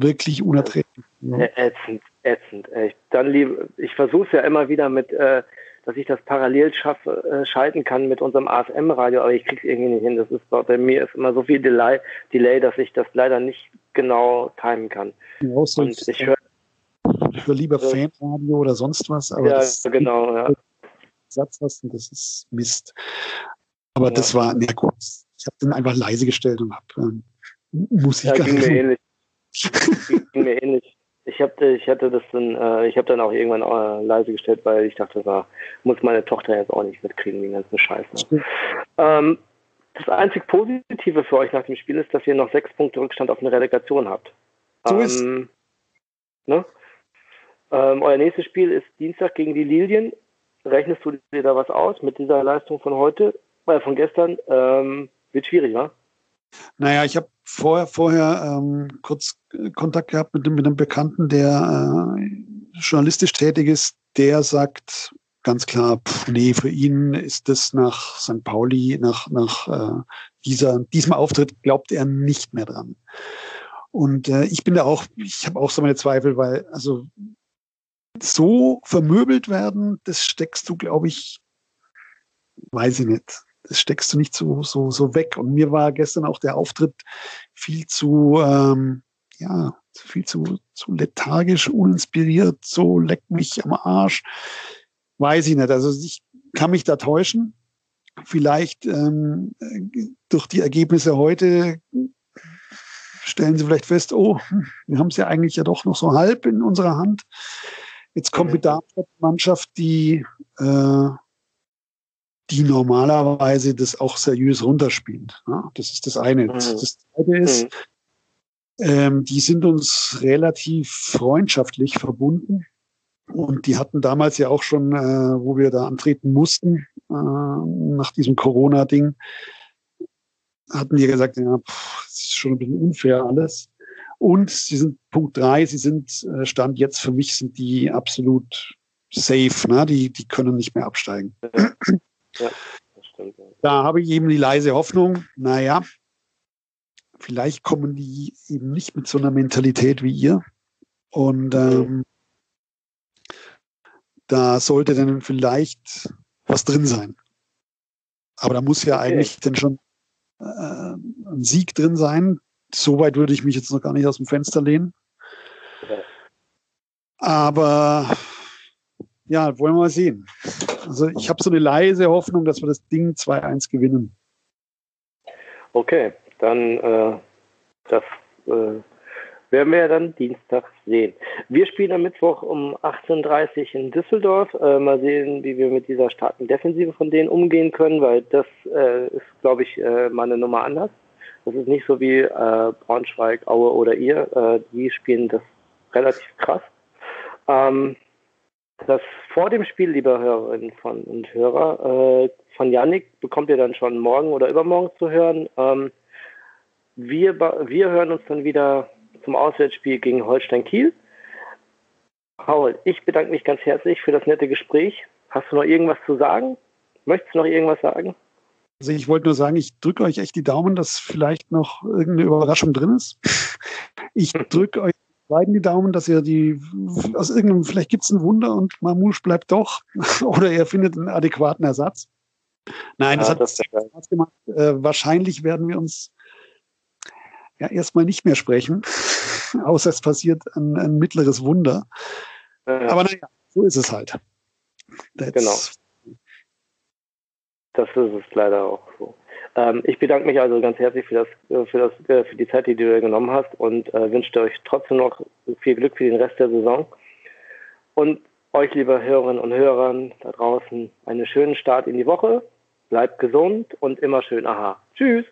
wirklich 0.00 0.42
unerträglich. 0.42 1.04
Ja. 1.20 1.48
Ätzend, 1.56 2.02
ätzend. 2.22 2.68
Ey. 2.72 2.94
Dann 3.10 3.28
liebe, 3.28 3.68
ich 3.76 3.94
versuche 3.94 4.26
es 4.26 4.32
ja 4.32 4.40
immer 4.40 4.68
wieder 4.68 4.88
mit, 4.88 5.12
äh, 5.12 5.42
dass 5.84 5.96
ich 5.96 6.06
das 6.06 6.20
parallel 6.24 6.72
schaffe, 6.72 7.22
äh, 7.24 7.46
schalten 7.46 7.84
kann 7.84 8.08
mit 8.08 8.20
unserem 8.20 8.48
ASM-Radio, 8.48 9.20
aber 9.20 9.32
ich 9.32 9.44
krieg's 9.44 9.64
irgendwie 9.64 9.94
nicht 9.94 10.02
hin. 10.02 10.16
Das 10.16 10.30
ist 10.30 10.48
bei 10.48 10.78
mir 10.78 11.04
ist 11.04 11.14
immer 11.14 11.32
so 11.34 11.42
viel 11.42 11.60
Delay, 11.60 12.00
Delay, 12.32 12.60
dass 12.60 12.76
ich 12.78 12.92
das 12.92 13.06
leider 13.12 13.40
nicht 13.40 13.70
genau 13.92 14.50
timen 14.60 14.88
kann. 14.88 15.12
Ja, 15.40 15.54
Und 15.54 16.08
ich 16.08 16.26
höre 16.26 16.36
höre 17.04 17.54
lieber 17.54 17.78
Fanradio 17.78 18.58
oder 18.58 18.74
sonst 18.74 19.08
was, 19.10 19.32
aber 19.32 19.48
ja, 19.48 19.90
genau, 19.90 20.34
ja. 20.34 20.52
Satz 21.28 21.60
hast 21.60 21.84
und 21.84 21.92
das 21.92 22.10
ist 22.10 22.46
Mist. 22.50 22.94
Aber 23.94 24.06
ja. 24.06 24.14
das 24.14 24.34
war, 24.34 24.54
na 24.54 24.72
gut, 24.72 24.94
ich 25.38 25.46
habe 25.46 25.56
den 25.60 25.72
einfach 25.72 25.94
leise 25.96 26.26
gestellt 26.26 26.60
und 26.60 26.72
habe 26.72 26.86
ähm, 26.98 27.22
Musik. 27.90 28.36
Ja, 28.38 28.44
ging 28.44 28.54
mir 28.54 28.68
ähnlich. 28.68 28.98
ging 30.32 30.44
mir 30.44 30.62
ähnlich. 30.62 30.93
Ich 31.26 31.40
habe 31.40 31.66
ich 31.66 31.88
hatte 31.88 32.10
das 32.10 32.22
dann, 32.32 32.54
äh, 32.54 32.86
ich 32.86 32.96
habe 32.96 33.06
dann 33.06 33.20
auch 33.20 33.32
irgendwann 33.32 33.62
äh, 33.62 34.04
leise 34.04 34.32
gestellt, 34.32 34.60
weil 34.64 34.84
ich 34.84 34.94
dachte, 34.94 35.22
da 35.22 35.46
muss 35.82 36.02
meine 36.02 36.24
Tochter 36.24 36.56
jetzt 36.56 36.70
auch 36.70 36.82
nicht 36.82 37.02
mitkriegen, 37.02 37.40
den 37.40 37.52
ganzen 37.52 37.78
Scheiß. 37.78 38.06
Ne? 38.30 38.44
Ähm, 38.98 39.38
das 39.94 40.08
einzig 40.08 40.46
Positive 40.46 41.24
für 41.24 41.38
euch 41.38 41.52
nach 41.52 41.64
dem 41.64 41.76
Spiel 41.76 41.98
ist, 41.98 42.12
dass 42.12 42.26
ihr 42.26 42.34
noch 42.34 42.52
sechs 42.52 42.72
Punkte 42.74 43.00
Rückstand 43.00 43.30
auf 43.30 43.40
eine 43.40 43.52
Relegation 43.52 44.08
habt. 44.08 44.32
So 44.84 44.96
ähm, 44.96 45.00
ist. 45.00 45.24
Ne? 46.46 46.64
Ähm, 47.72 48.02
euer 48.02 48.18
nächstes 48.18 48.44
Spiel 48.44 48.70
ist 48.70 48.86
Dienstag 48.98 49.34
gegen 49.34 49.54
die 49.54 49.64
Lilien 49.64 50.12
rechnest 50.64 51.04
du 51.04 51.12
dir 51.32 51.42
da 51.42 51.54
was 51.54 51.70
aus 51.70 52.02
mit 52.02 52.18
dieser 52.18 52.42
Leistung 52.42 52.80
von 52.80 52.94
heute, 52.94 53.38
äh, 53.66 53.80
von 53.80 53.96
gestern? 53.96 54.38
Ähm, 54.48 55.08
wird 55.32 55.46
schwierig, 55.46 55.74
wa? 55.74 55.90
Naja, 56.78 57.04
ich 57.04 57.16
habe 57.16 57.28
vorher, 57.44 57.86
vorher 57.86 58.42
ähm, 58.44 58.88
kurz 59.02 59.36
Kontakt 59.74 60.10
gehabt 60.10 60.34
mit, 60.34 60.46
mit 60.46 60.66
einem 60.66 60.76
Bekannten, 60.76 61.28
der 61.28 62.16
äh, 62.18 62.80
journalistisch 62.80 63.32
tätig 63.32 63.68
ist, 63.68 63.94
der 64.16 64.42
sagt 64.42 65.14
ganz 65.42 65.66
klar, 65.66 66.00
pff, 66.06 66.28
nee, 66.28 66.54
für 66.54 66.70
ihn 66.70 67.14
ist 67.14 67.48
das 67.48 67.72
nach 67.72 68.18
St. 68.18 68.42
Pauli, 68.42 68.98
nach, 69.00 69.30
nach 69.30 69.68
äh, 69.68 70.02
dieser, 70.44 70.80
diesem 70.92 71.12
Auftritt 71.12 71.62
glaubt 71.62 71.92
er 71.92 72.04
nicht 72.04 72.52
mehr 72.54 72.64
dran. 72.64 72.96
Und 73.92 74.28
äh, 74.28 74.44
ich 74.46 74.64
bin 74.64 74.74
da 74.74 74.82
auch, 74.82 75.04
ich 75.16 75.46
habe 75.46 75.60
auch 75.60 75.70
so 75.70 75.82
meine 75.82 75.94
Zweifel, 75.94 76.36
weil, 76.36 76.66
also 76.72 77.06
so 78.20 78.80
vermöbelt 78.84 79.48
werden, 79.48 80.00
das 80.04 80.22
steckst 80.22 80.68
du, 80.68 80.76
glaube 80.76 81.08
ich, 81.08 81.38
weiß 82.72 83.00
ich 83.00 83.06
nicht. 83.06 83.44
Das 83.66 83.78
steckst 83.78 84.12
du 84.12 84.18
nicht 84.18 84.34
so, 84.34 84.62
so, 84.62 84.90
so 84.90 85.14
weg. 85.14 85.36
Und 85.36 85.54
mir 85.54 85.72
war 85.72 85.92
gestern 85.92 86.24
auch 86.24 86.38
der 86.38 86.56
Auftritt 86.56 86.94
viel 87.54 87.86
zu, 87.86 88.40
ähm, 88.44 89.02
ja, 89.38 89.76
viel 89.96 90.24
zu, 90.24 90.58
zu 90.74 90.92
lethargisch, 90.92 91.68
uninspiriert, 91.68 92.58
so 92.64 92.98
leck 92.98 93.22
mich 93.28 93.64
am 93.64 93.72
Arsch. 93.72 94.22
Weiß 95.18 95.46
ich 95.46 95.56
nicht. 95.56 95.70
Also 95.70 95.90
ich 95.90 96.22
kann 96.54 96.70
mich 96.70 96.84
da 96.84 96.96
täuschen. 96.96 97.54
Vielleicht 98.24 98.86
ähm, 98.86 99.54
durch 100.28 100.46
die 100.46 100.60
Ergebnisse 100.60 101.16
heute 101.16 101.80
stellen 103.24 103.56
sie 103.56 103.64
vielleicht 103.64 103.86
fest, 103.86 104.12
oh, 104.12 104.38
wir 104.86 104.98
haben 104.98 105.08
es 105.08 105.16
ja 105.16 105.26
eigentlich 105.26 105.56
ja 105.56 105.64
doch 105.64 105.84
noch 105.84 105.96
so 105.96 106.12
halb 106.12 106.46
in 106.46 106.62
unserer 106.62 106.96
Hand. 106.96 107.22
Jetzt 108.14 108.30
kommt 108.30 108.52
mit 108.52 108.64
Darmstadt 108.64 109.06
eine 109.06 109.28
Mannschaft, 109.30 109.70
die, 109.76 110.24
äh, 110.58 111.08
die 112.50 112.62
normalerweise 112.62 113.74
das 113.74 114.00
auch 114.00 114.16
seriös 114.16 114.62
runterspielt. 114.62 115.42
Ja, 115.46 115.70
das 115.74 115.92
ist 115.92 116.06
das 116.06 116.16
eine. 116.16 116.46
Das, 116.46 116.74
mhm. 116.74 116.78
das 116.80 116.98
zweite 116.98 117.36
ist, 117.38 117.68
ähm, 118.80 119.24
die 119.24 119.40
sind 119.40 119.64
uns 119.64 120.18
relativ 120.20 120.90
freundschaftlich 120.90 121.98
verbunden. 121.98 122.66
Und 123.32 123.66
die 123.66 123.78
hatten 123.78 124.02
damals 124.02 124.36
ja 124.36 124.48
auch 124.48 124.62
schon, 124.62 124.92
äh, 124.92 124.98
wo 124.98 125.56
wir 125.56 125.70
da 125.70 125.86
antreten 125.86 126.32
mussten, 126.32 126.86
äh, 127.10 127.14
nach 127.14 128.12
diesem 128.12 128.36
Corona-Ding, 128.36 129.14
hatten 130.70 130.96
die 130.96 131.06
gesagt, 131.06 131.36
ja, 131.36 131.58
pff, 131.58 132.04
das 132.04 132.14
ist 132.14 132.34
schon 132.34 132.52
ein 132.52 132.58
bisschen 132.58 132.78
unfair 132.78 133.24
alles. 133.24 133.68
Und 134.18 134.50
sie 134.50 134.76
sind 134.76 134.98
Punkt 135.10 135.36
drei, 135.36 135.64
sie 135.64 135.78
sind 135.78 136.24
äh, 136.24 136.44
Stand 136.44 136.78
jetzt 136.78 137.00
für 137.00 137.12
mich 137.12 137.34
sind 137.36 137.58
die 137.58 137.90
absolut 137.90 138.74
safe, 139.10 139.68
ne? 139.68 139.86
die, 139.86 140.12
die 140.12 140.26
können 140.26 140.56
nicht 140.56 140.74
mehr 140.74 140.86
absteigen. 140.86 141.34
Ja, 142.38 142.50
das 142.94 143.06
stimmt. 143.06 143.36
Da 143.62 143.84
habe 143.84 144.00
ich 144.00 144.10
eben 144.10 144.28
die 144.28 144.36
leise 144.36 144.74
Hoffnung, 144.74 145.24
naja, 145.36 145.82
vielleicht 147.18 147.62
kommen 147.62 147.94
die 147.94 148.34
eben 148.48 148.70
nicht 148.70 148.96
mit 148.96 149.06
so 149.06 149.18
einer 149.18 149.30
Mentalität 149.30 150.02
wie 150.02 150.12
ihr. 150.12 150.42
Und 151.10 151.54
ähm, 151.54 152.04
da 154.26 154.58
sollte 154.60 154.94
dann 154.94 155.20
vielleicht 155.20 156.12
was 156.46 156.64
drin 156.64 156.86
sein. 156.86 157.16
Aber 158.36 158.54
da 158.54 158.60
muss 158.60 158.84
ja 158.84 158.96
okay. 158.96 159.12
eigentlich 159.12 159.38
dann 159.40 159.54
schon 159.54 159.78
äh, 160.40 160.44
ein 160.44 161.42
Sieg 161.44 161.74
drin 161.74 161.96
sein, 161.96 162.40
so 162.74 162.98
weit 162.98 163.16
würde 163.16 163.32
ich 163.32 163.44
mich 163.44 163.54
jetzt 163.54 163.70
noch 163.70 163.80
gar 163.80 163.92
nicht 163.92 164.06
aus 164.06 164.16
dem 164.16 164.26
Fenster 164.26 164.60
lehnen. 164.60 164.92
Aber 167.18 168.16
ja, 169.26 169.58
wollen 169.58 169.74
wir 169.74 169.80
mal 169.80 169.90
sehen. 169.90 170.26
Also 170.86 171.08
ich 171.08 171.28
habe 171.28 171.42
so 171.42 171.50
eine 171.50 171.58
leise 171.58 172.08
Hoffnung, 172.08 172.44
dass 172.44 172.62
wir 172.62 172.66
das 172.68 172.86
Ding 172.88 173.10
2-1 173.10 173.70
gewinnen. 173.70 174.14
Okay, 175.72 176.12
dann 176.38 176.78
äh, 176.78 177.18
das 177.88 178.02
äh, 178.46 178.80
werden 179.50 179.72
wir 179.72 179.78
ja 179.78 179.88
dann 179.88 180.14
Dienstag 180.16 180.64
sehen. 180.86 181.14
Wir 181.48 181.66
spielen 181.66 181.92
am 181.92 182.02
Mittwoch 182.02 182.42
um 182.42 182.76
18.30 182.76 183.58
Uhr 183.58 183.80
in 183.80 183.90
Düsseldorf. 183.90 184.52
Äh, 184.54 184.78
mal 184.78 185.00
sehen, 185.00 185.42
wie 185.44 185.56
wir 185.56 185.68
mit 185.68 185.88
dieser 185.88 186.10
starken 186.10 186.46
Defensive 186.46 186.92
von 186.92 187.10
denen 187.10 187.28
umgehen 187.28 187.70
können, 187.70 188.00
weil 188.00 188.22
das 188.22 188.46
äh, 188.72 189.06
ist, 189.08 189.26
glaube 189.42 189.62
ich, 189.62 189.78
äh, 189.78 190.08
mal 190.10 190.24
eine 190.24 190.38
Nummer 190.38 190.64
anders. 190.64 190.90
Das 191.44 191.54
ist 191.54 191.68
nicht 191.68 191.86
so 191.86 192.00
wie 192.00 192.20
äh, 192.20 192.72
Braunschweig, 192.86 193.46
Aue 193.46 193.72
oder 193.72 193.94
ihr. 193.94 194.62
Die 194.72 194.90
spielen 194.90 195.28
das 195.28 195.42
relativ 195.92 196.26
krass. 196.38 196.62
Ähm, 197.48 197.96
das 198.86 199.00
vor 199.32 199.50
dem 199.50 199.64
Spiel, 199.64 199.90
liebe 199.90 200.18
Hörerinnen 200.18 200.72
von, 200.80 201.02
und 201.02 201.32
Hörer, 201.32 202.24
äh, 202.24 202.30
von 202.56 202.70
Yannick 202.70 203.20
bekommt 203.20 203.48
ihr 203.48 203.56
dann 203.56 203.74
schon 203.74 203.98
morgen 203.98 204.28
oder 204.28 204.48
übermorgen 204.48 204.90
zu 204.98 205.10
hören. 205.10 205.48
Ähm, 205.56 205.92
wir, 206.96 207.38
wir 207.40 207.90
hören 207.90 208.12
uns 208.12 208.22
dann 208.28 208.44
wieder 208.44 208.90
zum 209.24 209.36
Auswärtsspiel 209.36 209.98
gegen 209.98 210.24
Holstein 210.24 210.64
Kiel. 210.64 210.92
Paul, 212.36 212.78
ich 212.84 213.04
bedanke 213.04 213.30
mich 213.30 213.44
ganz 213.44 213.60
herzlich 213.62 214.00
für 214.00 214.12
das 214.12 214.26
nette 214.26 214.48
Gespräch. 214.48 215.04
Hast 215.30 215.46
du 215.50 215.56
noch 215.56 215.64
irgendwas 215.64 215.98
zu 216.06 216.16
sagen? 216.16 216.56
Möchtest 217.04 217.34
du 217.34 217.38
noch 217.38 217.46
irgendwas 217.46 217.80
sagen? 217.80 218.14
Also 218.80 218.92
ich 218.92 219.08
wollte 219.08 219.26
nur 219.26 219.34
sagen, 219.34 219.56
ich 219.56 219.78
drücke 219.80 220.02
euch 220.04 220.18
echt 220.18 220.36
die 220.36 220.42
Daumen, 220.42 220.76
dass 220.76 220.98
vielleicht 220.98 221.50
noch 221.50 221.82
irgendeine 221.84 222.24
Überraschung 222.24 222.72
drin 222.72 222.96
ist. 222.96 223.18
Ich 224.16 224.32
drücke 224.32 224.82
euch 224.82 224.92
beiden 225.28 225.54
die 225.54 225.62
Daumen, 225.62 225.92
dass 225.92 226.08
ihr 226.08 226.22
die 226.22 226.60
aus 227.14 227.30
irgendeinem, 227.30 227.64
vielleicht 227.64 227.90
gibt 227.90 228.04
es 228.04 228.10
ein 228.10 228.20
Wunder 228.20 228.54
und 228.54 228.80
Mamouche 228.80 229.22
bleibt 229.22 229.50
doch 229.50 229.82
oder 230.22 230.50
ihr 230.50 230.66
findet 230.66 230.96
einen 230.96 231.08
adäquaten 231.08 231.64
Ersatz. 231.64 232.08
Nein, 232.98 233.18
das 233.18 233.28
ja, 233.28 233.34
hat 233.34 233.40
das 233.40 233.58
Spaß 233.58 234.08
gemacht. 234.08 234.32
Äh, 234.46 234.82
wahrscheinlich 234.82 235.42
werden 235.42 235.68
wir 235.68 235.78
uns 235.78 236.10
ja 237.58 237.68
erstmal 237.68 238.04
nicht 238.04 238.24
mehr 238.24 238.34
sprechen, 238.34 238.82
außer 239.64 239.90
es 239.90 240.00
passiert 240.00 240.42
ein, 240.56 240.76
ein 240.76 240.98
mittleres 240.98 241.42
Wunder. 241.42 241.86
Ja. 242.66 242.88
Aber 242.88 243.04
naja, 243.04 243.28
so 243.50 243.64
ist 243.64 243.76
es 243.76 243.92
halt. 243.92 244.18
That's 245.16 245.32
genau. 245.32 245.56
Das 247.74 247.88
ist 247.88 248.24
es 248.26 248.34
leider 248.34 248.64
auch 248.64 248.86
so. 248.98 249.14
Ähm, 249.56 249.82
ich 249.84 249.98
bedanke 249.98 250.26
mich 250.26 250.40
also 250.40 250.60
ganz 250.60 250.78
herzlich 250.78 251.06
für, 251.06 251.14
das, 251.14 251.28
äh, 251.48 251.66
für, 251.66 251.78
das, 251.78 251.92
äh, 252.08 252.24
für 252.24 252.36
die 252.36 252.48
Zeit, 252.48 252.66
die 252.66 252.74
du 252.74 252.84
dir 252.84 253.00
genommen 253.00 253.30
hast 253.30 253.48
und 253.58 253.92
äh, 253.94 254.10
wünsche 254.10 254.40
euch 254.40 254.52
trotzdem 254.64 254.96
noch 254.96 255.20
viel 255.60 255.76
Glück 255.76 255.96
für 255.96 256.04
den 256.04 256.20
Rest 256.20 256.38
der 256.38 256.48
Saison. 256.48 256.86
Und 257.94 258.20
euch, 258.52 258.72
liebe 258.74 259.02
Hörerinnen 259.02 259.42
und 259.42 259.52
Hörer 259.52 260.10
da 260.20 260.32
draußen, 260.32 260.90
einen 261.06 261.26
schönen 261.26 261.56
Start 261.56 261.86
in 261.86 261.96
die 261.96 262.06
Woche. 262.06 262.42
Bleibt 262.90 263.18
gesund 263.18 263.74
und 263.80 263.98
immer 264.00 264.22
schön 264.22 264.46
aha. 264.46 264.80
Tschüss. 264.94 265.24